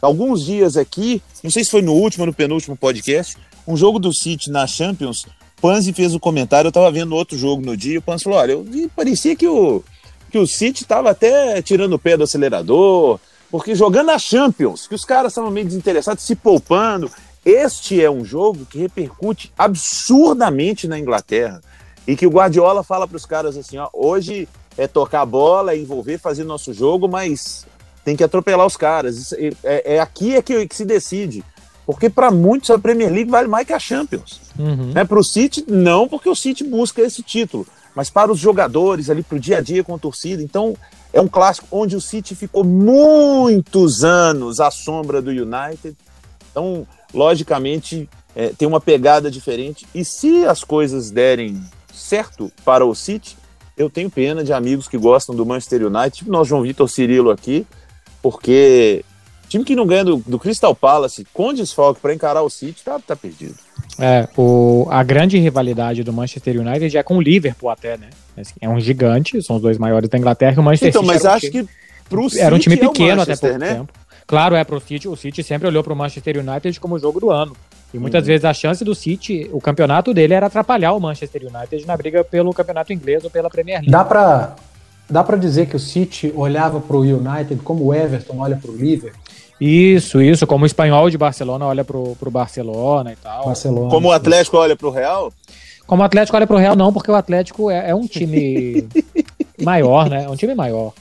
Alguns 0.00 0.44
dias 0.44 0.76
aqui, 0.76 1.22
não 1.42 1.50
sei 1.50 1.64
se 1.64 1.70
foi 1.70 1.82
no 1.82 1.92
último 1.92 2.22
ou 2.22 2.26
no 2.26 2.34
penúltimo 2.34 2.76
podcast, 2.76 3.36
um 3.66 3.76
jogo 3.76 3.98
do 3.98 4.12
City 4.12 4.50
na 4.50 4.66
Champions, 4.66 5.26
Panzi 5.60 5.92
fez 5.92 6.12
o 6.12 6.16
um 6.16 6.20
comentário, 6.20 6.68
eu 6.68 6.70
estava 6.70 6.90
vendo 6.90 7.14
outro 7.14 7.36
jogo 7.36 7.64
no 7.64 7.76
dia, 7.76 7.98
o 7.98 8.02
Panzi 8.02 8.24
falou, 8.24 8.38
olha, 8.38 8.52
eu, 8.52 8.66
parecia 8.94 9.34
que 9.34 9.48
o, 9.48 9.82
que 10.30 10.38
o 10.38 10.46
City 10.46 10.82
estava 10.82 11.10
até 11.10 11.60
tirando 11.62 11.94
o 11.94 11.98
pé 11.98 12.16
do 12.16 12.24
acelerador, 12.24 13.18
porque 13.50 13.74
jogando 13.74 14.10
a 14.10 14.18
Champions, 14.18 14.86
que 14.86 14.94
os 14.94 15.04
caras 15.04 15.32
estavam 15.32 15.50
meio 15.50 15.66
desinteressados, 15.66 16.24
se 16.24 16.36
poupando, 16.36 17.10
este 17.44 18.02
é 18.02 18.10
um 18.10 18.24
jogo 18.24 18.66
que 18.66 18.78
repercute 18.78 19.52
absurdamente 19.56 20.88
na 20.88 20.98
Inglaterra. 20.98 21.60
E 22.06 22.16
que 22.16 22.26
o 22.26 22.30
Guardiola 22.30 22.84
fala 22.84 23.06
para 23.06 23.16
os 23.16 23.26
caras 23.26 23.56
assim: 23.56 23.78
ó, 23.78 23.88
hoje 23.92 24.48
é 24.78 24.86
tocar 24.86 25.22
a 25.22 25.26
bola, 25.26 25.72
é 25.72 25.78
envolver, 25.78 26.18
fazer 26.18 26.44
nosso 26.44 26.72
jogo, 26.72 27.08
mas 27.08 27.65
tem 28.06 28.14
que 28.14 28.22
atropelar 28.22 28.64
os 28.64 28.76
caras. 28.76 29.32
É, 29.32 29.50
é, 29.64 29.94
é, 29.96 30.00
aqui 30.00 30.36
é 30.36 30.40
que, 30.40 30.64
que, 30.68 30.76
se 30.76 30.84
decide. 30.84 31.44
Porque 31.84 32.08
para 32.08 32.30
muitos 32.30 32.70
a 32.70 32.78
Premier 32.78 33.10
League 33.12 33.28
vale 33.28 33.48
mais 33.48 33.66
que 33.66 33.72
a 33.72 33.80
Champions. 33.80 34.40
Uhum. 34.56 34.92
Né? 34.94 35.04
Para 35.04 35.18
o 35.18 35.24
City, 35.24 35.64
não, 35.66 36.06
porque 36.06 36.28
o 36.28 36.34
City 36.36 36.62
busca 36.62 37.02
esse 37.02 37.20
título. 37.20 37.66
Mas 37.96 38.08
para 38.08 38.30
os 38.30 38.38
jogadores, 38.38 39.10
ali, 39.10 39.24
para 39.24 39.36
o 39.36 39.40
dia 39.40 39.58
a 39.58 39.60
dia 39.60 39.82
com 39.82 39.92
a 39.92 39.98
torcida. 39.98 40.40
Então, 40.40 40.76
é 41.12 41.20
um 41.20 41.26
clássico 41.26 41.66
onde 41.72 41.96
o 41.96 42.00
City 42.00 42.36
ficou 42.36 42.62
muitos 42.62 44.04
anos 44.04 44.60
à 44.60 44.70
sombra 44.70 45.20
do 45.20 45.30
United. 45.30 45.96
Então, 46.52 46.86
logicamente, 47.12 48.08
é, 48.36 48.50
tem 48.50 48.68
uma 48.68 48.80
pegada 48.80 49.28
diferente. 49.28 49.84
E 49.92 50.04
se 50.04 50.44
as 50.44 50.62
coisas 50.62 51.10
derem 51.10 51.60
certo 51.92 52.52
para 52.64 52.86
o 52.86 52.94
City, 52.94 53.36
eu 53.76 53.90
tenho 53.90 54.08
pena 54.08 54.44
de 54.44 54.52
amigos 54.52 54.86
que 54.86 54.96
gostam 54.96 55.34
do 55.34 55.44
Manchester 55.44 55.86
United, 55.86 56.18
tipo 56.18 56.30
nós, 56.30 56.46
João 56.46 56.62
Vitor 56.62 56.88
Cirilo 56.88 57.30
aqui, 57.30 57.66
porque 58.22 59.04
time 59.48 59.64
que 59.64 59.76
não 59.76 59.86
ganha 59.86 60.04
do, 60.04 60.16
do 60.26 60.38
Crystal 60.38 60.74
Palace 60.74 61.26
com 61.32 61.52
desfalque 61.52 62.00
para 62.00 62.12
encarar 62.12 62.42
o 62.42 62.50
City 62.50 62.82
tá, 62.84 62.98
tá 62.98 63.14
perdido. 63.14 63.54
É, 63.98 64.28
o, 64.36 64.86
a 64.90 65.02
grande 65.02 65.38
rivalidade 65.38 66.02
do 66.02 66.12
Manchester 66.12 66.60
United 66.60 66.96
é 66.96 67.02
com 67.02 67.16
o 67.16 67.20
Liverpool 67.20 67.70
até, 67.70 67.96
né? 67.96 68.10
É 68.60 68.68
um 68.68 68.78
gigante, 68.78 69.42
são 69.42 69.56
os 69.56 69.62
dois 69.62 69.78
maiores 69.78 70.08
da 70.08 70.18
Inglaterra 70.18 70.56
e 70.56 70.60
o 70.60 70.62
Manchester 70.62 70.90
então, 70.90 71.02
City. 71.02 71.16
Então, 71.16 71.30
mas 71.30 71.36
acho 71.36 71.50
time, 71.50 71.64
que 71.64 71.72
pro 72.08 72.28
City 72.28 72.42
era 72.42 72.54
um 72.54 72.58
time 72.58 72.74
é 72.74 72.78
pequeno 72.78 73.20
é 73.20 73.22
até 73.22 73.36
pouco 73.36 73.58
né? 73.58 73.74
tempo. 73.74 73.92
Claro, 74.26 74.56
é 74.56 74.64
pro 74.64 74.80
City, 74.80 75.08
o 75.08 75.16
City 75.16 75.42
sempre 75.42 75.68
olhou 75.68 75.84
pro 75.84 75.94
Manchester 75.94 76.38
United 76.38 76.78
como 76.80 76.96
o 76.96 76.98
jogo 76.98 77.20
do 77.20 77.30
ano. 77.30 77.56
E 77.94 77.98
muitas 77.98 78.22
uhum. 78.22 78.26
vezes 78.26 78.44
a 78.44 78.52
chance 78.52 78.84
do 78.84 78.94
City, 78.94 79.48
o 79.52 79.60
campeonato 79.60 80.12
dele 80.12 80.34
era 80.34 80.46
atrapalhar 80.46 80.92
o 80.92 81.00
Manchester 81.00 81.42
United 81.42 81.86
na 81.86 81.96
briga 81.96 82.24
pelo 82.24 82.52
campeonato 82.52 82.92
inglês 82.92 83.24
ou 83.24 83.30
pela 83.30 83.48
Premier 83.48 83.78
League. 83.78 83.90
Dá 83.90 84.04
para 84.04 84.56
dá 85.08 85.22
para 85.22 85.36
dizer 85.36 85.66
que 85.66 85.76
o 85.76 85.78
City 85.78 86.32
olhava 86.34 86.80
pro 86.80 87.00
United 87.00 87.56
como 87.62 87.84
o 87.84 87.94
Everton 87.94 88.38
olha 88.38 88.56
pro 88.56 88.74
Liverpool? 88.74 89.20
Isso, 89.60 90.20
isso, 90.20 90.46
como 90.46 90.64
o 90.64 90.66
espanhol 90.66 91.08
de 91.08 91.16
Barcelona 91.16 91.64
olha 91.64 91.84
pro, 91.84 92.14
pro 92.16 92.30
Barcelona 92.30 93.12
e 93.12 93.16
tal. 93.16 93.46
Barcelona, 93.46 93.90
como 93.90 94.08
o 94.08 94.12
Atlético 94.12 94.58
olha 94.58 94.76
pro 94.76 94.90
Real? 94.90 95.32
Como 95.86 96.02
o 96.02 96.04
Atlético 96.04 96.36
olha 96.36 96.46
pro 96.46 96.58
Real, 96.58 96.76
não, 96.76 96.92
porque 96.92 97.10
o 97.10 97.14
Atlético 97.14 97.70
é, 97.70 97.90
é 97.90 97.94
um 97.94 98.06
time 98.06 98.86
maior, 99.62 100.10
né? 100.10 100.24
É 100.24 100.28
um 100.28 100.36
time 100.36 100.54
maior. 100.54 100.92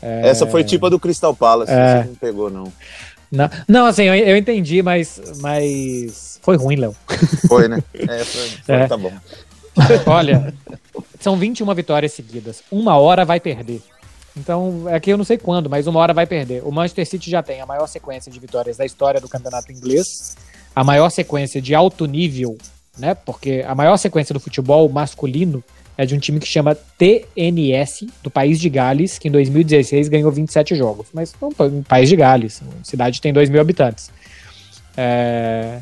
É... 0.00 0.28
Essa 0.28 0.46
foi 0.46 0.62
tipo 0.62 0.86
a 0.86 0.88
do 0.88 1.00
Crystal 1.00 1.34
Palace, 1.34 1.72
é... 1.72 2.02
você 2.02 2.08
não 2.08 2.14
pegou, 2.16 2.50
não. 2.50 2.72
Não, 3.30 3.50
não 3.66 3.86
assim, 3.86 4.02
eu, 4.02 4.14
eu 4.14 4.36
entendi, 4.36 4.82
mas, 4.82 5.20
mas 5.40 6.38
foi 6.42 6.56
ruim, 6.56 6.76
Léo. 6.76 6.94
Foi, 7.48 7.66
né? 7.66 7.82
É, 7.94 8.18
foi, 8.24 8.48
foi 8.64 8.74
é. 8.74 8.86
tá 8.86 8.96
bom. 8.96 9.12
Olha, 10.06 10.54
são 11.20 11.36
21 11.36 11.74
vitórias 11.74 12.12
seguidas. 12.12 12.62
Uma 12.70 12.96
hora 12.98 13.24
vai 13.24 13.40
perder. 13.40 13.82
Então, 14.36 14.84
aqui 14.88 15.10
eu 15.10 15.18
não 15.18 15.24
sei 15.24 15.36
quando, 15.36 15.68
mas 15.68 15.86
uma 15.86 16.00
hora 16.00 16.14
vai 16.14 16.26
perder. 16.26 16.62
O 16.64 16.72
Manchester 16.72 17.06
City 17.06 17.30
já 17.30 17.42
tem 17.42 17.60
a 17.60 17.66
maior 17.66 17.86
sequência 17.86 18.32
de 18.32 18.40
vitórias 18.40 18.76
da 18.76 18.84
história 18.84 19.20
do 19.20 19.28
campeonato 19.28 19.70
inglês, 19.70 20.36
a 20.74 20.82
maior 20.82 21.10
sequência 21.10 21.60
de 21.60 21.74
alto 21.74 22.06
nível, 22.06 22.56
né? 22.98 23.14
Porque 23.14 23.64
a 23.66 23.74
maior 23.74 23.96
sequência 23.98 24.32
do 24.32 24.40
futebol 24.40 24.88
masculino 24.88 25.62
é 25.96 26.06
de 26.06 26.14
um 26.14 26.18
time 26.18 26.40
que 26.40 26.46
chama 26.46 26.74
TNS, 26.74 28.06
do 28.22 28.30
país 28.30 28.58
de 28.58 28.70
Gales, 28.70 29.18
que 29.18 29.28
em 29.28 29.30
2016 29.30 30.08
ganhou 30.08 30.32
27 30.32 30.74
jogos. 30.74 31.08
Mas 31.12 31.34
não, 31.40 31.50
país 31.82 32.08
de 32.08 32.16
Gales, 32.16 32.62
cidade 32.82 33.20
tem 33.20 33.32
2 33.32 33.50
mil 33.50 33.60
habitantes. 33.60 34.10
É, 34.96 35.80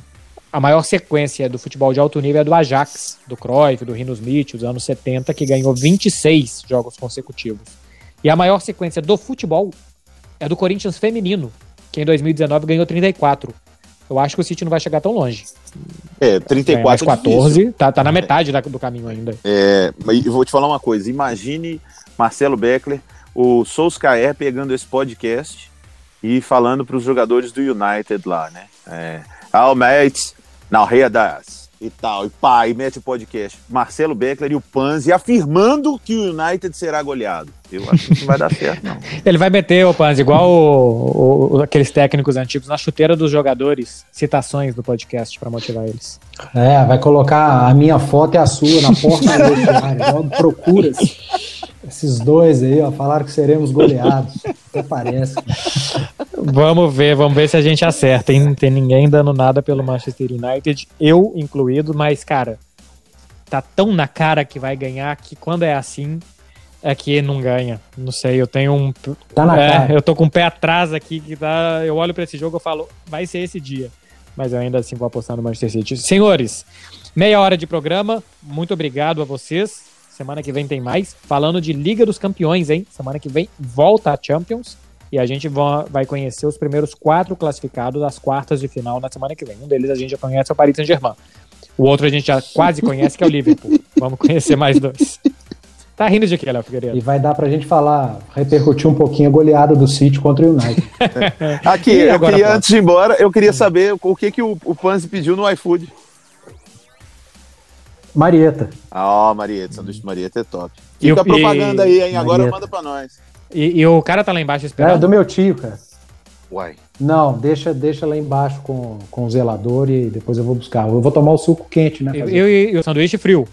a 0.53 0.61
maior 0.61 0.83
sequência 0.83 1.49
do 1.49 1.59
futebol 1.59 1.93
de 1.93 2.01
alto 2.01 2.21
nível 2.21 2.41
é 2.41 2.45
do 2.45 2.53
Ajax, 2.53 3.19
do 3.27 3.37
Cruyff, 3.37 3.85
do 3.85 3.93
Rino 3.93 4.13
Smith, 4.15 4.53
dos 4.53 4.65
anos 4.65 4.85
70, 4.85 5.33
que 5.33 5.47
ganhou 5.47 5.75
26 5.75 6.65
jogos 6.69 6.97
consecutivos. 6.97 7.63
E 8.23 8.29
a 8.29 8.37
maior 8.37 8.61
sequência 8.61 9.01
do 9.01 9.17
futebol 9.17 9.71
é 10.39 10.49
do 10.49 10.57
Corinthians 10.57 10.99
feminino, 10.99 11.53
que 11.93 12.01
em 12.01 12.05
2019 12.05 12.67
ganhou 12.67 12.85
34. 12.85 13.55
Eu 14.09 14.19
acho 14.19 14.35
que 14.35 14.41
o 14.41 14.45
City 14.45 14.65
não 14.65 14.71
vai 14.71 14.81
chegar 14.81 15.01
tão 15.01 15.13
longe. 15.13 15.45
É, 16.21 16.41
34 16.41 17.05
é 17.05 17.07
14, 17.07 17.73
tá, 17.73 17.93
tá 17.93 18.03
na 18.03 18.11
metade 18.11 18.51
da, 18.51 18.61
do 18.61 18.79
caminho 18.79 19.07
ainda. 19.09 19.39
É, 19.45 19.95
mas 20.05 20.27
eu 20.27 20.33
vou 20.33 20.45
te 20.45 20.51
falar 20.51 20.67
uma 20.67 20.81
coisa. 20.81 21.09
Imagine 21.09 21.81
Marcelo 22.19 22.57
Beckler, 22.57 23.01
o 23.33 23.65
Solskjaer 23.65 24.35
pegando 24.35 24.75
esse 24.75 24.85
podcast 24.85 25.71
e 26.21 26.41
falando 26.41 26.85
para 26.85 26.97
os 26.97 27.05
jogadores 27.05 27.53
do 27.53 27.61
United 27.61 28.29
lá, 28.29 28.51
né? 28.51 28.65
É, 28.89 29.21
oh, 29.55 29.77
mates, 29.77 30.35
now 30.71 30.89
here 30.91 31.09
das 31.09 31.61
e 31.81 31.89
tal, 31.89 32.27
e 32.27 32.29
pá, 32.29 32.69
e 32.69 32.75
mete 32.75 32.99
o 32.99 33.03
podcast. 33.03 33.59
Marcelo 33.67 34.15
Beckler 34.15 34.53
e 34.53 34.55
o 34.55 34.61
Panzi 34.61 35.11
afirmando 35.11 35.99
que 36.05 36.15
o 36.15 36.31
United 36.31 36.77
será 36.77 37.03
goleado. 37.03 37.51
Eu 37.73 37.89
acho 37.91 38.09
que 38.09 38.21
não 38.21 38.27
vai 38.27 38.37
dar 38.37 38.53
certo, 38.53 38.85
não. 38.85 38.99
Ele 39.25 39.39
vai 39.39 39.49
meter, 39.49 39.87
o 39.87 39.95
Panzi, 39.95 40.21
igual 40.21 40.51
o, 40.51 41.57
o, 41.57 41.63
aqueles 41.63 41.91
técnicos 41.91 42.37
antigos, 42.37 42.69
na 42.69 42.77
chuteira 42.77 43.17
dos 43.17 43.31
jogadores, 43.31 44.05
citações 44.13 44.75
do 44.75 44.83
podcast 44.83 45.39
para 45.39 45.49
motivar 45.49 45.87
eles. 45.87 46.21
É, 46.55 46.85
vai 46.85 46.99
colocar 46.99 47.67
a 47.69 47.73
minha 47.73 47.99
foto 47.99 48.35
e 48.35 48.39
a 48.39 48.45
sua 48.45 48.83
na 48.83 48.93
porta 48.95 49.39
do 49.39 49.55
vestiário, 49.55 50.31
procuras. 50.37 50.99
Esses 51.87 52.19
dois 52.19 52.63
aí, 52.63 52.81
ó, 52.83 52.91
falaram 52.93 53.25
que 53.25 53.33
seremos 53.33 53.71
goleados. 53.71 54.35
Até 54.69 54.83
parece. 54.83 55.35
Vamos 56.43 56.95
ver, 56.95 57.15
vamos 57.15 57.35
ver 57.35 57.49
se 57.49 57.57
a 57.57 57.63
gente 57.63 57.85
acerta. 57.85 58.33
Hein? 58.33 58.41
Não 58.41 58.55
tem 58.55 58.71
ninguém 58.71 59.09
dando 59.09 59.33
nada 59.33 59.63
pelo 59.63 59.83
Manchester 59.83 60.31
United, 60.31 60.89
eu 61.01 61.33
incluído, 61.37 61.95
mas, 61.95 62.25
cara, 62.25 62.59
tá 63.49 63.61
tão 63.61 63.93
na 63.93 64.07
cara 64.09 64.45
que 64.45 64.59
vai 64.59 64.77
ganhar 64.77 65.15
que 65.17 65.35
quando 65.37 65.65
é 65.65 65.75
assim, 65.75 66.21
é 66.83 66.95
que 66.95 67.21
não 67.21 67.41
ganha. 67.41 67.81
Não 67.97 68.13
sei, 68.13 68.41
eu 68.41 68.47
tenho 68.47 68.73
um. 68.73 68.93
Tá 69.35 69.45
na 69.45 69.61
é, 69.61 69.71
cara. 69.71 69.93
Eu 69.93 70.03
tô 70.03 70.15
com 70.15 70.25
o 70.25 70.31
pé 70.31 70.45
atrás 70.45 70.93
aqui, 70.95 71.21
que 71.21 71.37
tá. 71.37 71.83
Eu 71.85 71.97
olho 71.97 72.15
para 72.15 72.25
esse 72.25 72.39
jogo 72.39 72.57
e 72.57 72.61
falo, 72.61 72.89
vai 73.07 73.27
ser 73.27 73.41
esse 73.41 73.61
dia. 73.61 73.91
Mas 74.37 74.53
eu 74.53 74.59
ainda 74.59 74.79
assim 74.79 74.97
vou 74.97 75.07
apostar 75.07 75.37
no 75.37 75.43
Manchester 75.43 75.71
City. 75.71 75.97
Senhores, 75.97 76.65
meia 77.15 77.41
hora 77.41 77.57
de 77.57 77.67
programa. 77.67 78.23
Muito 78.43 78.73
obrigado 78.73 79.21
a 79.21 79.25
vocês. 79.25 79.83
Semana 80.09 80.43
que 80.43 80.53
vem 80.53 80.67
tem 80.67 80.81
mais. 80.81 81.15
Falando 81.23 81.61
de 81.61 81.73
Liga 81.73 82.07
dos 82.07 82.19
Campeões, 82.19 82.71
hein? 82.71 82.87
Semana 82.91 83.19
que 83.19 83.29
vem 83.29 83.49
volta 83.59 84.13
a 84.13 84.19
Champions. 84.21 84.79
E 85.13 85.19
a 85.19 85.27
gente 85.27 85.49
vai 85.49 86.07
conhecer 86.07 86.47
os 86.47 86.57
primeiros 86.57 86.95
quatro 86.95 87.35
classificados 87.35 88.01
das 88.01 88.19
quartas 88.19 88.61
de 88.61 88.69
final 88.69 89.01
na 89.01 89.11
semana 89.11 89.35
que 89.35 89.45
vem. 89.45 89.57
Um 89.61 89.67
deles 89.67 89.91
a 89.91 89.95
gente 89.95 90.11
já 90.11 90.19
conhece, 90.19 90.51
é 90.51 90.53
o 90.53 90.57
Paris 90.57 90.77
Saint-Germain. 90.77 91.15
O 91.77 91.85
outro 91.85 92.07
a 92.07 92.11
gente 92.11 92.27
já 92.27 92.41
quase 92.55 92.81
conhece, 92.81 93.19
que 93.19 93.25
é 93.25 93.27
o 93.27 93.31
Liverpool. 93.31 93.81
Vamos 93.99 94.19
conhecer 94.19 94.55
mais 94.55 94.79
dois. 94.79 95.19
Tá 95.97 96.07
rindo 96.09 96.27
de 96.27 96.39
quê, 96.39 96.51
Léo 96.51 96.63
Figueiredo? 96.63 96.97
E 96.97 97.01
vai 97.01 97.21
dar 97.21 97.35
pra 97.35 97.49
gente 97.51 97.67
falar, 97.67 98.21
repercutir 98.35 98.89
um 98.89 98.95
pouquinho 98.95 99.29
a 99.29 99.33
goleada 99.33 99.75
do 99.75 99.87
City 99.87 100.19
contra 100.19 100.47
o 100.47 100.53
United. 100.53 100.83
Aqui, 101.63 101.91
eu 101.91 102.19
queria, 102.19 102.55
antes 102.55 102.69
de 102.69 102.77
ir 102.77 102.79
embora, 102.79 103.17
eu 103.19 103.31
queria 103.31 103.53
saber 103.53 103.95
o 104.01 104.17
que, 104.17 104.31
que 104.31 104.41
o, 104.41 104.57
o 104.65 104.75
Panzi 104.75 105.09
pediu 105.09 105.37
no 105.37 105.51
iFood. 105.51 105.93
Marieta. 108.15 108.71
Ah, 108.91 109.31
oh, 109.31 109.35
Marieta, 109.35 109.75
sanduíche 109.75 110.01
de 110.01 110.07
Marieta 110.07 110.41
é 110.41 110.45
top. 110.45 110.73
Fica 110.99 111.21
a 111.21 111.25
propaganda 111.25 111.83
aí, 111.83 112.01
hein? 112.01 112.17
Agora 112.17 112.45
Marieta. 112.45 112.57
manda 112.57 112.69
pra 112.69 112.81
nós. 112.81 113.21
E, 113.53 113.81
e, 113.81 113.87
o 113.87 114.01
cara 114.03 114.23
tá 114.23 114.33
lá 114.33 114.41
embaixo 114.41 114.67
esperando? 114.67 114.95
É, 114.95 114.99
do 114.99 115.09
meu 115.09 115.25
tio, 115.25 115.55
cara. 115.57 115.79
Uai. 116.51 116.75
Não, 117.01 117.33
deixa, 117.33 117.73
deixa 117.73 118.07
lá 118.07 118.17
embaixo 118.17 118.61
com, 118.63 118.99
com 119.11 119.25
o 119.25 119.31
zelador 119.31 119.89
e 119.89 120.11
depois 120.11 120.37
eu 120.37 120.45
vou 120.45 120.55
buscar. 120.55 120.89
Eu 120.89 121.01
vou 121.01 121.13
tomar 121.13 121.33
o 121.33 121.39
suco 121.39 121.67
quente, 121.69 122.05
né? 122.05 122.13
E, 122.15 122.39
e, 122.39 122.71
e 122.73 122.77
o 122.77 122.83
sanduíche 122.83 123.17
frio? 123.17 123.49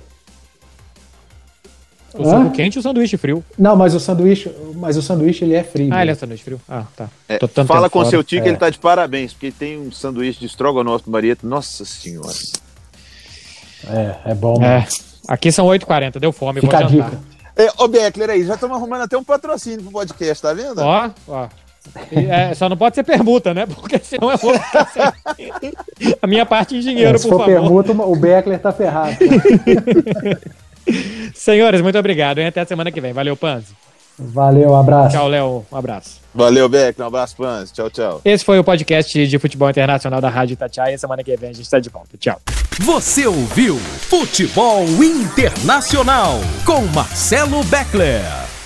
O 2.13 2.27
Hã? 2.27 2.43
suco 2.43 2.55
quente 2.55 2.75
e 2.75 2.79
o 2.79 2.81
sanduíche 2.81 3.17
frio. 3.17 3.43
Não, 3.57 3.75
mas 3.75 3.93
o 3.93 3.99
sanduíche, 3.99 4.51
mas 4.75 4.97
o 4.97 5.01
sanduíche 5.01 5.45
ele 5.45 5.53
é 5.53 5.63
frio. 5.63 5.89
Ah, 5.91 6.01
ele 6.01 6.11
é 6.11 6.15
sanduíche 6.15 6.43
frio. 6.43 6.59
Ah, 6.67 6.85
tá. 6.95 7.09
É, 7.29 7.39
fala 7.65 7.89
com 7.89 7.99
o 7.99 8.05
seu 8.05 8.23
tio 8.23 8.39
é. 8.39 8.41
que 8.41 8.49
ele 8.49 8.57
tá 8.57 8.69
de 8.69 8.79
parabéns, 8.79 9.33
porque 9.33 9.51
tem 9.51 9.77
um 9.77 9.91
sanduíche 9.91 10.39
de 10.39 10.47
estrogonofe 10.47 11.05
do 11.05 11.11
Marieta. 11.11 11.45
Nossa 11.47 11.85
senhora. 11.85 12.33
É, 13.87 14.31
é 14.31 14.35
bom. 14.35 14.61
É. 14.63 14.87
Aqui 15.27 15.51
são 15.51 15.67
8h40, 15.67 16.19
deu 16.19 16.31
fome, 16.31 16.61
Fica 16.61 16.79
vou 16.79 16.89
jantar. 16.89 17.19
É, 17.57 17.69
ô, 17.77 17.87
Beckler 17.87 18.29
aí, 18.29 18.43
já 18.45 18.53
estamos 18.53 18.77
arrumando 18.77 19.01
até 19.01 19.17
um 19.17 19.23
patrocínio 19.23 19.81
pro 19.81 19.91
podcast, 19.91 20.41
tá 20.41 20.53
vendo? 20.53 20.79
Ó, 20.79 21.09
ó. 21.27 21.47
É, 22.11 22.53
só 22.53 22.67
não 22.67 22.77
pode 22.77 22.95
ser 22.95 23.03
permuta, 23.03 23.53
né? 23.53 23.65
Porque 23.65 23.97
senão 23.99 24.29
eu 24.29 24.37
vou 24.37 24.53
ficar 24.53 24.85
sem... 24.87 25.03
A 26.21 26.27
minha 26.27 26.45
parte 26.45 26.75
em 26.75 26.81
dinheiro, 26.81 27.17
é, 27.17 27.21
por 27.21 27.29
favor. 27.29 27.45
Se 27.45 27.51
for 27.51 27.61
permuta, 27.61 27.91
o 27.93 28.15
Beckler 28.15 28.59
tá 28.59 28.71
ferrado. 28.71 29.17
Senhores, 31.33 31.81
muito 31.81 31.97
obrigado. 31.97 32.39
E 32.39 32.45
até 32.45 32.61
a 32.61 32.65
semana 32.65 32.91
que 32.91 33.01
vem. 33.01 33.13
Valeu, 33.13 33.35
Panzi. 33.35 33.73
Valeu, 34.19 34.71
um 34.71 34.75
abraço. 34.75 35.15
Tchau, 35.15 35.27
Léo. 35.27 35.65
Um 35.71 35.77
abraço. 35.77 36.19
Valeu, 36.33 36.67
Beck. 36.67 36.99
Um 37.01 37.05
abraço, 37.05 37.35
Panzi. 37.35 37.73
Tchau, 37.73 37.89
tchau. 37.89 38.21
Esse 38.25 38.43
foi 38.43 38.57
o 38.59 38.63
podcast 38.63 39.27
de 39.27 39.39
futebol 39.39 39.69
internacional 39.69 40.19
da 40.19 40.29
Rádio 40.29 40.53
Itatiaia. 40.53 40.97
Semana 40.97 41.23
que 41.23 41.35
vem 41.35 41.49
a 41.49 41.53
gente 41.53 41.65
está 41.65 41.79
de 41.79 41.89
volta. 41.89 42.17
Tchau. 42.17 42.39
Você 42.79 43.25
ouviu 43.25 43.75
Futebol 43.77 44.83
Internacional 45.03 46.33
com 46.65 46.81
Marcelo 46.87 47.63
Beckler. 47.65 48.56